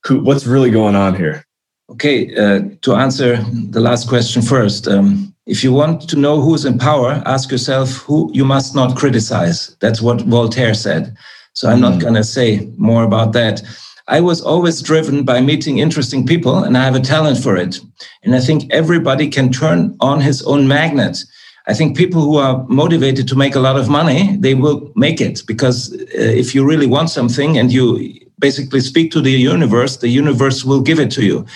who, 0.05 0.21
what's 0.21 0.47
really 0.47 0.71
going 0.71 0.97
on 0.97 1.15
here? 1.15 1.45
Okay, 1.91 2.35
uh, 2.37 2.61
to 2.83 2.95
answer 2.95 3.37
the 3.71 3.81
last 3.81 4.09
question 4.09 4.41
first, 4.41 4.89
um, 4.89 5.35
if 5.47 5.63
you 5.63 5.73
want 5.73 6.09
to 6.09 6.17
know 6.17 6.41
who's 6.41 6.65
in 6.65 6.79
power, 6.79 7.23
ask 7.27 7.51
yourself 7.51 7.97
who 7.97 8.31
you 8.33 8.45
must 8.45 8.75
not 8.75 8.97
criticize. 8.97 9.77
That's 9.81 10.01
what 10.01 10.23
Voltaire 10.23 10.75
said. 10.75 11.15
So 11.55 11.69
I'm 11.69 11.79
mm. 11.79 11.83
not 11.83 12.01
going 12.01 12.15
to 12.15 12.25
say 12.25 12.71
more 12.79 13.05
about 13.05 13.33
that. 13.33 13.63
I 14.09 14.21
was 14.21 14.41
always 14.41 14.83
driven 14.83 15.25
by 15.25 15.41
meeting 15.41 15.79
interesting 15.79 16.27
people, 16.27 16.65
and 16.65 16.77
I 16.77 16.85
have 16.85 16.95
a 16.95 17.01
talent 17.01 17.39
for 17.43 17.57
it. 17.57 17.79
And 18.23 18.35
I 18.35 18.41
think 18.41 18.73
everybody 18.73 19.29
can 19.29 19.53
turn 19.53 19.97
on 20.01 20.21
his 20.21 20.43
own 20.43 20.67
magnet. 20.67 21.19
I 21.67 21.75
think 21.75 21.97
people 21.97 22.23
who 22.23 22.39
are 22.39 22.67
motivated 22.69 23.29
to 23.29 23.37
make 23.37 23.55
a 23.55 23.61
lot 23.61 23.79
of 23.79 23.89
money, 23.89 24.37
they 24.39 24.55
will 24.55 24.93
make 24.97 25.21
it 25.21 25.43
because 25.47 25.93
uh, 25.93 26.07
if 26.13 26.55
you 26.55 26.65
really 26.65 26.87
want 26.87 27.11
something 27.11 27.57
and 27.57 27.73
you 27.73 28.19
basically 28.39 28.81
speak 28.81 29.13
to 29.13 29.21
the 29.21 29.31
universe, 29.31 29.99
the 29.99 30.09
universe 30.09 30.65
will 30.65 30.81
give 30.81 30.99
it 30.99 31.11
to 31.13 31.25
you. 31.25 31.47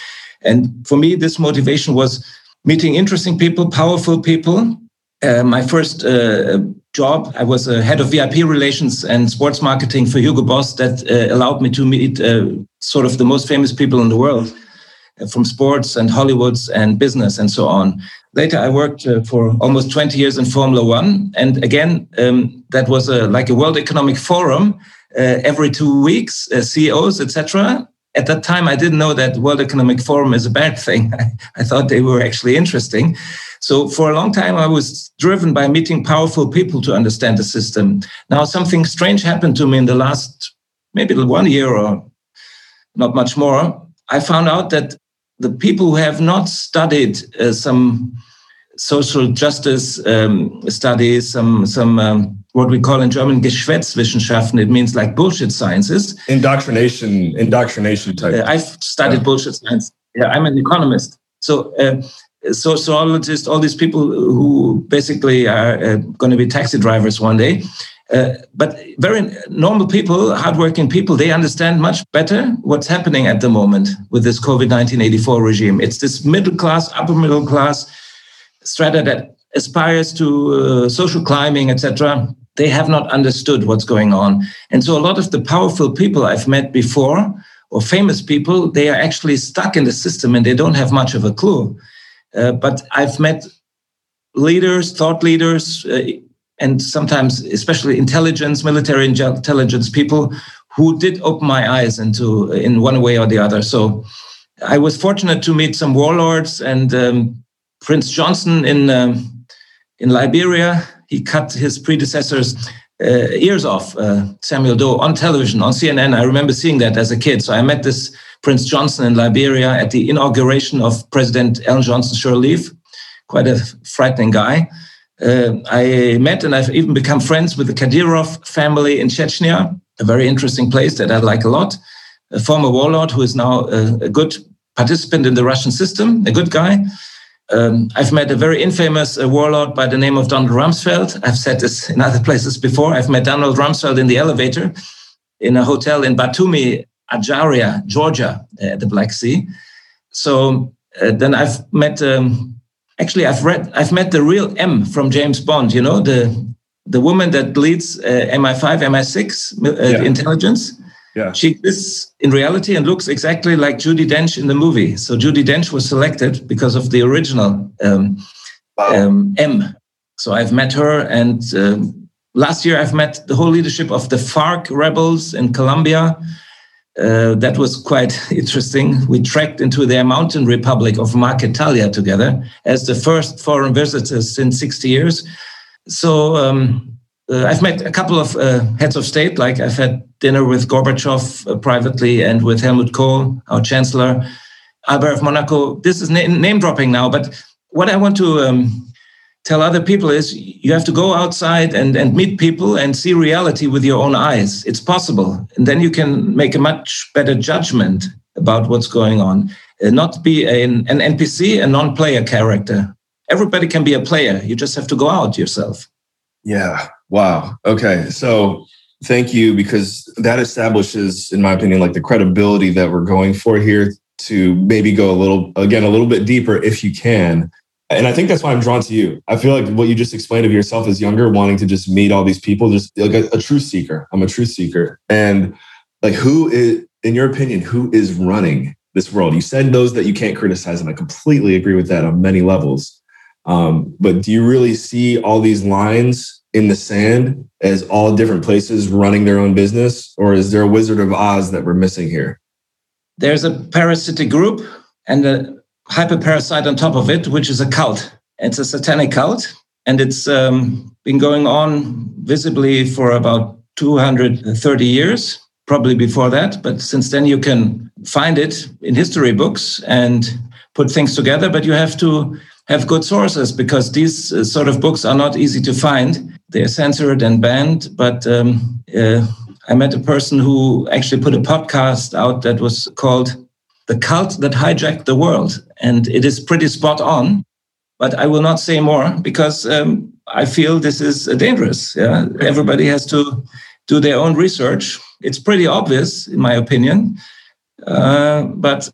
And 0.43 0.87
for 0.87 0.97
me, 0.97 1.17
this 1.17 1.39
motivation 1.39 1.95
was 1.95 2.25
meeting 2.65 2.95
interesting 2.95 3.37
people, 3.37 3.69
powerful 3.69 4.21
people. 4.21 4.79
Uh, 5.23 5.43
my 5.43 5.67
first 5.67 6.05
uh, 6.05 6.59
job, 6.93 7.35
I 7.37 7.43
was 7.43 7.67
a 7.67 7.83
head 7.83 8.01
of 8.01 8.11
VIP 8.11 8.45
relations 8.45 9.05
and 9.05 9.29
sports 9.29 9.61
marketing 9.61 10.07
for 10.07 10.21
Hugo 10.21 10.43
Boss 10.43 10.75
that 10.75 11.03
uh, 11.11 11.35
allowed 11.35 11.61
me 11.63 11.71
to 11.71 11.85
meet 11.85 12.21
uh, 12.21 12.47
sort 12.81 13.07
of 13.07 13.19
the 13.19 13.25
most 13.25 13.49
famous 13.49 13.73
people 13.73 14.01
in 14.01 14.09
the 14.09 14.17
world 14.17 14.55
from 15.31 15.45
sports 15.45 15.97
and 15.97 16.11
Hollywoods 16.11 16.69
and 16.73 16.99
business 16.99 17.39
and 17.39 17.51
so 17.51 17.67
on. 17.67 18.03
Later, 18.35 18.59
I 18.59 18.69
worked 18.69 19.07
uh, 19.07 19.23
for 19.23 19.57
almost 19.61 19.91
20 19.91 20.19
years 20.19 20.37
in 20.37 20.45
Formula 20.45 20.85
One. 20.85 21.33
And 21.37 21.63
again, 21.65 22.09
um, 22.19 22.65
that 22.71 22.89
was 22.89 23.09
a, 23.09 23.27
like 23.29 23.49
a 23.49 23.55
World 23.55 23.79
Economic 23.79 24.19
Forum 24.19 24.79
uh, 25.17 25.41
every 25.43 25.71
two 25.71 26.03
weeks, 26.03 26.51
uh, 26.53 26.61
CEOs, 26.61 27.21
etc. 27.21 27.89
At 28.15 28.27
that 28.27 28.43
time, 28.43 28.69
I 28.69 28.77
didn't 28.77 28.99
know 28.99 29.15
that 29.15 29.39
World 29.39 29.61
Economic 29.61 30.01
Forum 30.01 30.35
is 30.35 30.45
a 30.45 30.51
bad 30.51 30.79
thing. 30.87 31.13
I 31.57 31.65
thought 31.65 31.89
they 31.89 32.03
were 32.03 32.21
actually 32.21 32.57
interesting. 32.57 33.17
So 33.61 33.89
for 33.89 34.11
a 34.11 34.15
long 34.15 34.33
time, 34.33 34.57
I 34.57 34.67
was 34.67 35.11
driven 35.19 35.55
by 35.55 35.67
meeting 35.67 36.05
powerful 36.05 36.49
people 36.49 36.83
to 36.83 36.93
understand 36.93 37.39
the 37.39 37.45
system. 37.45 38.01
Now, 38.29 38.45
something 38.45 38.85
strange 38.85 39.23
happened 39.23 39.57
to 39.57 39.67
me 39.67 39.79
in 39.79 39.87
the 39.87 39.95
last 39.95 40.55
maybe 40.93 41.15
one 41.15 41.51
year 41.51 41.75
or 41.75 42.05
not 42.95 43.15
much 43.15 43.37
more. 43.37 43.83
I 44.09 44.21
found 44.21 44.49
out 44.49 44.71
that 44.71 44.97
the 45.39 45.51
people 45.51 45.91
who 45.91 45.97
have 45.97 46.21
not 46.21 46.49
studied 46.49 47.19
uh, 47.39 47.53
some 47.53 48.17
social 48.77 49.29
justice 49.29 50.05
um, 50.07 50.63
studies, 50.69 51.31
some 51.31 51.67
some 51.67 51.99
um, 51.99 52.45
what 52.53 52.71
we 52.71 52.81
call 52.81 53.01
in 53.03 53.11
German 53.11 53.41
Geschwätzwissenschaften. 53.41 54.61
It 54.61 54.71
means 54.71 54.95
like 54.95 55.15
bullshit 55.15 55.53
sciences. 55.53 56.19
Indoctrination, 56.29 57.37
indoctrination 57.37 58.17
type. 58.17 58.35
Uh, 58.35 58.45
I've 58.47 58.67
studied 58.83 59.19
yeah. 59.19 59.23
bullshit 59.25 59.55
science. 59.57 59.93
Yeah, 60.15 60.27
I'm 60.27 60.47
an 60.47 60.59
economist. 60.59 61.19
So. 61.41 61.75
Uh, 61.77 62.03
sociologists, 62.53 63.49
all 63.49 63.59
these 63.59 63.75
people 63.75 64.07
who 64.07 64.85
basically 64.89 65.49
are 65.49 65.83
uh, 65.83 65.97
going 66.19 66.31
to 66.31 66.37
be 66.37 66.47
taxi 66.47 66.79
drivers 66.79 67.21
one 67.21 67.37
day, 67.37 67.63
uh, 68.13 68.35
but 68.55 68.79
very 68.99 69.37
normal 69.49 69.87
people, 69.87 70.35
hardworking 70.35 70.89
people, 70.89 71.17
they 71.17 71.33
understand 71.33 71.81
much 71.81 72.09
better 72.13 72.47
what's 72.63 72.87
happening 72.87 73.27
at 73.27 73.41
the 73.41 73.49
moment 73.49 73.89
with 74.11 74.23
this 74.23 74.39
COVID 74.39 74.71
1984 74.71 75.43
regime. 75.43 75.81
It's 75.81 75.99
this 75.99 76.25
middle 76.25 76.55
class, 76.55 76.93
upper 76.93 77.15
middle 77.15 77.45
class 77.45 77.91
strata 78.63 79.03
that 79.03 79.37
aspires 79.57 80.13
to 80.15 80.53
uh, 80.53 80.89
social 80.89 81.23
climbing, 81.23 81.71
etc. 81.71 82.29
They 82.57 82.69
have 82.69 82.89
not 82.89 83.11
understood 83.11 83.65
what's 83.65 83.85
going 83.85 84.13
on. 84.13 84.45
And 84.71 84.85
so 84.85 84.97
a 84.97 85.01
lot 85.01 85.19
of 85.19 85.31
the 85.33 85.41
powerful 85.41 85.91
people 85.91 86.27
I've 86.27 86.47
met 86.47 86.73
before 86.73 87.35
or 87.71 87.81
famous 87.81 88.23
people, 88.23 88.71
they 88.71 88.89
are 88.89 88.95
actually 88.97 89.37
stuck 89.37 89.77
in 89.77 89.85
the 89.85 89.93
system 89.93 90.35
and 90.35 90.47
they 90.47 90.55
don't 90.55 90.75
have 90.75 90.93
much 90.93 91.15
of 91.15 91.25
a 91.25 91.33
clue. 91.33 91.77
Uh, 92.35 92.53
but 92.53 92.83
I've 92.93 93.19
met 93.19 93.47
leaders, 94.35 94.93
thought 94.93 95.23
leaders, 95.23 95.85
uh, 95.87 96.03
and 96.59 96.81
sometimes 96.81 97.45
especially 97.45 97.99
intelligence, 97.99 98.65
military 98.65 99.07
intelligence 99.07 99.91
people 99.91 100.33
who 100.75 100.99
did 100.99 101.21
open 101.23 101.47
my 101.47 101.71
eyes 101.71 101.99
into 101.99 102.53
in 102.53 102.81
one 102.81 103.01
way 103.01 103.19
or 103.19 103.27
the 103.27 103.39
other. 103.39 103.63
So 103.63 104.05
I 104.63 104.79
was 104.79 104.97
fortunate 104.97 105.43
to 105.45 105.55
meet 105.55 105.77
some 105.77 105.95
warlords 105.95 106.61
and 106.61 106.95
um, 106.95 107.45
Prince 107.81 108.11
Johnson 108.11 108.65
in 108.65 108.91
um, 108.91 109.47
in 109.99 110.11
Liberia. 110.11 110.87
He 111.09 111.23
cut 111.23 111.53
his 111.53 111.79
predecessors' 111.79 112.57
uh, 113.03 113.29
ears 113.39 113.65
off, 113.65 113.97
uh, 113.97 114.25
Samuel 114.43 114.77
Doe, 114.77 114.97
on 114.97 115.15
television 115.15 115.63
on 115.63 115.73
CNN. 115.73 116.17
I 116.17 116.25
remember 116.25 116.53
seeing 116.53 116.79
that 116.79 116.97
as 116.97 117.11
a 117.11 117.19
kid. 117.19 117.43
So 117.43 117.53
I 117.53 117.63
met 117.63 117.83
this 117.83 118.15
Prince 118.43 118.65
Johnson 118.65 119.07
in 119.07 119.15
Liberia 119.15 119.71
at 119.71 119.91
the 119.91 120.09
inauguration 120.11 120.83
of 120.83 121.09
President 121.11 121.61
Ellen 121.67 121.83
Johnson 121.83 122.17
Sirleaf. 122.17 122.75
Quite 123.29 123.47
a 123.47 123.59
frightening 123.85 124.31
guy 124.31 124.69
uh, 125.21 125.55
I 125.71 126.19
met 126.19 126.45
and 126.45 126.55
I've 126.55 126.71
even 126.71 126.95
become 126.95 127.21
friends 127.21 127.57
with 127.57 127.67
the 127.67 127.73
Kadyrov 127.73 128.47
family 128.47 129.01
in 129.01 129.09
Chechnya, 129.09 129.81
a 129.99 130.05
very 130.05 130.29
interesting 130.29 130.71
place 130.71 130.99
that 130.99 131.11
I 131.11 131.19
like 131.19 131.45
a 131.45 131.49
lot. 131.49 131.77
A 132.33 132.41
former 132.41 132.71
warlord 132.71 133.13
who 133.13 133.23
is 133.23 133.35
now 133.37 133.67
a, 133.67 133.95
a 134.05 134.09
good 134.09 134.37
participant 134.75 135.27
in 135.27 135.35
the 135.35 135.45
Russian 135.45 135.73
system, 135.73 136.27
a 136.27 136.33
good 136.33 136.51
guy. 136.51 136.85
Um, 137.51 137.89
I've 137.95 138.13
met 138.13 138.31
a 138.31 138.37
very 138.37 138.61
infamous 138.61 139.19
uh, 139.19 139.29
warlord 139.29 139.75
by 139.75 139.87
the 139.87 139.97
name 139.97 140.19
of 140.19 140.29
Donald 140.29 140.51
Rumsfeld. 140.51 141.21
I've 141.23 141.39
said 141.39 141.61
this 141.61 141.89
in 141.89 142.01
other 142.01 142.21
places 142.21 142.59
before. 142.59 142.93
I've 142.93 143.09
met 143.09 143.25
Donald 143.25 143.57
Rumsfeld 143.57 143.99
in 143.99 144.09
the 144.09 144.19
elevator 144.19 144.75
in 145.39 145.57
a 145.57 145.65
hotel 145.65 146.03
in 146.03 146.17
Batumi, 146.17 146.85
Ajaria, 147.13 147.87
Georgia, 147.87 148.45
uh, 148.61 148.67
at 148.67 148.81
the 148.81 148.87
Black 148.87 149.13
Sea. 149.13 149.47
So 150.11 150.75
uh, 151.01 151.13
then 151.13 151.35
I've 151.35 151.73
met 151.73 152.03
um, 152.03 152.56
actually 152.99 153.27
I've 153.27 153.45
read 153.45 153.71
I've 153.75 153.93
met 153.93 154.11
the 154.11 154.23
real 154.23 154.55
M 154.59 154.85
from 154.85 155.11
James 155.11 155.41
Bond. 155.41 155.73
You 155.73 155.83
know 155.83 156.01
the 156.01 156.47
the 156.87 157.01
woman 157.01 157.31
that 157.33 157.57
leads 157.57 157.99
uh, 157.99 158.29
MI5, 158.33 158.81
MI6 158.81 159.67
uh, 159.67 159.83
yeah. 159.83 160.03
intelligence. 160.03 160.81
Yeah. 161.17 161.33
She 161.33 161.49
exists 161.49 162.15
in 162.21 162.31
reality 162.31 162.77
and 162.77 162.87
looks 162.87 163.09
exactly 163.09 163.57
like 163.57 163.79
Judi 163.79 164.07
Dench 164.07 164.39
in 164.39 164.47
the 164.47 164.55
movie. 164.55 164.97
So 164.97 165.17
Judi 165.17 165.43
Dench 165.43 165.73
was 165.73 165.89
selected 165.89 166.47
because 166.47 166.75
of 166.75 166.91
the 166.91 167.03
original 167.03 167.73
um, 167.83 168.19
wow. 168.77 168.95
um, 168.95 169.35
M. 169.39 169.75
So 170.19 170.33
I've 170.33 170.53
met 170.53 170.73
her, 170.75 171.01
and 171.01 171.43
um, 171.55 172.09
last 172.35 172.65
year 172.65 172.79
I've 172.79 172.95
met 172.95 173.27
the 173.27 173.35
whole 173.35 173.51
leadership 173.51 173.91
of 173.91 174.09
the 174.11 174.17
FARC 174.17 174.71
rebels 174.71 175.35
in 175.35 175.53
Colombia. 175.53 176.19
Uh, 176.99 177.35
that 177.35 177.59
was 177.59 177.77
quite 177.77 178.19
interesting. 178.31 179.07
We 179.07 179.21
trekked 179.21 179.61
into 179.61 179.85
their 179.85 180.05
mountain 180.05 180.47
republic 180.47 180.99
of 180.99 181.13
Marquetalia 181.13 181.93
together 181.93 182.43
as 182.65 182.87
the 182.87 182.95
first 182.95 183.39
foreign 183.41 183.75
visitors 183.75 184.39
in 184.39 184.51
60 184.51 184.89
years. 184.89 185.27
So 185.89 186.37
um, 186.37 186.99
uh, 187.31 187.45
I've 187.45 187.63
met 187.63 187.83
a 187.83 187.91
couple 187.91 188.19
of 188.19 188.37
uh, 188.37 188.61
heads 188.79 188.97
of 188.97 189.05
state, 189.05 189.39
like 189.39 189.61
I've 189.61 189.77
had 189.77 190.03
dinner 190.21 190.45
with 190.45 190.69
Gorbachev 190.69 191.47
uh, 191.47 191.59
privately 191.59 192.23
and 192.23 192.43
with 192.43 192.63
Helmut 192.63 192.95
Kohl, 192.95 193.43
our 193.49 193.61
chancellor, 193.61 194.27
Albert 194.89 195.13
of 195.13 195.23
Monaco. 195.23 195.81
This 195.81 196.01
is 196.01 196.09
na- 196.09 196.27
name 196.27 196.61
dropping 196.61 196.93
now, 196.93 197.11
but 197.11 197.45
what 197.71 197.91
I 197.91 197.97
want 197.97 198.17
to 198.19 198.39
um, 198.41 198.86
tell 199.47 199.63
other 199.63 199.81
people 199.81 200.11
is 200.11 200.35
you 200.35 200.73
have 200.73 200.85
to 200.85 200.93
go 200.93 201.15
outside 201.15 201.73
and, 201.73 201.95
and 201.97 202.15
meet 202.15 202.39
people 202.39 202.77
and 202.77 202.97
see 202.97 203.15
reality 203.15 203.69
with 203.69 203.85
your 203.85 204.03
own 204.03 204.17
eyes. 204.17 204.65
It's 204.65 204.81
possible. 204.81 205.49
And 205.57 205.67
then 205.67 205.81
you 205.81 205.91
can 205.91 206.35
make 206.35 206.57
a 206.57 206.59
much 206.59 207.09
better 207.15 207.35
judgment 207.35 208.07
about 208.37 208.69
what's 208.69 208.89
going 208.89 209.21
on. 209.21 209.51
Uh, 209.83 209.91
not 209.91 210.23
be 210.25 210.45
an, 210.45 210.87
an 210.89 210.99
NPC, 210.99 211.63
a 211.63 211.67
non 211.67 211.95
player 211.95 212.25
character. 212.25 212.93
Everybody 213.31 213.69
can 213.69 213.85
be 213.85 213.95
a 213.95 214.01
player. 214.01 214.41
You 214.43 214.57
just 214.57 214.75
have 214.75 214.89
to 214.89 214.97
go 214.97 215.09
out 215.09 215.39
yourself. 215.39 215.89
Yeah. 216.43 216.89
Wow. 217.09 217.57
Okay. 217.65 218.11
So 218.11 218.67
thank 219.05 219.33
you 219.33 219.55
because 219.55 220.13
that 220.17 220.41
establishes, 220.41 221.31
in 221.33 221.41
my 221.41 221.53
opinion, 221.53 221.81
like 221.81 221.93
the 221.93 222.01
credibility 222.01 222.71
that 222.73 222.91
we're 222.91 223.05
going 223.05 223.33
for 223.33 223.59
here 223.59 223.93
to 224.19 224.55
maybe 224.57 224.93
go 224.93 225.11
a 225.11 225.19
little, 225.23 225.53
again, 225.55 225.85
a 225.85 225.89
little 225.89 226.07
bit 226.07 226.27
deeper 226.27 226.61
if 226.63 226.83
you 226.83 226.93
can. 226.93 227.51
And 227.89 228.07
I 228.07 228.13
think 228.13 228.29
that's 228.29 228.43
why 228.43 228.53
I'm 228.53 228.61
drawn 228.61 228.81
to 228.83 228.95
you. 228.95 229.23
I 229.29 229.37
feel 229.37 229.53
like 229.53 229.73
what 229.75 229.87
you 229.87 229.95
just 229.95 230.13
explained 230.13 230.45
of 230.45 230.53
yourself 230.53 230.89
as 230.89 231.01
younger, 231.01 231.31
wanting 231.31 231.57
to 231.59 231.67
just 231.67 231.89
meet 231.89 232.11
all 232.11 232.25
these 232.25 232.41
people, 232.41 232.71
just 232.71 232.97
like 232.99 233.15
a, 233.15 233.29
a 233.29 233.41
truth 233.41 233.63
seeker. 233.63 234.09
I'm 234.13 234.23
a 234.23 234.27
truth 234.27 234.49
seeker. 234.49 234.99
And 235.09 235.57
like, 236.03 236.15
who 236.15 236.49
is, 236.51 236.85
in 237.05 237.15
your 237.15 237.31
opinion, 237.31 237.61
who 237.61 237.91
is 237.93 238.15
running 238.15 238.75
this 238.95 239.13
world? 239.13 239.35
You 239.35 239.41
said 239.41 239.73
those 239.73 239.95
that 239.95 240.05
you 240.05 240.15
can't 240.15 240.37
criticize, 240.37 240.81
and 240.81 240.91
I 240.91 240.95
completely 240.95 241.55
agree 241.55 241.75
with 241.75 241.89
that 241.89 242.05
on 242.05 242.21
many 242.21 242.43
levels. 242.43 243.01
Um, 243.45 243.95
but 244.01 244.23
do 244.23 244.33
you 244.33 244.45
really 244.45 244.75
see 244.75 245.21
all 245.23 245.41
these 245.41 245.65
lines 245.65 246.43
in 246.53 246.67
the 246.67 246.75
sand 246.75 247.49
as 247.61 247.85
all 247.85 248.17
different 248.17 248.45
places 248.45 248.89
running 248.89 249.25
their 249.25 249.39
own 249.39 249.55
business? 249.55 250.13
Or 250.19 250.35
is 250.35 250.51
there 250.51 250.63
a 250.63 250.67
Wizard 250.67 250.99
of 250.99 251.13
Oz 251.13 251.53
that 251.53 251.65
we're 251.65 251.75
missing 251.75 252.09
here? 252.09 252.41
There's 253.19 253.45
a 253.45 253.61
parasitic 253.61 254.29
group 254.29 254.61
and 255.07 255.25
a 255.25 255.57
hyperparasite 255.91 256.67
on 256.67 256.77
top 256.77 256.97
of 256.97 257.11
it, 257.11 257.29
which 257.29 257.49
is 257.49 257.61
a 257.61 257.69
cult. 257.69 258.17
It's 258.39 258.59
a 258.59 258.65
satanic 258.65 259.13
cult, 259.13 259.53
and 259.87 260.01
it's 260.01 260.29
um, 260.29 260.95
been 261.05 261.19
going 261.19 261.47
on 261.47 262.13
visibly 262.25 262.89
for 262.89 263.13
about 263.13 263.59
230 263.77 264.85
years, 264.85 265.39
probably 265.67 265.95
before 265.95 266.31
that. 266.31 266.63
But 266.63 266.81
since 266.81 267.11
then, 267.11 267.27
you 267.27 267.39
can 267.39 267.91
find 268.05 268.39
it 268.39 268.69
in 268.83 268.95
history 268.95 269.33
books 269.33 269.83
and 269.87 270.29
put 270.75 270.91
things 270.91 271.15
together. 271.15 271.49
But 271.49 271.65
you 271.65 271.73
have 271.73 271.97
to 271.99 272.39
have 272.69 272.87
good 272.87 273.05
sources 273.05 273.53
because 273.53 273.93
these 273.93 274.33
uh, 274.33 274.45
sort 274.45 274.69
of 274.69 274.81
books 274.81 275.05
are 275.05 275.15
not 275.15 275.37
easy 275.37 275.61
to 275.63 275.73
find. 275.73 276.39
They're 276.49 276.69
censored 276.69 277.23
and 277.23 277.41
banned. 277.41 277.91
But 277.95 278.27
um, 278.27 278.83
uh, 278.97 279.27
I 279.69 279.75
met 279.75 279.95
a 279.95 280.01
person 280.01 280.39
who 280.39 280.89
actually 280.91 281.23
put 281.23 281.35
a 281.35 281.39
podcast 281.39 282.15
out 282.15 282.43
that 282.43 282.61
was 282.61 282.89
called 282.97 283.37
The 283.87 283.99
Cult 283.99 284.41
That 284.41 284.53
Hijacked 284.53 285.05
the 285.05 285.15
World. 285.15 285.65
And 285.81 286.09
it 286.09 286.25
is 286.25 286.41
pretty 286.41 286.69
spot 286.69 287.01
on. 287.01 287.45
But 287.99 288.15
I 288.15 288.27
will 288.27 288.43
not 288.43 288.61
say 288.61 288.81
more 288.81 289.11
because 289.23 289.67
um, 289.67 290.13
I 290.27 290.45
feel 290.45 290.79
this 290.79 291.01
is 291.01 291.27
dangerous. 291.39 291.97
Yeah? 291.97 292.27
Everybody 292.41 292.87
has 292.87 293.07
to 293.07 293.43
do 293.87 294.01
their 294.01 294.19
own 294.19 294.35
research. 294.35 294.99
It's 295.21 295.39
pretty 295.39 295.67
obvious, 295.67 296.27
in 296.27 296.39
my 296.39 296.53
opinion. 296.53 297.17
Uh, 297.87 298.43
but 298.43 298.91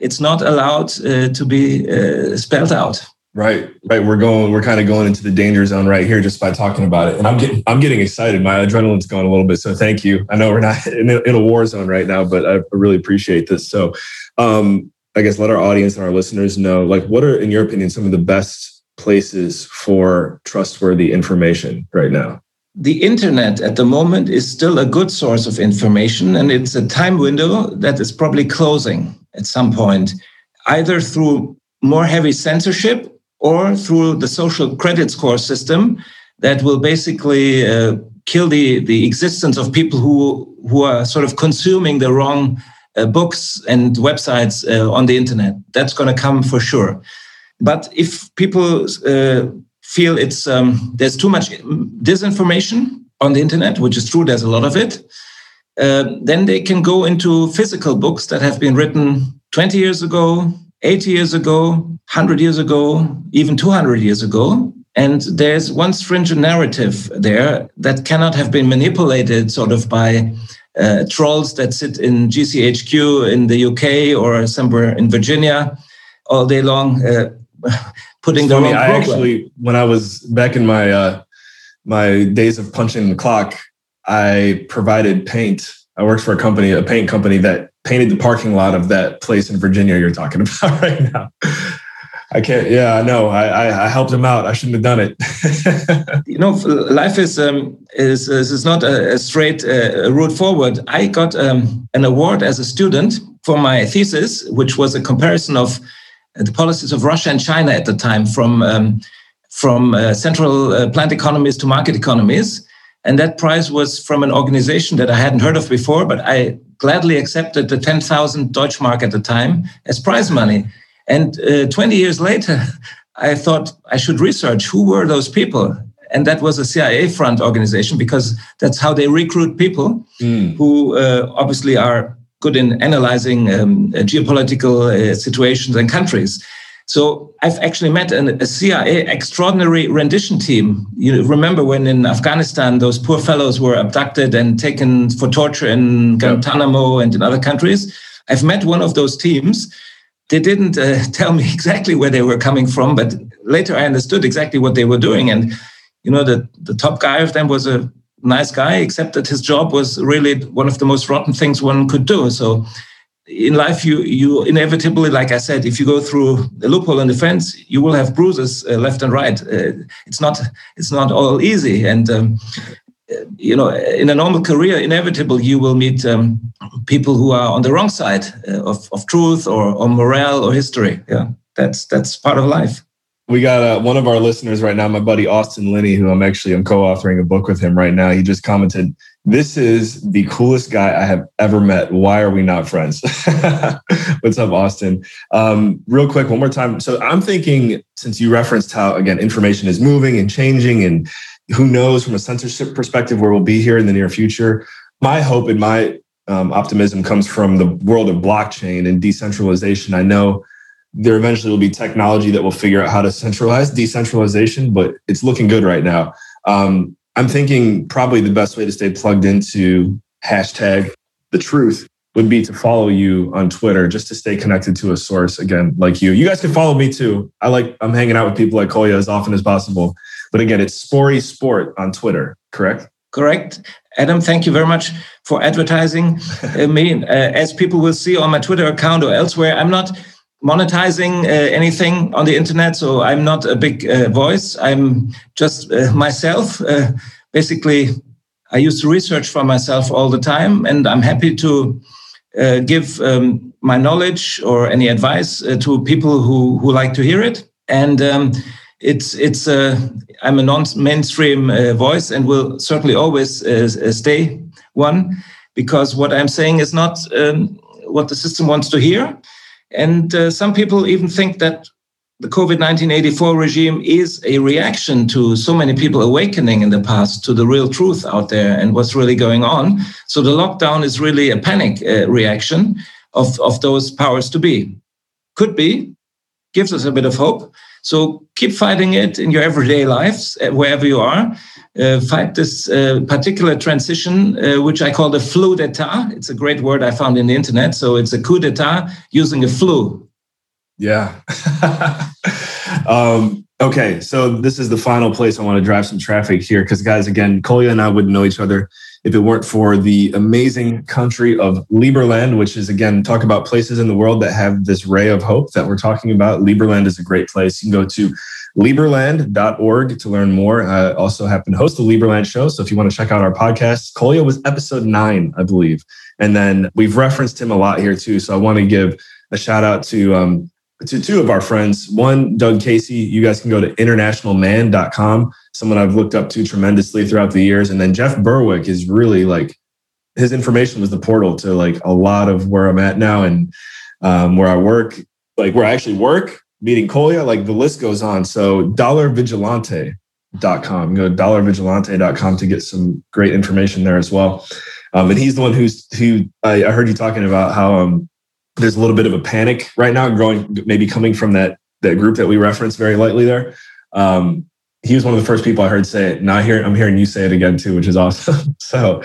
it's 0.00 0.20
not 0.20 0.42
allowed 0.42 0.90
uh, 1.04 1.28
to 1.28 1.44
be 1.44 1.88
uh, 1.90 2.36
spelled 2.36 2.72
out. 2.72 3.04
Right, 3.34 3.70
right. 3.88 4.04
We're 4.04 4.18
going. 4.18 4.52
We're 4.52 4.62
kind 4.62 4.78
of 4.78 4.86
going 4.86 5.06
into 5.06 5.22
the 5.22 5.30
danger 5.30 5.64
zone 5.64 5.86
right 5.86 6.06
here 6.06 6.20
just 6.20 6.38
by 6.38 6.52
talking 6.52 6.84
about 6.84 7.08
it, 7.08 7.18
and 7.18 7.26
I'm 7.26 7.38
getting. 7.38 7.62
I'm 7.66 7.80
getting 7.80 8.00
excited. 8.00 8.42
My 8.42 8.56
adrenaline's 8.56 9.06
going 9.06 9.26
a 9.26 9.30
little 9.30 9.46
bit. 9.46 9.56
So 9.56 9.74
thank 9.74 10.04
you. 10.04 10.26
I 10.28 10.36
know 10.36 10.50
we're 10.50 10.60
not 10.60 10.86
in 10.86 11.08
a, 11.08 11.20
in 11.20 11.34
a 11.34 11.40
war 11.40 11.64
zone 11.64 11.88
right 11.88 12.06
now, 12.06 12.24
but 12.24 12.44
I 12.44 12.60
really 12.72 12.96
appreciate 12.96 13.48
this. 13.48 13.66
So, 13.66 13.94
um, 14.36 14.92
I 15.16 15.22
guess 15.22 15.38
let 15.38 15.48
our 15.48 15.56
audience 15.56 15.96
and 15.96 16.04
our 16.04 16.12
listeners 16.12 16.58
know, 16.58 16.84
like, 16.84 17.06
what 17.06 17.24
are, 17.24 17.38
in 17.38 17.50
your 17.50 17.64
opinion, 17.64 17.88
some 17.88 18.04
of 18.04 18.10
the 18.10 18.18
best 18.18 18.82
places 18.98 19.64
for 19.64 20.38
trustworthy 20.44 21.10
information 21.10 21.88
right 21.94 22.10
now? 22.10 22.42
The 22.74 23.02
internet 23.02 23.62
at 23.62 23.76
the 23.76 23.86
moment 23.86 24.28
is 24.28 24.50
still 24.50 24.78
a 24.78 24.84
good 24.84 25.10
source 25.10 25.46
of 25.46 25.58
information, 25.58 26.36
and 26.36 26.52
it's 26.52 26.74
a 26.74 26.86
time 26.86 27.16
window 27.16 27.68
that 27.76 27.98
is 27.98 28.12
probably 28.12 28.44
closing 28.44 29.18
at 29.34 29.46
some 29.46 29.72
point, 29.72 30.12
either 30.66 31.00
through 31.00 31.56
more 31.82 32.04
heavy 32.04 32.32
censorship 32.32 33.11
or 33.42 33.74
through 33.74 34.14
the 34.14 34.28
social 34.28 34.76
credit 34.76 35.10
score 35.10 35.36
system 35.36 36.02
that 36.38 36.62
will 36.62 36.78
basically 36.78 37.66
uh, 37.66 37.96
kill 38.24 38.48
the, 38.48 38.78
the 38.84 39.04
existence 39.04 39.56
of 39.56 39.72
people 39.72 39.98
who, 39.98 40.56
who 40.70 40.84
are 40.84 41.04
sort 41.04 41.24
of 41.24 41.36
consuming 41.36 41.98
the 41.98 42.12
wrong 42.12 42.62
uh, 42.96 43.04
books 43.04 43.60
and 43.68 43.96
websites 43.96 44.64
uh, 44.68 44.90
on 44.90 45.06
the 45.06 45.16
internet. 45.16 45.54
That's 45.72 45.92
going 45.92 46.14
to 46.14 46.22
come 46.22 46.42
for 46.42 46.60
sure. 46.60 47.02
But 47.60 47.88
if 47.92 48.32
people 48.36 48.86
uh, 49.06 49.46
feel 49.82 50.18
it's 50.18 50.46
um, 50.46 50.92
there's 50.94 51.16
too 51.16 51.28
much 51.28 51.50
disinformation 52.02 53.04
on 53.20 53.32
the 53.32 53.40
internet, 53.40 53.78
which 53.78 53.96
is 53.96 54.08
true, 54.08 54.24
there's 54.24 54.42
a 54.42 54.50
lot 54.50 54.64
of 54.64 54.76
it, 54.76 55.02
uh, 55.80 56.04
then 56.22 56.46
they 56.46 56.60
can 56.60 56.82
go 56.82 57.04
into 57.04 57.48
physical 57.52 57.96
books 57.96 58.26
that 58.26 58.42
have 58.42 58.60
been 58.60 58.74
written 58.74 59.40
20 59.52 59.78
years 59.78 60.02
ago, 60.02 60.52
80 60.82 61.10
years 61.10 61.34
ago, 61.34 61.70
100 61.70 62.40
years 62.40 62.58
ago, 62.58 63.16
even 63.32 63.56
200 63.56 64.00
years 64.00 64.22
ago. 64.22 64.72
And 64.94 65.22
there's 65.22 65.72
one 65.72 65.92
stringent 65.92 66.40
narrative 66.40 67.10
there 67.16 67.70
that 67.78 68.04
cannot 68.04 68.34
have 68.34 68.50
been 68.50 68.68
manipulated 68.68 69.50
sort 69.50 69.72
of 69.72 69.88
by 69.88 70.34
uh, 70.78 71.04
trolls 71.08 71.54
that 71.54 71.72
sit 71.72 71.98
in 71.98 72.28
GCHQ 72.28 73.32
in 73.32 73.46
the 73.46 73.64
UK 73.64 74.18
or 74.20 74.46
somewhere 74.46 74.96
in 74.96 75.10
Virginia 75.10 75.76
all 76.26 76.46
day 76.46 76.62
long, 76.62 77.04
uh, 77.04 77.30
putting 78.22 78.48
the 78.48 78.56
wrong 78.56 78.74
I 78.74 78.86
actually, 78.86 79.50
when 79.60 79.76
I 79.76 79.84
was 79.84 80.20
back 80.20 80.56
in 80.56 80.66
my 80.66 80.90
uh, 80.90 81.22
my 81.84 82.24
days 82.24 82.58
of 82.58 82.72
punching 82.72 83.08
the 83.08 83.16
clock, 83.16 83.58
I 84.06 84.66
provided 84.68 85.26
paint. 85.26 85.74
I 85.96 86.04
worked 86.04 86.22
for 86.22 86.32
a 86.32 86.38
company, 86.38 86.70
a 86.70 86.82
paint 86.82 87.08
company 87.08 87.38
that 87.38 87.71
painted 87.84 88.10
the 88.10 88.16
parking 88.16 88.54
lot 88.54 88.74
of 88.74 88.88
that 88.88 89.20
place 89.20 89.50
in 89.50 89.58
Virginia 89.58 89.98
you're 89.98 90.10
talking 90.10 90.40
about 90.42 90.80
right 90.82 91.12
now. 91.12 91.30
I 92.34 92.40
can't. 92.40 92.70
Yeah, 92.70 92.94
I 92.94 93.02
know. 93.02 93.28
I, 93.28 93.44
I, 93.46 93.84
I 93.84 93.88
helped 93.88 94.10
him 94.10 94.24
out. 94.24 94.46
I 94.46 94.54
shouldn't 94.54 94.74
have 94.74 94.82
done 94.82 95.00
it. 95.00 96.26
you 96.26 96.38
know, 96.38 96.50
life 96.50 97.18
is 97.18 97.38
um, 97.38 97.76
is 97.94 98.28
is 98.28 98.64
not 98.64 98.82
a, 98.82 99.12
a 99.14 99.18
straight 99.18 99.64
uh, 99.64 100.10
route 100.10 100.32
forward. 100.32 100.80
I 100.88 101.08
got 101.08 101.34
um, 101.34 101.88
an 101.92 102.04
award 102.04 102.42
as 102.42 102.58
a 102.58 102.64
student 102.64 103.20
for 103.42 103.58
my 103.58 103.84
thesis, 103.84 104.48
which 104.48 104.78
was 104.78 104.94
a 104.94 105.02
comparison 105.02 105.58
of 105.58 105.78
the 106.34 106.52
policies 106.52 106.92
of 106.92 107.04
Russia 107.04 107.28
and 107.28 107.40
China 107.40 107.72
at 107.72 107.84
the 107.84 107.94
time, 107.94 108.24
from 108.24 108.62
um, 108.62 109.00
from 109.50 109.94
uh, 109.94 110.14
central 110.14 110.72
uh, 110.72 110.88
plant 110.88 111.12
economies 111.12 111.58
to 111.58 111.66
market 111.66 111.94
economies. 111.94 112.66
And 113.04 113.18
that 113.18 113.36
prize 113.36 113.70
was 113.70 114.02
from 114.02 114.22
an 114.22 114.32
organization 114.32 114.96
that 114.96 115.10
I 115.10 115.16
hadn't 115.16 115.40
heard 115.40 115.56
of 115.56 115.68
before, 115.68 116.06
but 116.06 116.20
I 116.20 116.58
gladly 116.82 117.16
accepted 117.16 117.68
the 117.68 117.78
10,000 117.78 118.48
Deutschmark 118.48 119.02
at 119.02 119.12
the 119.12 119.20
time 119.20 119.64
as 119.86 120.00
prize 120.00 120.30
money. 120.30 120.66
And 121.06 121.40
uh, 121.40 121.68
20 121.68 121.96
years 121.96 122.20
later, 122.20 122.60
I 123.16 123.36
thought 123.36 123.72
I 123.86 123.96
should 123.96 124.20
research 124.20 124.66
who 124.66 124.84
were 124.84 125.06
those 125.06 125.28
people. 125.28 125.76
And 126.10 126.26
that 126.26 126.42
was 126.42 126.58
a 126.58 126.64
CIA 126.64 127.08
front 127.08 127.40
organization 127.40 127.96
because 127.96 128.36
that's 128.58 128.78
how 128.78 128.92
they 128.92 129.06
recruit 129.06 129.56
people 129.56 130.04
mm. 130.20 130.56
who 130.56 130.96
uh, 130.98 131.32
obviously 131.36 131.76
are 131.76 132.18
good 132.40 132.56
in 132.56 132.82
analyzing 132.82 133.48
um, 133.54 133.92
geopolitical 133.92 134.90
uh, 134.90 135.14
situations 135.14 135.76
and 135.76 135.88
countries. 135.88 136.44
So 136.92 137.34
I've 137.40 137.58
actually 137.60 137.88
met 137.88 138.12
an, 138.12 138.42
a 138.42 138.44
CIA 138.44 139.06
extraordinary 139.06 139.88
rendition 139.88 140.38
team. 140.38 140.86
You 140.94 141.22
remember 141.22 141.64
when 141.64 141.86
in 141.86 142.04
Afghanistan 142.04 142.80
those 142.80 142.98
poor 142.98 143.18
fellows 143.18 143.58
were 143.58 143.74
abducted 143.76 144.34
and 144.34 144.58
taken 144.60 145.08
for 145.08 145.26
torture 145.26 145.66
in 145.66 146.18
Guantanamo 146.18 146.98
and 146.98 147.14
in 147.14 147.22
other 147.22 147.38
countries? 147.38 147.98
I've 148.28 148.44
met 148.44 148.66
one 148.66 148.82
of 148.82 148.92
those 148.92 149.16
teams. 149.16 149.74
They 150.28 150.38
didn't 150.38 150.76
uh, 150.76 151.02
tell 151.12 151.32
me 151.32 151.50
exactly 151.50 151.94
where 151.94 152.10
they 152.10 152.20
were 152.20 152.36
coming 152.36 152.66
from, 152.66 152.94
but 152.94 153.14
later 153.44 153.74
I 153.74 153.86
understood 153.86 154.22
exactly 154.22 154.58
what 154.58 154.74
they 154.74 154.84
were 154.84 154.98
doing. 154.98 155.30
And 155.30 155.54
you 156.02 156.10
know, 156.10 156.24
the, 156.24 156.46
the 156.60 156.74
top 156.74 157.00
guy 157.00 157.20
of 157.20 157.32
them 157.32 157.48
was 157.48 157.66
a 157.66 157.90
nice 158.22 158.50
guy, 158.50 158.76
except 158.76 159.14
that 159.14 159.28
his 159.28 159.40
job 159.40 159.72
was 159.72 159.98
really 160.02 160.44
one 160.44 160.68
of 160.68 160.78
the 160.78 160.84
most 160.84 161.08
rotten 161.08 161.32
things 161.32 161.62
one 161.62 161.88
could 161.88 162.04
do. 162.04 162.28
So 162.28 162.66
in 163.26 163.54
life 163.54 163.84
you 163.84 164.02
you 164.02 164.42
inevitably 164.44 165.08
like 165.08 165.30
i 165.30 165.38
said 165.38 165.64
if 165.64 165.78
you 165.78 165.86
go 165.86 166.00
through 166.00 166.38
a 166.62 166.68
loophole 166.68 166.98
in 166.98 167.06
the 167.06 167.14
fence 167.14 167.56
you 167.70 167.80
will 167.80 167.92
have 167.92 168.14
bruises 168.14 168.64
uh, 168.66 168.76
left 168.76 169.00
and 169.02 169.12
right 169.12 169.42
uh, 169.42 169.72
it's 170.06 170.20
not 170.20 170.40
it's 170.76 170.90
not 170.90 171.12
all 171.12 171.40
easy 171.40 171.86
and 171.86 172.10
um, 172.10 172.36
you 173.36 173.56
know, 173.56 173.68
in 173.68 174.10
a 174.10 174.14
normal 174.14 174.42
career, 174.42 174.78
inevitable 174.78 175.40
you 175.40 175.58
will 175.58 175.74
meet 175.74 176.04
um, 176.04 176.40
people 176.86 177.14
who 177.14 177.32
are 177.32 177.50
on 177.50 177.62
the 177.62 177.72
wrong 177.72 177.88
side 177.88 178.24
uh, 178.48 178.62
of, 178.64 178.88
of 178.92 179.06
truth 179.06 179.46
or, 179.46 179.74
or 179.74 179.88
morale 179.88 180.44
or 180.44 180.52
history. 180.52 181.00
Yeah, 181.08 181.28
that's 181.56 181.86
that's 181.86 182.16
part 182.16 182.38
of 182.38 182.44
life. 182.44 182.84
We 183.28 183.40
got 183.40 183.62
uh, 183.62 183.80
one 183.80 183.96
of 183.96 184.06
our 184.06 184.18
listeners 184.18 184.62
right 184.62 184.76
now, 184.76 184.88
my 184.88 185.00
buddy 185.00 185.26
Austin 185.26 185.72
Linney, 185.72 185.94
who 185.94 186.10
I'm 186.10 186.22
actually 186.22 186.54
I'm 186.54 186.64
co-authoring 186.64 187.20
a 187.20 187.24
book 187.24 187.48
with 187.48 187.60
him 187.60 187.76
right 187.76 187.94
now. 187.94 188.10
He 188.10 188.22
just 188.22 188.42
commented, 188.42 188.94
"This 189.24 189.56
is 189.56 190.02
the 190.10 190.24
coolest 190.24 190.70
guy 190.70 191.00
I 191.00 191.04
have 191.04 191.26
ever 191.38 191.60
met. 191.60 191.92
Why 191.92 192.20
are 192.22 192.30
we 192.30 192.42
not 192.42 192.68
friends?" 192.68 193.00
What's 194.20 194.38
up, 194.38 194.52
Austin? 194.52 195.04
Um, 195.32 195.82
real 195.86 196.08
quick, 196.08 196.28
one 196.28 196.38
more 196.38 196.48
time. 196.48 196.80
So 196.80 197.00
I'm 197.00 197.20
thinking, 197.20 197.82
since 197.96 198.20
you 198.20 198.30
referenced 198.30 198.72
how 198.72 198.94
again 198.94 199.18
information 199.18 199.68
is 199.68 199.80
moving 199.80 200.18
and 200.18 200.30
changing, 200.30 200.84
and 200.84 201.08
who 201.54 201.66
knows 201.66 202.04
from 202.04 202.14
a 202.14 202.18
censorship 202.18 202.74
perspective 202.74 203.20
where 203.20 203.32
we'll 203.32 203.40
be 203.40 203.62
here 203.62 203.78
in 203.78 203.86
the 203.86 203.92
near 203.92 204.08
future. 204.08 204.66
My 205.00 205.20
hope 205.20 205.48
and 205.48 205.58
my 205.58 205.98
um, 206.28 206.52
optimism 206.52 207.02
comes 207.02 207.26
from 207.26 207.56
the 207.58 207.66
world 207.66 208.08
of 208.08 208.16
blockchain 208.16 208.88
and 208.88 209.02
decentralization. 209.02 209.94
I 209.94 210.02
know 210.02 210.44
there 210.94 211.16
eventually 211.16 211.50
will 211.50 211.58
be 211.58 211.70
technology 211.70 212.30
that 212.30 212.42
will 212.42 212.50
figure 212.50 212.82
out 212.82 212.90
how 212.90 213.02
to 213.02 213.10
centralize 213.10 213.70
decentralization, 213.70 214.72
but 214.72 214.94
it's 215.08 215.22
looking 215.22 215.48
good 215.48 215.64
right 215.64 215.82
now. 215.82 216.14
Um, 216.46 216.96
I'm 217.16 217.28
thinking 217.28 217.88
probably 217.88 218.20
the 218.20 218.32
best 218.32 218.56
way 218.56 218.64
to 218.64 218.72
stay 218.72 218.90
plugged 218.90 219.24
into 219.24 220.00
hashtag 220.24 220.92
the 221.30 221.38
truth 221.38 221.86
would 222.14 222.28
be 222.28 222.42
to 222.44 222.52
follow 222.52 222.88
you 222.88 223.32
on 223.34 223.48
Twitter 223.48 223.88
just 223.88 224.06
to 224.08 224.14
stay 224.14 224.36
connected 224.36 224.76
to 224.76 224.92
a 224.92 224.96
source 224.96 225.38
again, 225.38 225.74
like 225.78 226.02
you. 226.02 226.12
You 226.12 226.26
guys 226.26 226.40
can 226.40 226.52
follow 226.52 226.74
me 226.74 226.92
too. 226.92 227.32
I 227.40 227.48
like 227.48 227.76
I'm 227.80 227.94
hanging 227.94 228.16
out 228.16 228.26
with 228.26 228.36
people 228.36 228.58
like 228.58 228.68
Kolya 228.68 228.96
as 228.96 229.08
often 229.08 229.32
as 229.32 229.42
possible. 229.42 229.94
But 230.30 230.40
again, 230.40 230.60
it's 230.60 230.86
Spory 230.86 231.22
Sport 231.22 231.74
on 231.78 231.92
Twitter, 231.92 232.36
correct? 232.52 232.88
Correct. 233.12 233.60
Adam, 233.98 234.20
thank 234.22 234.46
you 234.46 234.52
very 234.52 234.66
much 234.66 234.90
for 235.24 235.42
advertising 235.42 236.18
uh, 236.42 236.66
me. 236.66 237.02
Uh, 237.04 237.06
as 237.06 237.52
people 237.52 237.80
will 237.80 237.92
see 237.92 238.16
on 238.16 238.30
my 238.30 238.38
Twitter 238.38 238.66
account 238.66 239.04
or 239.04 239.12
elsewhere, 239.12 239.54
I'm 239.56 239.70
not 239.70 239.90
monetizing 240.44 241.24
uh, 241.24 241.28
anything 241.28 242.14
on 242.14 242.24
the 242.24 242.36
internet, 242.36 242.76
so 242.76 243.02
I'm 243.02 243.24
not 243.24 243.44
a 243.44 243.56
big 243.56 243.88
uh, 243.88 244.08
voice. 244.08 244.56
I'm 244.58 245.12
just 245.34 245.72
uh, 245.72 245.92
myself. 245.92 246.60
Uh, 246.60 246.92
basically, 247.32 247.90
I 248.50 248.58
used 248.58 248.82
to 248.82 248.90
research 248.90 249.28
for 249.28 249.44
myself 249.44 249.90
all 249.90 250.08
the 250.10 250.20
time, 250.20 250.66
and 250.66 250.86
I'm 250.86 251.02
happy 251.02 251.34
to 251.36 251.80
give 252.64 252.98
um, 253.00 253.52
my 253.60 253.76
knowledge 253.76 254.40
or 254.42 254.70
any 254.70 254.88
advice 254.88 255.40
to 255.40 255.84
people 255.84 256.22
who, 256.22 256.58
who 256.58 256.72
like 256.72 256.94
to 256.94 257.02
hear 257.02 257.20
it. 257.20 257.46
And 257.68 258.00
um, 258.00 258.32
it's 258.82 259.14
it's 259.14 259.46
uh, 259.46 259.78
I'm 260.22 260.38
a 260.38 260.42
non-mainstream 260.42 261.50
uh, 261.50 261.72
voice 261.74 262.10
and 262.10 262.26
will 262.26 262.58
certainly 262.58 262.94
always 262.94 263.44
uh, 263.44 263.68
uh, 263.82 263.92
stay 263.92 264.40
one 264.74 265.16
because 265.54 265.96
what 265.96 266.12
I'm 266.12 266.28
saying 266.28 266.60
is 266.60 266.74
not 266.74 266.98
um, 267.14 267.60
what 267.86 268.08
the 268.08 268.14
system 268.14 268.46
wants 268.46 268.68
to 268.70 268.78
hear, 268.78 269.16
and 269.74 270.14
uh, 270.14 270.30
some 270.30 270.52
people 270.54 270.86
even 270.86 271.08
think 271.08 271.38
that 271.38 271.68
the 272.20 272.28
COVID 272.28 272.60
1984 272.60 273.36
regime 273.36 273.82
is 273.84 274.22
a 274.24 274.38
reaction 274.38 275.08
to 275.08 275.34
so 275.34 275.52
many 275.52 275.74
people 275.74 276.00
awakening 276.00 276.62
in 276.62 276.70
the 276.70 276.80
past 276.80 277.24
to 277.24 277.34
the 277.34 277.46
real 277.46 277.68
truth 277.68 278.06
out 278.06 278.28
there 278.28 278.56
and 278.58 278.74
what's 278.74 278.94
really 278.94 279.16
going 279.16 279.42
on. 279.42 279.80
So 280.06 280.22
the 280.22 280.30
lockdown 280.30 280.84
is 280.84 281.00
really 281.00 281.30
a 281.30 281.36
panic 281.36 281.82
uh, 281.82 282.08
reaction 282.08 282.76
of, 283.14 283.40
of 283.40 283.60
those 283.60 283.90
powers 283.90 284.30
to 284.30 284.38
be. 284.38 284.76
Could 285.34 285.56
be, 285.56 285.96
gives 286.52 286.72
us 286.72 286.84
a 286.84 286.92
bit 286.92 287.04
of 287.04 287.14
hope. 287.14 287.54
So 287.82 288.26
keep 288.36 288.52
fighting 288.52 288.94
it 288.94 289.18
in 289.18 289.30
your 289.30 289.42
everyday 289.42 289.86
lives, 289.86 290.38
uh, 290.40 290.50
wherever 290.50 290.86
you 290.86 291.00
are. 291.00 291.36
Uh, 291.78 292.00
fight 292.00 292.34
this 292.34 292.68
uh, 292.68 293.00
particular 293.08 293.56
transition, 293.56 294.38
uh, 294.38 294.60
which 294.62 294.82
I 294.82 294.92
call 294.92 295.10
the 295.10 295.20
flu 295.20 295.56
d'etat. 295.56 296.10
It's 296.12 296.28
a 296.28 296.34
great 296.34 296.60
word 296.60 296.82
I 296.82 296.90
found 296.90 297.18
in 297.18 297.26
the 297.26 297.34
internet. 297.34 297.74
So 297.74 297.96
it's 297.96 298.12
a 298.12 298.22
coup 298.22 298.38
d'etat 298.38 298.88
using 299.10 299.42
a 299.42 299.48
flu. 299.48 300.08
Yeah. 300.78 301.20
um, 302.86 303.41
okay. 303.62 304.00
So 304.00 304.28
this 304.28 304.58
is 304.58 304.68
the 304.68 304.76
final 304.76 305.14
place 305.14 305.38
I 305.38 305.42
want 305.42 305.58
to 305.58 305.64
drive 305.64 305.86
some 305.86 305.98
traffic 305.98 306.42
here. 306.42 306.62
Because, 306.62 306.82
guys, 306.82 307.06
again, 307.06 307.42
Kolya 307.42 307.70
and 307.70 307.80
I 307.80 307.88
wouldn't 307.88 308.12
know 308.12 308.24
each 308.24 308.40
other 308.40 308.68
if 309.04 309.14
it 309.14 309.18
weren't 309.18 309.44
for 309.44 309.76
the 309.76 310.12
amazing 310.12 310.84
country 310.86 311.38
of 311.38 311.66
Liberland, 311.68 312.38
which 312.38 312.56
is 312.56 312.68
again 312.68 313.02
talk 313.02 313.24
about 313.24 313.46
places 313.46 313.78
in 313.78 313.88
the 313.88 313.94
world 313.94 314.22
that 314.22 314.32
have 314.32 314.64
this 314.64 314.86
ray 314.86 315.08
of 315.08 315.22
hope 315.22 315.52
that 315.52 315.66
we're 315.66 315.76
talking 315.76 316.10
about. 316.12 316.40
Liberland 316.40 316.86
is 316.86 316.98
a 316.98 317.02
great 317.02 317.28
place. 317.28 317.62
You 317.62 317.70
can 317.70 317.82
go 317.82 317.88
to 317.88 318.14
Liberland.org 318.56 319.98
to 319.98 320.08
learn 320.08 320.32
more. 320.32 320.62
I 320.62 320.92
also 320.92 321.26
happen 321.26 321.52
to 321.52 321.58
host 321.58 321.78
the 321.78 321.82
Liberland 321.82 322.30
show. 322.30 322.48
So 322.48 322.62
if 322.62 322.70
you 322.70 322.76
want 322.76 322.90
to 322.90 322.96
check 322.96 323.10
out 323.10 323.22
our 323.22 323.32
podcast, 323.32 323.94
Kolya 323.94 324.22
was 324.22 324.40
episode 324.44 324.84
nine, 324.84 325.32
I 325.36 325.42
believe. 325.42 325.82
And 326.18 326.36
then 326.36 326.70
we've 326.74 326.96
referenced 326.96 327.40
him 327.40 327.50
a 327.50 327.56
lot 327.56 327.80
here 327.80 327.96
too. 327.96 328.20
So 328.20 328.34
I 328.34 328.36
want 328.36 328.58
to 328.58 328.66
give 328.66 329.00
a 329.32 329.38
shout 329.38 329.64
out 329.64 329.82
to 329.84 330.14
um, 330.14 330.50
to 330.86 331.00
two 331.00 331.20
of 331.20 331.30
our 331.30 331.40
friends. 331.40 331.88
One, 331.90 332.36
Doug 332.36 332.60
Casey. 332.60 332.94
You 332.94 333.22
guys 333.22 333.40
can 333.40 333.50
go 333.50 333.60
to 333.60 333.74
internationalman.com 333.76 335.32
someone 335.52 335.78
I've 335.78 335.94
looked 335.94 336.14
up 336.14 336.28
to 336.30 336.44
tremendously 336.44 337.06
throughout 337.06 337.32
the 337.32 337.42
years. 337.42 337.70
And 337.70 337.80
then 337.80 337.94
Jeff 337.94 338.18
Berwick 338.18 338.68
is 338.68 338.88
really 338.88 339.24
like 339.24 339.56
his 340.16 340.32
information 340.32 340.80
was 340.80 340.90
the 340.90 340.98
portal 340.98 341.36
to 341.36 341.54
like 341.54 341.80
a 341.84 341.92
lot 341.92 342.28
of 342.28 342.48
where 342.48 342.68
I'm 342.68 342.78
at 342.78 342.98
now 342.98 343.22
and 343.22 343.52
um, 344.02 344.36
where 344.36 344.48
I 344.48 344.56
work, 344.56 344.98
like 345.36 345.54
where 345.54 345.64
I 345.64 345.72
actually 345.72 345.96
work, 345.96 346.40
meeting 346.60 346.88
Kolya, 346.88 347.22
like 347.22 347.46
the 347.46 347.52
list 347.52 347.80
goes 347.80 348.02
on. 348.02 348.24
So 348.24 348.70
dollarvigilante.com, 348.70 350.94
go 350.94 351.08
to 351.08 351.14
dollarvigilante.com 351.14 352.36
to 352.36 352.46
get 352.46 352.62
some 352.62 353.02
great 353.12 353.32
information 353.32 353.84
there 353.84 353.98
as 353.98 354.12
well. 354.12 354.46
Um, 354.94 355.10
and 355.10 355.18
he's 355.18 355.36
the 355.36 355.40
one 355.40 355.54
who's 355.54 355.86
who 355.96 356.26
I, 356.42 356.64
I 356.64 356.70
heard 356.70 356.88
you 356.88 356.94
talking 356.94 357.24
about 357.24 357.54
how 357.54 357.74
um, 357.74 358.10
there's 358.56 358.76
a 358.76 358.80
little 358.80 358.96
bit 358.96 359.06
of 359.06 359.12
a 359.12 359.18
panic 359.18 359.70
right 359.76 359.94
now 359.94 360.08
growing, 360.08 360.56
maybe 360.66 360.86
coming 360.86 361.14
from 361.14 361.32
that 361.32 361.58
that 361.82 361.96
group 361.96 362.16
that 362.16 362.26
we 362.26 362.36
referenced 362.36 362.78
very 362.78 362.96
lightly 362.96 363.24
there. 363.24 363.54
Um, 363.92 364.46
he 364.82 364.94
was 364.94 365.04
one 365.04 365.14
of 365.14 365.20
the 365.20 365.26
first 365.26 365.44
people 365.44 365.62
I 365.64 365.68
heard 365.68 365.86
say 365.86 366.12
it. 366.12 366.22
Now 366.22 366.36
I 366.36 366.42
hear 366.42 366.62
I'm 366.62 366.74
hearing 366.74 366.98
you 366.98 367.06
say 367.06 367.24
it 367.24 367.32
again 367.32 367.56
too, 367.56 367.74
which 367.74 367.86
is 367.86 367.96
awesome. 367.96 368.56
so, 368.60 369.02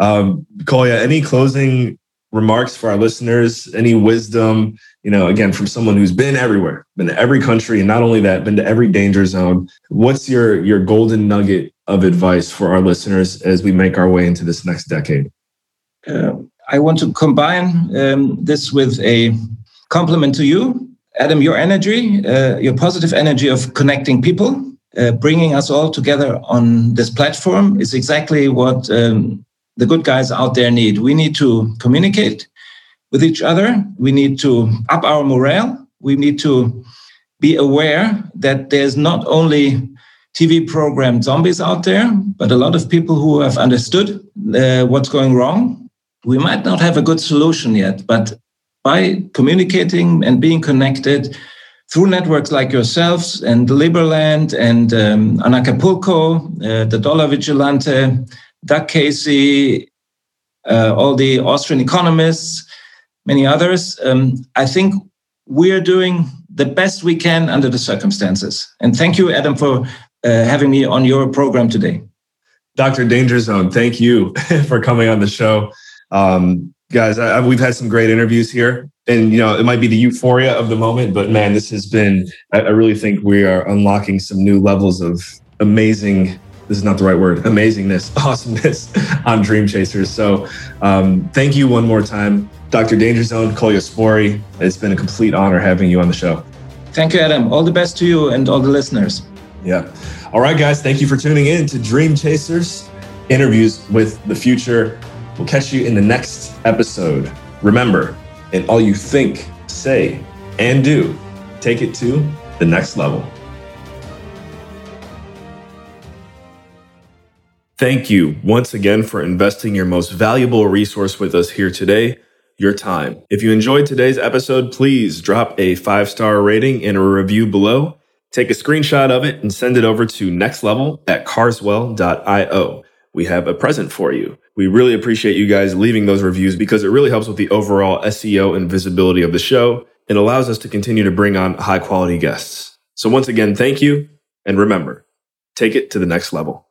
um, 0.00 0.46
Kolya, 0.66 1.00
any 1.00 1.20
closing 1.20 1.98
remarks 2.32 2.76
for 2.76 2.90
our 2.90 2.96
listeners? 2.96 3.72
Any 3.74 3.94
wisdom? 3.94 4.76
You 5.02 5.10
know, 5.10 5.28
again, 5.28 5.52
from 5.52 5.66
someone 5.66 5.96
who's 5.96 6.12
been 6.12 6.36
everywhere, 6.36 6.86
been 6.96 7.06
to 7.06 7.18
every 7.18 7.40
country, 7.40 7.78
and 7.78 7.88
not 7.88 8.02
only 8.02 8.20
that, 8.20 8.44
been 8.44 8.56
to 8.56 8.64
every 8.64 8.88
danger 8.88 9.24
zone. 9.24 9.68
What's 9.88 10.28
your 10.28 10.64
your 10.64 10.84
golden 10.84 11.28
nugget 11.28 11.72
of 11.86 12.04
advice 12.04 12.50
for 12.50 12.72
our 12.72 12.80
listeners 12.80 13.40
as 13.42 13.62
we 13.62 13.72
make 13.72 13.98
our 13.98 14.08
way 14.08 14.26
into 14.26 14.44
this 14.44 14.64
next 14.64 14.84
decade? 14.86 15.30
Uh, 16.06 16.34
I 16.70 16.78
want 16.78 16.98
to 17.00 17.12
combine 17.12 17.94
um, 17.96 18.38
this 18.40 18.72
with 18.72 19.00
a 19.00 19.34
compliment 19.88 20.34
to 20.36 20.44
you, 20.44 20.88
Adam. 21.18 21.42
Your 21.42 21.56
energy, 21.56 22.24
uh, 22.24 22.58
your 22.58 22.76
positive 22.76 23.12
energy 23.12 23.48
of 23.48 23.74
connecting 23.74 24.22
people 24.22 24.70
uh, 24.96 25.12
bringing 25.12 25.54
us 25.54 25.70
all 25.70 25.90
together 25.90 26.40
on 26.44 26.94
this 26.94 27.10
platform 27.10 27.80
is 27.80 27.94
exactly 27.94 28.48
what 28.48 28.90
um, 28.90 29.44
the 29.76 29.86
good 29.86 30.04
guys 30.04 30.32
out 30.32 30.54
there 30.54 30.70
need. 30.70 30.98
We 30.98 31.14
need 31.14 31.36
to 31.36 31.72
communicate 31.78 32.48
with 33.12 33.22
each 33.22 33.42
other. 33.42 33.84
We 33.98 34.12
need 34.12 34.38
to 34.40 34.70
up 34.88 35.04
our 35.04 35.22
morale. 35.24 35.86
We 36.00 36.16
need 36.16 36.38
to 36.40 36.84
be 37.38 37.56
aware 37.56 38.22
that 38.34 38.70
there's 38.70 38.96
not 38.96 39.24
only 39.26 39.88
TV 40.34 40.66
program 40.66 41.22
zombies 41.22 41.60
out 41.60 41.84
there, 41.84 42.10
but 42.36 42.50
a 42.50 42.56
lot 42.56 42.74
of 42.74 42.88
people 42.88 43.16
who 43.16 43.40
have 43.40 43.58
understood 43.58 44.20
uh, 44.54 44.86
what's 44.86 45.08
going 45.08 45.34
wrong. 45.34 45.79
We 46.24 46.38
might 46.38 46.64
not 46.64 46.80
have 46.80 46.96
a 46.96 47.02
good 47.02 47.20
solution 47.20 47.74
yet, 47.74 48.06
but 48.06 48.34
by 48.84 49.24
communicating 49.34 50.24
and 50.24 50.40
being 50.40 50.60
connected, 50.60 51.36
through 51.92 52.06
networks 52.06 52.52
like 52.52 52.72
yourselves 52.72 53.42
and 53.42 53.68
Liberland 53.68 54.56
and 54.56 54.94
um, 54.94 55.38
Anarchapulco, 55.38 56.46
uh, 56.64 56.84
the 56.84 56.98
Dollar 56.98 57.26
Vigilante, 57.26 58.16
Doug 58.64 58.88
Casey, 58.88 59.90
uh, 60.68 60.94
all 60.94 61.16
the 61.16 61.40
Austrian 61.40 61.80
economists, 61.80 62.64
many 63.26 63.44
others. 63.44 63.98
Um, 64.04 64.36
I 64.54 64.66
think 64.66 64.94
we're 65.46 65.80
doing 65.80 66.26
the 66.52 66.66
best 66.66 67.02
we 67.02 67.16
can 67.16 67.48
under 67.48 67.68
the 67.68 67.78
circumstances. 67.78 68.72
And 68.80 68.94
thank 68.94 69.18
you, 69.18 69.32
Adam, 69.32 69.56
for 69.56 69.80
uh, 70.24 70.44
having 70.44 70.70
me 70.70 70.84
on 70.84 71.04
your 71.04 71.28
program 71.28 71.68
today. 71.68 72.02
Dr. 72.76 73.04
Danger 73.04 73.40
Zone, 73.40 73.70
thank 73.70 74.00
you 74.00 74.32
for 74.68 74.80
coming 74.80 75.08
on 75.08 75.18
the 75.18 75.26
show. 75.26 75.72
Um, 76.10 76.74
guys, 76.92 77.18
I, 77.18 77.40
we've 77.40 77.60
had 77.60 77.74
some 77.74 77.88
great 77.88 78.10
interviews 78.10 78.50
here. 78.50 78.90
And 79.06 79.32
you 79.32 79.38
know 79.38 79.58
it 79.58 79.64
might 79.64 79.80
be 79.80 79.88
the 79.88 79.96
euphoria 79.96 80.56
of 80.56 80.68
the 80.68 80.76
moment 80.76 81.14
but 81.14 81.30
man 81.30 81.52
this 81.52 81.68
has 81.70 81.84
been 81.84 82.28
I, 82.52 82.60
I, 82.60 82.68
really 82.68 82.94
think 82.94 83.24
we 83.24 83.44
are 83.44 83.66
unlocking 83.66 84.20
some 84.20 84.38
new 84.44 84.60
levels 84.60 85.00
of 85.00 85.20
amazing 85.58 86.38
this 86.68 86.78
is 86.78 86.84
not 86.84 86.96
the 86.96 87.04
right 87.04 87.18
word 87.18 87.38
amazingness 87.38 88.16
awesomeness 88.24 88.92
on 89.26 89.42
dream 89.42 89.66
chasers. 89.66 90.08
So 90.08 90.46
um, 90.80 91.28
thank 91.30 91.56
you 91.56 91.66
one 91.66 91.86
more 91.86 92.02
time. 92.02 92.48
Dr 92.70 92.94
danger 92.96 93.24
zone 93.24 93.52
kolya 93.56 93.78
spory 93.78 94.40
it's 94.60 94.76
been 94.76 94.92
a 94.92 94.96
complete 94.96 95.34
honor 95.34 95.58
having 95.58 95.90
you 95.90 96.00
on 96.00 96.06
the 96.06 96.14
show. 96.14 96.44
Thank 96.92 97.12
you 97.14 97.20
adam. 97.20 97.52
All 97.52 97.64
the 97.64 97.72
best 97.72 97.96
to 97.98 98.06
you 98.06 98.28
and 98.28 98.48
all 98.48 98.60
the 98.60 98.68
listeners. 98.68 99.22
Yeah. 99.64 99.92
All 100.32 100.40
right 100.40 100.56
guys 100.56 100.82
thank 100.82 101.00
you 101.00 101.08
for 101.08 101.16
tuning 101.16 101.46
in 101.46 101.66
to 101.66 101.78
dream 101.80 102.14
chasers 102.14 102.88
interviews 103.28 103.88
with 103.90 104.22
the 104.26 104.36
future. 104.36 105.00
We'll 105.40 105.48
catch 105.48 105.72
you 105.72 105.86
in 105.86 105.94
the 105.94 106.02
next 106.02 106.52
episode. 106.66 107.32
Remember, 107.62 108.14
in 108.52 108.68
all 108.68 108.78
you 108.78 108.92
think, 108.92 109.48
say, 109.68 110.22
and 110.58 110.84
do, 110.84 111.18
take 111.62 111.80
it 111.80 111.94
to 111.94 112.22
the 112.58 112.66
next 112.66 112.98
level. 112.98 113.24
Thank 117.78 118.10
you 118.10 118.36
once 118.44 118.74
again 118.74 119.02
for 119.02 119.22
investing 119.22 119.74
your 119.74 119.86
most 119.86 120.12
valuable 120.12 120.66
resource 120.66 121.18
with 121.18 121.34
us 121.34 121.48
here 121.48 121.70
today, 121.70 122.18
your 122.58 122.74
time. 122.74 123.22
If 123.30 123.42
you 123.42 123.50
enjoyed 123.50 123.86
today's 123.86 124.18
episode, 124.18 124.72
please 124.72 125.22
drop 125.22 125.58
a 125.58 125.74
five 125.74 126.10
star 126.10 126.42
rating 126.42 126.84
and 126.84 126.98
a 126.98 127.00
review 127.00 127.46
below. 127.46 127.98
Take 128.30 128.50
a 128.50 128.54
screenshot 128.54 129.10
of 129.10 129.24
it 129.24 129.40
and 129.40 129.54
send 129.54 129.78
it 129.78 129.84
over 129.84 130.04
to 130.04 130.30
nextlevel 130.30 131.00
at 131.08 131.24
carswell.io. 131.24 132.82
We 133.14 133.24
have 133.24 133.48
a 133.48 133.54
present 133.54 133.90
for 133.90 134.12
you. 134.12 134.36
We 134.60 134.66
really 134.66 134.92
appreciate 134.92 135.38
you 135.38 135.46
guys 135.46 135.74
leaving 135.74 136.04
those 136.04 136.20
reviews 136.20 136.54
because 136.54 136.84
it 136.84 136.88
really 136.88 137.08
helps 137.08 137.26
with 137.26 137.38
the 137.38 137.48
overall 137.48 138.02
SEO 138.02 138.54
and 138.54 138.70
visibility 138.70 139.22
of 139.22 139.32
the 139.32 139.38
show 139.38 139.86
and 140.06 140.18
allows 140.18 140.50
us 140.50 140.58
to 140.58 140.68
continue 140.68 141.02
to 141.02 141.10
bring 141.10 141.34
on 141.34 141.54
high 141.54 141.78
quality 141.78 142.18
guests. 142.18 142.76
So 142.94 143.08
once 143.08 143.26
again, 143.26 143.54
thank 143.56 143.80
you. 143.80 144.10
And 144.44 144.58
remember, 144.58 145.06
take 145.56 145.74
it 145.74 145.90
to 145.92 145.98
the 145.98 146.04
next 146.04 146.34
level. 146.34 146.66